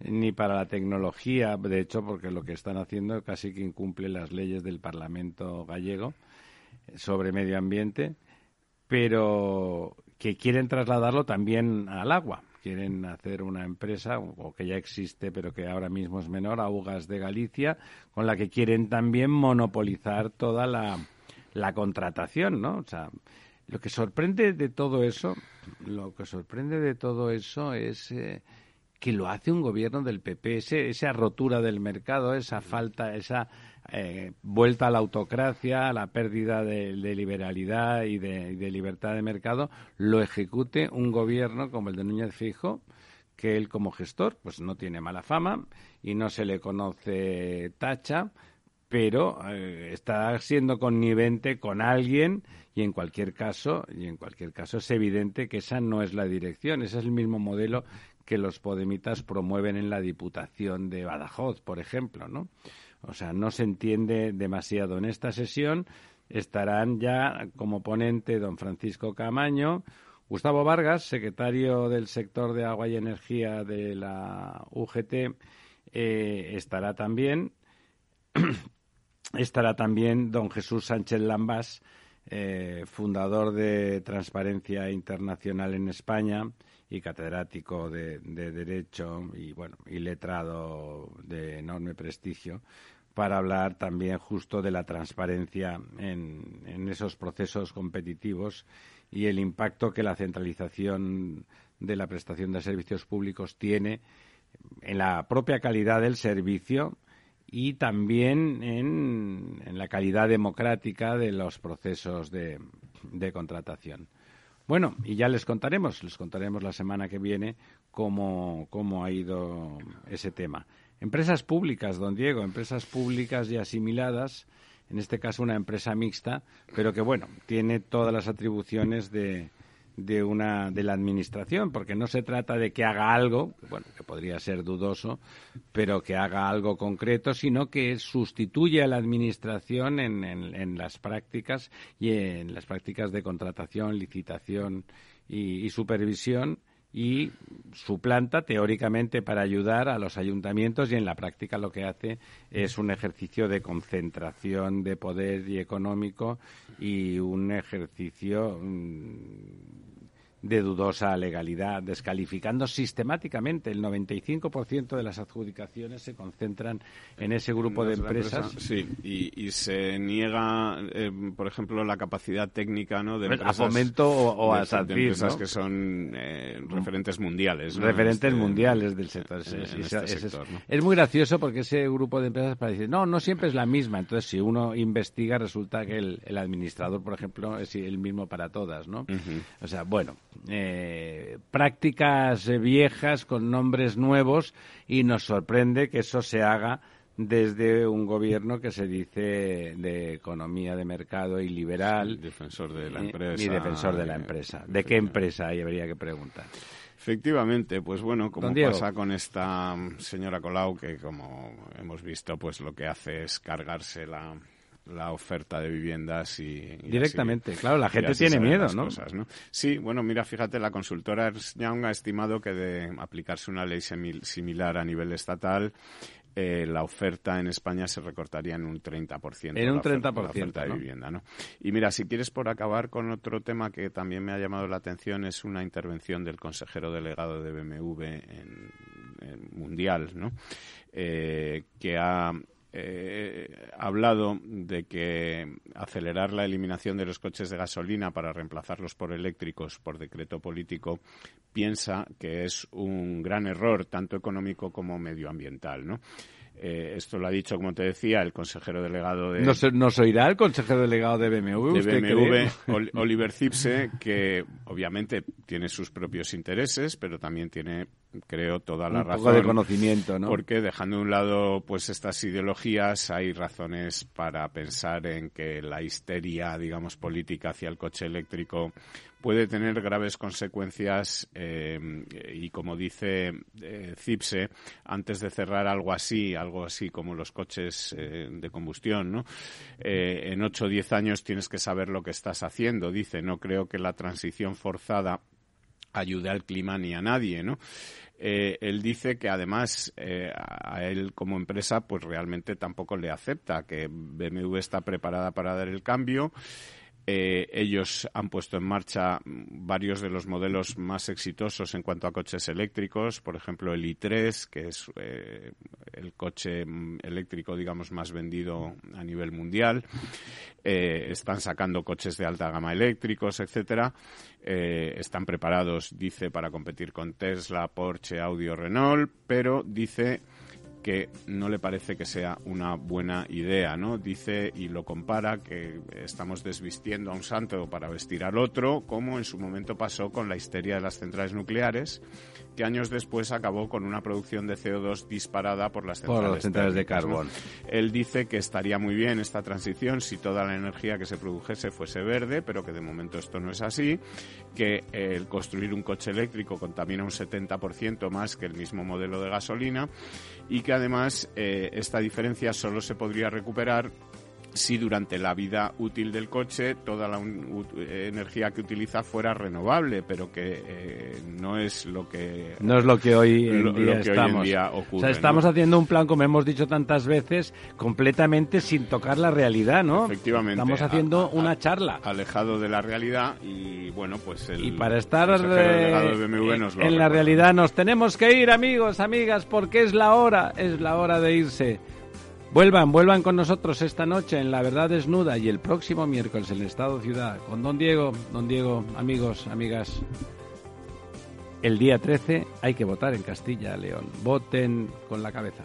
ni 0.00 0.32
para 0.32 0.54
la 0.54 0.64
tecnología, 0.64 1.58
de 1.58 1.80
hecho, 1.80 2.02
porque 2.02 2.30
lo 2.30 2.42
que 2.42 2.54
están 2.54 2.78
haciendo 2.78 3.22
casi 3.22 3.52
que 3.52 3.60
incumple 3.60 4.08
las 4.08 4.32
leyes 4.32 4.62
del 4.62 4.80
Parlamento 4.80 5.66
gallego 5.66 6.14
sobre 6.94 7.32
medio 7.32 7.58
ambiente, 7.58 8.14
pero 8.88 9.96
que 10.16 10.38
quieren 10.38 10.68
trasladarlo 10.68 11.24
también 11.24 11.90
al 11.90 12.10
agua. 12.10 12.42
Quieren 12.62 13.04
hacer 13.04 13.42
una 13.42 13.64
empresa, 13.64 14.18
o 14.18 14.54
que 14.54 14.66
ya 14.66 14.76
existe, 14.76 15.30
pero 15.30 15.52
que 15.52 15.66
ahora 15.66 15.90
mismo 15.90 16.20
es 16.20 16.28
menor, 16.28 16.60
Augas 16.60 17.06
de 17.06 17.18
Galicia, 17.18 17.76
con 18.12 18.26
la 18.26 18.36
que 18.36 18.48
quieren 18.48 18.88
también 18.88 19.30
monopolizar 19.30 20.30
toda 20.30 20.66
la, 20.66 20.98
la 21.52 21.72
contratación, 21.74 22.60
¿no? 22.60 22.78
O 22.78 22.84
sea, 22.86 23.10
lo 23.70 23.80
que 23.80 23.88
sorprende 23.88 24.52
de 24.52 24.68
todo 24.68 25.04
eso, 25.04 25.36
lo 25.86 26.12
que 26.12 26.26
sorprende 26.26 26.80
de 26.80 26.96
todo 26.96 27.30
eso 27.30 27.72
es 27.72 28.10
eh, 28.10 28.42
que 28.98 29.12
lo 29.12 29.28
hace 29.28 29.52
un 29.52 29.62
gobierno 29.62 30.02
del 30.02 30.20
PP, 30.20 30.56
esa 30.90 31.12
rotura 31.12 31.60
del 31.60 31.78
mercado, 31.78 32.34
esa 32.34 32.60
falta, 32.60 33.14
esa 33.14 33.48
eh, 33.92 34.32
vuelta 34.42 34.88
a 34.88 34.90
la 34.90 34.98
autocracia, 34.98 35.88
a 35.88 35.92
la 35.92 36.08
pérdida 36.08 36.64
de, 36.64 36.92
liberalidad 37.14 38.02
y 38.02 38.18
de, 38.18 38.70
libertad 38.72 39.14
de 39.14 39.22
mercado, 39.22 39.70
lo 39.98 40.20
ejecute 40.20 40.88
un 40.90 41.12
gobierno 41.12 41.70
como 41.70 41.90
el 41.90 41.96
de 41.96 42.02
Núñez 42.02 42.34
Fijo, 42.34 42.82
que 43.36 43.56
él 43.56 43.68
como 43.68 43.92
gestor 43.92 44.36
pues 44.42 44.60
no 44.60 44.74
tiene 44.74 45.00
mala 45.00 45.22
fama 45.22 45.64
y 46.02 46.16
no 46.16 46.28
se 46.28 46.44
le 46.44 46.58
conoce 46.58 47.72
tacha, 47.78 48.32
pero 48.90 49.38
eh, 49.48 49.92
está 49.92 50.36
siendo 50.40 50.80
connivente 50.80 51.60
con 51.60 51.80
alguien 51.80 52.42
y 52.74 52.82
en 52.82 52.92
cualquier 52.92 53.32
caso 53.32 53.84
y 53.88 54.06
en 54.06 54.16
cualquier 54.16 54.52
caso 54.52 54.78
es 54.78 54.90
evidente 54.90 55.48
que 55.48 55.58
esa 55.58 55.80
no 55.80 56.02
es 56.02 56.12
la 56.12 56.24
dirección. 56.24 56.82
Ese 56.82 56.98
es 56.98 57.04
el 57.04 57.12
mismo 57.12 57.38
modelo 57.38 57.84
que 58.24 58.36
los 58.36 58.58
podemitas 58.58 59.22
promueven 59.22 59.76
en 59.76 59.90
la 59.90 60.00
Diputación 60.00 60.90
de 60.90 61.04
Badajoz 61.04 61.60
por 61.60 61.78
ejemplo 61.78 62.28
no 62.28 62.48
o 63.00 63.14
sea 63.14 63.32
no 63.32 63.52
se 63.52 63.62
entiende 63.62 64.32
demasiado. 64.32 64.98
En 64.98 65.04
esta 65.04 65.30
sesión 65.30 65.86
estarán 66.28 66.98
ya 66.98 67.46
como 67.54 67.84
ponente 67.84 68.40
don 68.40 68.58
Francisco 68.58 69.14
Camaño 69.14 69.84
Gustavo 70.28 70.64
Vargas 70.64 71.04
secretario 71.04 71.88
del 71.88 72.08
sector 72.08 72.54
de 72.54 72.64
agua 72.64 72.88
y 72.88 72.96
energía 72.96 73.62
de 73.62 73.94
la 73.94 74.66
UGT 74.72 75.12
eh, 75.92 76.52
estará 76.56 76.94
también 76.94 77.52
estará 79.34 79.74
también 79.74 80.30
don 80.30 80.50
Jesús 80.50 80.86
Sánchez 80.86 81.20
Lambás, 81.20 81.82
eh, 82.26 82.84
fundador 82.86 83.52
de 83.52 84.00
Transparencia 84.02 84.90
Internacional 84.90 85.74
en 85.74 85.88
España 85.88 86.50
y 86.88 87.00
catedrático 87.00 87.88
de, 87.90 88.18
Derecho 88.18 89.30
y, 89.34 89.52
bueno, 89.52 89.76
y 89.86 90.00
letrado 90.00 91.12
de 91.24 91.58
enorme 91.58 91.94
prestigio, 91.94 92.62
para 93.14 93.38
hablar 93.38 93.76
también 93.76 94.18
justo 94.18 94.62
de 94.62 94.70
la 94.70 94.84
transparencia 94.84 95.80
en, 95.98 96.62
en 96.66 96.88
esos 96.88 97.16
procesos 97.16 97.72
competitivos 97.72 98.66
y 99.10 99.26
el 99.26 99.38
impacto 99.38 99.92
que 99.92 100.02
la 100.02 100.16
centralización 100.16 101.44
de 101.80 101.96
la 101.96 102.06
prestación 102.06 102.52
de 102.52 102.60
servicios 102.60 103.04
públicos 103.06 103.56
tiene 103.56 104.00
en 104.82 104.98
la 104.98 105.26
propia 105.28 105.60
calidad 105.60 106.00
del 106.00 106.16
servicio, 106.16 106.96
y 107.50 107.74
también 107.74 108.62
en, 108.62 109.60
la 109.72 109.88
calidad 109.88 110.28
democrática 110.28 111.16
de 111.16 111.32
los 111.32 111.58
procesos 111.58 112.30
de, 112.30 112.60
contratación. 113.32 114.08
Bueno, 114.68 114.94
y 115.04 115.16
ya 115.16 115.28
les 115.28 115.44
contaremos, 115.44 116.04
les 116.04 116.16
contaremos 116.16 116.62
la 116.62 116.72
semana 116.72 117.08
que 117.08 117.18
viene 117.18 117.56
cómo, 117.90 118.68
cómo 118.70 119.04
ha 119.04 119.10
ido 119.10 119.78
ese 120.08 120.30
tema. 120.30 120.66
Empresas 121.00 121.42
públicas, 121.42 121.98
don 121.98 122.14
Diego, 122.14 122.42
empresas 122.42 122.86
públicas 122.86 123.50
y 123.50 123.56
asimiladas, 123.56 124.46
en 124.90 124.98
este 124.98 125.18
caso 125.18 125.42
una 125.42 125.56
empresa 125.56 125.94
mixta, 125.94 126.42
pero 126.76 126.92
que, 126.92 127.00
bueno, 127.00 127.26
tiene 127.46 127.80
todas 127.80 128.12
las 128.12 128.28
atribuciones 128.28 129.10
de, 129.10 129.50
de 129.96 130.22
una 130.22 130.70
de 130.70 130.82
la 130.82 130.92
administración, 130.92 131.70
porque 131.72 131.94
no 131.94 132.06
se 132.06 132.22
trata 132.22 132.56
de 132.56 132.72
que 132.72 132.84
haga 132.84 133.14
algo, 133.14 133.54
bueno, 133.68 133.86
que 133.96 134.02
podría 134.02 134.38
ser 134.38 134.62
dudoso, 134.62 135.20
pero 135.72 136.02
que 136.02 136.16
haga 136.16 136.48
algo 136.48 136.76
concreto, 136.76 137.34
sino 137.34 137.68
que 137.70 137.98
sustituye 137.98 138.82
a 138.82 138.86
la 138.86 138.96
administración 138.96 140.00
en, 140.00 140.24
en, 140.24 140.78
las 140.78 140.98
prácticas 140.98 141.70
y 141.98 142.12
en 142.12 142.54
las 142.54 142.66
prácticas 142.66 143.12
de 143.12 143.22
contratación, 143.22 143.98
licitación 143.98 144.84
y 145.28 145.68
supervisión 145.70 146.58
y 146.92 147.30
suplanta 147.72 148.42
teóricamente 148.42 149.22
para 149.22 149.42
ayudar 149.42 149.88
a 149.88 149.98
los 149.98 150.18
ayuntamientos 150.18 150.90
y 150.90 150.96
en 150.96 151.04
la 151.04 151.14
práctica 151.14 151.56
lo 151.56 151.70
que 151.70 151.84
hace 151.84 152.18
es 152.50 152.78
un 152.78 152.90
ejercicio 152.90 153.48
de 153.48 153.62
concentración 153.62 154.82
de 154.82 154.96
poder 154.96 155.48
y 155.48 155.58
económico 155.58 156.38
y 156.78 157.18
un 157.18 157.52
ejercicio 157.52 158.58
mm, 158.60 159.99
de 160.42 160.62
dudosa 160.62 161.16
legalidad, 161.16 161.82
descalificando 161.82 162.66
sistemáticamente 162.66 163.70
el 163.70 163.82
95% 163.82 164.96
de 164.96 165.02
las 165.02 165.18
adjudicaciones 165.18 166.02
se 166.02 166.14
concentran 166.14 166.80
en 167.18 167.32
ese 167.32 167.52
grupo 167.52 167.84
de 167.84 167.94
empresas. 167.94 168.52
sí, 168.58 168.88
y, 169.02 169.50
se 169.50 169.98
niega, 169.98 170.78
eh, 170.92 171.10
por 171.36 171.46
ejemplo, 171.46 171.84
la 171.84 171.96
capacidad 171.96 172.48
técnica 172.48 173.02
¿no? 173.02 173.18
de 173.18 173.26
empresas, 173.26 173.60
a 173.60 173.64
Fomento 173.64 174.08
o, 174.08 174.54
a 174.54 174.62
empresas 174.62 175.36
que 175.36 175.46
son 175.46 176.12
eh, 176.14 176.60
referentes 176.68 177.18
mundiales. 177.20 177.76
Referentes 177.76 178.32
este, 178.32 178.40
mundiales 178.40 178.96
del 178.96 179.08
sector. 179.08 179.40
Este 179.40 180.28
es, 180.68 180.84
muy 180.84 180.96
gracioso 180.96 181.38
porque 181.38 181.60
ese 181.60 181.82
grupo 181.88 182.20
de 182.20 182.28
empresas 182.28 182.56
para 182.56 182.72
decir, 182.72 182.88
no, 182.88 183.04
no 183.06 183.20
siempre 183.20 183.48
es 183.48 183.54
la 183.54 183.66
misma. 183.66 183.98
Entonces, 183.98 184.30
si 184.30 184.40
uno 184.40 184.74
investiga, 184.74 185.36
resulta 185.38 185.84
que 185.84 185.98
el, 185.98 186.38
administrador, 186.38 187.02
por 187.02 187.14
ejemplo, 187.14 187.58
es 187.58 187.74
el 187.74 187.98
mismo 187.98 188.26
para 188.26 188.48
todas, 188.48 188.88
¿no? 188.88 189.06
O 189.60 189.66
sea, 189.66 189.82
bueno, 189.82 190.16
eh, 190.48 191.38
prácticas 191.50 192.48
viejas 192.60 193.24
con 193.24 193.50
nombres 193.50 193.96
nuevos 193.96 194.54
y 194.86 195.04
nos 195.04 195.24
sorprende 195.24 195.88
que 195.88 195.98
eso 195.98 196.22
se 196.22 196.42
haga 196.42 196.80
desde 197.16 197.86
un 197.86 198.06
gobierno 198.06 198.60
que 198.60 198.70
se 198.70 198.86
dice 198.86 199.74
de 199.76 200.14
economía 200.14 200.74
de 200.74 200.84
mercado 200.84 201.40
y 201.40 201.48
liberal. 201.48 202.20
defensor 202.20 202.72
de 202.72 202.90
la 202.90 203.00
empresa. 203.00 203.42
Y 203.42 203.48
defensor 203.48 203.96
de 203.96 204.06
la 204.06 204.14
empresa. 204.14 204.64
¿De 204.66 204.84
qué 204.84 204.96
empresa? 204.96 205.48
Ahí 205.48 205.60
habría 205.60 205.86
que 205.86 205.96
preguntar. 205.96 206.46
Efectivamente, 206.96 207.80
pues 207.80 208.02
bueno, 208.02 208.30
como 208.30 208.54
pasa 208.54 208.92
con 208.92 209.10
esta 209.10 209.74
señora 209.98 210.40
Colau, 210.40 210.76
que 210.76 210.96
como 210.98 211.52
hemos 211.78 212.02
visto, 212.02 212.36
pues 212.36 212.60
lo 212.60 212.74
que 212.74 212.86
hace 212.86 213.24
es 213.24 213.40
cargarse 213.40 214.06
la, 214.06 214.34
la 214.86 215.12
oferta 215.12 215.60
de 215.60 215.68
viviendas 215.68 216.40
y... 216.40 216.76
Directamente, 216.82 217.52
claro, 217.52 217.78
la 217.78 217.88
gente 217.88 218.12
tiene 218.14 218.40
miedo, 218.40 218.66
¿no? 218.74 218.88
Sí, 219.50 219.78
bueno, 219.78 220.02
mira, 220.02 220.24
fíjate, 220.24 220.58
la 220.58 220.70
consultora 220.70 221.28
Ernst 221.28 221.58
Young 221.58 221.84
ha 221.84 221.90
estimado 221.90 222.40
que 222.40 222.52
de 222.52 222.94
aplicarse 222.98 223.50
una 223.50 223.64
ley 223.64 223.80
similar 223.80 224.76
a 224.76 224.84
nivel 224.84 225.12
estatal, 225.12 225.72
eh, 226.36 226.64
la 226.66 226.84
oferta 226.84 227.40
en 227.40 227.48
España 227.48 227.88
se 227.88 228.00
recortaría 228.00 228.54
en 228.54 228.64
un 228.64 228.80
30%. 228.80 229.58
En 229.58 229.70
un 229.70 229.80
30%. 229.80 230.14
La 230.14 230.30
oferta, 230.30 230.64
de 230.64 230.72
vivienda, 230.74 231.10
¿no? 231.10 231.22
Y 231.60 231.72
mira, 231.72 231.90
si 231.90 232.04
quieres 232.04 232.30
por 232.30 232.48
acabar 232.48 232.88
con 232.88 233.10
otro 233.10 233.40
tema 233.40 233.70
que 233.70 233.90
también 233.90 234.24
me 234.24 234.32
ha 234.32 234.38
llamado 234.38 234.68
la 234.68 234.76
atención, 234.76 235.24
es 235.24 235.44
una 235.44 235.62
intervención 235.62 236.24
del 236.24 236.38
consejero 236.38 236.92
delegado 236.92 237.42
de 237.42 237.52
BMW 237.52 238.02
en, 238.02 238.70
Mundial, 239.52 240.12
¿no? 240.14 240.32
Eh, 240.92 241.64
que 241.78 241.98
ha 241.98 242.32
eh, 242.72 243.68
hablado 243.76 244.38
de 244.42 244.84
que 244.84 245.56
acelerar 245.74 246.32
la 246.32 246.44
eliminación 246.44 246.96
de 246.96 247.06
los 247.06 247.18
coches 247.18 247.50
de 247.50 247.56
gasolina 247.56 248.12
para 248.12 248.32
reemplazarlos 248.32 248.94
por 248.94 249.12
eléctricos 249.12 249.78
por 249.78 249.98
decreto 249.98 250.38
político 250.38 251.00
piensa 251.52 252.06
que 252.18 252.44
es 252.44 252.68
un 252.70 253.22
gran 253.22 253.46
error 253.46 253.86
tanto 253.86 254.16
económico 254.16 254.70
como 254.70 254.98
medioambiental, 254.98 255.86
¿no? 255.86 256.00
Eh, 256.62 256.92
esto 256.96 257.18
lo 257.18 257.26
ha 257.26 257.30
dicho, 257.30 257.56
como 257.56 257.72
te 257.72 257.84
decía, 257.84 258.20
el 258.20 258.34
consejero 258.34 258.82
delegado 258.82 259.32
de... 259.32 259.40
¿Nos, 259.40 259.72
nos 259.72 259.98
oirá 259.98 260.28
el 260.28 260.36
consejero 260.36 260.82
delegado 260.82 261.16
de 261.16 261.30
BMW? 261.30 261.72
De 261.72 262.00
BMW, 262.00 262.98
Oliver 262.98 263.32
Zipse, 263.32 263.90
que 263.98 264.44
obviamente 264.66 265.24
tiene 265.46 265.70
sus 265.70 265.90
propios 265.90 266.34
intereses, 266.34 266.98
pero 266.98 267.18
también 267.18 267.48
tiene, 267.48 267.86
creo, 268.26 268.60
toda 268.60 268.90
la 268.90 269.02
razón. 269.02 269.34
de 269.34 269.42
conocimiento, 269.42 270.18
¿no? 270.18 270.28
Porque 270.28 270.60
dejando 270.60 270.96
de 270.96 271.02
un 271.02 271.10
lado, 271.10 271.62
pues 271.62 271.88
estas 271.88 272.22
ideologías, 272.24 273.10
hay 273.10 273.32
razones 273.32 274.04
para 274.04 274.46
pensar 274.48 275.06
en 275.06 275.30
que 275.30 275.62
la 275.62 275.82
histeria, 275.82 276.58
digamos, 276.58 276.98
política 276.98 277.50
hacia 277.50 277.70
el 277.70 277.78
coche 277.78 278.04
eléctrico 278.04 278.70
puede 279.20 279.46
tener 279.46 279.80
graves 279.80 280.16
consecuencias 280.16 281.28
eh, 281.34 281.78
y 282.32 282.50
como 282.50 282.76
dice 282.76 283.32
eh, 283.60 283.94
Cipse, 283.96 284.48
antes 284.84 285.20
de 285.20 285.30
cerrar 285.30 285.66
algo 285.66 285.92
así, 285.92 286.34
algo 286.34 286.64
así 286.64 286.90
como 286.90 287.14
los 287.14 287.32
coches 287.32 287.94
eh, 287.96 288.28
de 288.30 288.50
combustión, 288.50 289.12
¿no? 289.12 289.24
en 289.78 290.42
8 290.42 290.64
o 290.64 290.68
10 290.68 290.92
años 290.92 291.24
tienes 291.24 291.48
que 291.48 291.58
saber 291.58 291.88
lo 291.88 292.02
que 292.02 292.10
estás 292.10 292.42
haciendo. 292.42 292.92
Dice, 292.92 293.22
no 293.22 293.38
creo 293.38 293.66
que 293.66 293.78
la 293.78 293.92
transición 293.92 294.56
forzada 294.56 295.20
ayude 295.92 296.28
al 296.28 296.44
clima 296.44 296.78
ni 296.78 296.94
a 296.94 297.02
nadie, 297.02 297.42
¿no? 297.42 297.58
él 298.18 298.82
dice 298.82 299.16
que 299.16 299.30
además 299.30 299.94
a 299.96 300.84
él 300.84 301.14
como 301.14 301.38
empresa 301.38 301.80
pues 301.80 302.04
realmente 302.04 302.54
tampoco 302.54 302.98
le 302.98 303.10
acepta 303.10 303.62
que 303.62 303.88
BMW 303.88 304.56
está 304.56 304.82
preparada 304.82 305.30
para 305.30 305.54
dar 305.54 305.68
el 305.68 305.82
cambio 305.82 306.30
eh, 307.12 307.48
ellos 307.52 308.08
han 308.14 308.28
puesto 308.28 308.56
en 308.56 308.62
marcha 308.62 309.18
varios 309.24 310.00
de 310.00 310.08
los 310.08 310.28
modelos 310.28 310.78
más 310.78 311.08
exitosos 311.08 311.74
en 311.74 311.82
cuanto 311.82 312.06
a 312.06 312.12
coches 312.12 312.48
eléctricos, 312.48 313.20
por 313.20 313.34
ejemplo 313.34 313.74
el 313.74 313.84
i3, 313.84 314.48
que 314.48 314.68
es 314.68 314.88
eh, 314.94 315.50
el 315.92 316.12
coche 316.12 316.60
eléctrico, 317.02 317.56
digamos, 317.56 317.90
más 317.90 318.12
vendido 318.12 318.76
a 318.94 319.02
nivel 319.02 319.32
mundial. 319.32 319.84
Eh, 320.62 321.08
están 321.10 321.40
sacando 321.40 321.82
coches 321.82 322.16
de 322.16 322.26
alta 322.26 322.48
gama 322.48 322.72
eléctricos, 322.72 323.40
etcétera. 323.40 323.92
están 324.40 325.26
preparados, 325.26 325.98
dice, 325.98 326.30
para 326.30 326.52
competir 326.52 326.92
con 326.92 327.14
Tesla, 327.14 327.66
Porsche, 327.66 328.20
Audi 328.20 328.48
Renault, 328.48 329.10
pero 329.26 329.64
dice 329.66 330.20
que 330.82 331.08
no 331.26 331.48
le 331.48 331.58
parece 331.58 331.96
que 331.96 332.04
sea 332.04 332.38
una 332.44 332.74
buena 332.74 333.26
idea, 333.28 333.76
¿no? 333.76 333.98
Dice 333.98 334.52
y 334.54 334.68
lo 334.68 334.84
compara 334.84 335.42
que 335.42 335.80
estamos 336.02 336.42
desvistiendo 336.42 337.10
a 337.10 337.14
un 337.14 337.22
santo 337.22 337.68
para 337.68 337.88
vestir 337.88 338.24
al 338.24 338.38
otro, 338.38 338.82
como 338.86 339.18
en 339.18 339.24
su 339.24 339.38
momento 339.38 339.76
pasó 339.76 340.10
con 340.10 340.28
la 340.28 340.36
histeria 340.36 340.76
de 340.76 340.80
las 340.80 340.98
centrales 340.98 341.32
nucleares, 341.32 342.02
que 342.56 342.64
años 342.64 342.90
después 342.90 343.32
acabó 343.32 343.68
con 343.68 343.84
una 343.84 344.00
producción 344.00 344.46
de 344.46 344.54
CO2 344.54 345.06
disparada 345.08 345.70
por 345.70 345.86
las 345.86 346.00
centrales, 346.00 346.74
de 346.74 346.84
carbón. 346.84 347.28
Él 347.68 347.92
dice 347.92 348.26
que 348.26 348.36
estaría 348.36 348.78
muy 348.78 348.94
bien 348.94 349.20
esta 349.20 349.42
transición 349.42 350.00
si 350.00 350.18
toda 350.18 350.44
la 350.44 350.54
energía 350.54 350.98
que 350.98 351.06
se 351.06 351.16
produjese 351.16 351.70
fuese 351.70 352.00
verde, 352.00 352.42
pero 352.42 352.64
que 352.64 352.72
de 352.72 352.80
momento 352.80 353.18
esto 353.18 353.40
no 353.40 353.50
es 353.50 353.62
así, 353.62 353.98
que 354.54 354.84
el 354.92 355.26
construir 355.26 355.72
un 355.72 355.82
coche 355.82 356.10
eléctrico 356.10 356.58
contamina 356.58 357.04
un 357.04 357.10
70% 357.10 358.10
más 358.10 358.36
que 358.36 358.46
el 358.46 358.54
mismo 358.54 358.84
modelo 358.84 359.20
de 359.20 359.30
gasolina 359.30 359.88
y 360.48 360.62
que 360.62 360.72
además 360.72 361.28
eh, 361.36 361.70
esta 361.72 361.98
diferencia 361.98 362.52
solo 362.52 362.80
se 362.80 362.94
podría 362.94 363.30
recuperar 363.30 363.90
si 364.52 364.78
durante 364.78 365.18
la 365.18 365.34
vida 365.34 365.72
útil 365.78 366.12
del 366.12 366.28
coche 366.28 366.74
toda 366.74 367.08
la 367.08 367.20
energía 367.20 368.50
que 368.50 368.60
utiliza 368.60 369.02
fuera 369.02 369.34
renovable, 369.34 370.02
pero 370.02 370.30
que 370.32 370.62
eh, 370.66 371.18
no 371.38 371.58
es 371.58 371.86
lo 371.86 372.08
que 372.08 372.56
no 372.60 372.78
es 372.78 372.84
lo 372.84 372.98
que 372.98 373.14
hoy 373.14 373.48
en 373.48 373.74
día 373.74 374.00
estamos. 374.00 374.46
ocurre, 374.72 374.96
o 374.96 375.00
sea, 375.00 375.10
estamos 375.10 375.44
haciendo 375.44 375.78
un 375.78 375.86
plan, 375.86 376.06
como 376.06 376.22
hemos 376.22 376.44
dicho 376.44 376.66
tantas 376.66 377.06
veces, 377.06 377.54
completamente 377.76 378.60
sin 378.60 378.86
tocar 378.86 379.18
la 379.18 379.30
realidad, 379.30 379.84
¿no? 379.84 380.06
Efectivamente. 380.06 380.60
Estamos 380.60 380.82
haciendo 380.82 381.30
una 381.30 381.58
charla 381.58 382.00
alejado 382.02 382.58
de 382.58 382.68
la 382.68 382.82
realidad 382.82 383.40
y 383.42 383.90
bueno, 383.90 384.18
pues 384.18 384.48
el 384.48 384.64
y 384.64 384.72
para 384.72 384.98
estar 384.98 385.30
en 385.30 386.98
la 386.98 387.08
realidad 387.08 387.54
nos 387.54 387.72
tenemos 387.72 388.16
que 388.16 388.32
ir, 388.32 388.50
amigos, 388.50 389.00
amigas, 389.00 389.46
porque 389.46 389.82
es 389.82 389.94
la 389.94 390.14
hora, 390.14 390.52
es 390.56 390.80
la 390.80 390.96
hora 390.96 391.20
de 391.20 391.34
irse. 391.34 391.80
Vuelvan, 392.52 392.90
vuelvan 392.90 393.22
con 393.22 393.36
nosotros 393.36 393.80
esta 393.80 394.06
noche 394.06 394.40
en 394.40 394.50
La 394.50 394.60
Verdad 394.60 394.88
Desnuda 394.88 395.38
y 395.38 395.48
el 395.48 395.60
próximo 395.60 396.08
miércoles 396.08 396.50
en 396.50 396.56
el 396.56 396.66
Estado 396.66 397.00
Ciudad 397.00 397.38
con 397.48 397.62
Don 397.62 397.78
Diego. 397.78 398.10
Don 398.32 398.48
Diego, 398.48 398.84
amigos, 398.96 399.46
amigas. 399.46 400.02
El 401.62 401.78
día 401.78 401.98
13 401.98 402.48
hay 402.60 402.74
que 402.74 402.84
votar 402.84 403.14
en 403.14 403.22
Castilla, 403.22 403.76
León. 403.76 404.06
Voten 404.24 404.90
con 405.08 405.22
la 405.22 405.30
cabeza. 405.30 405.64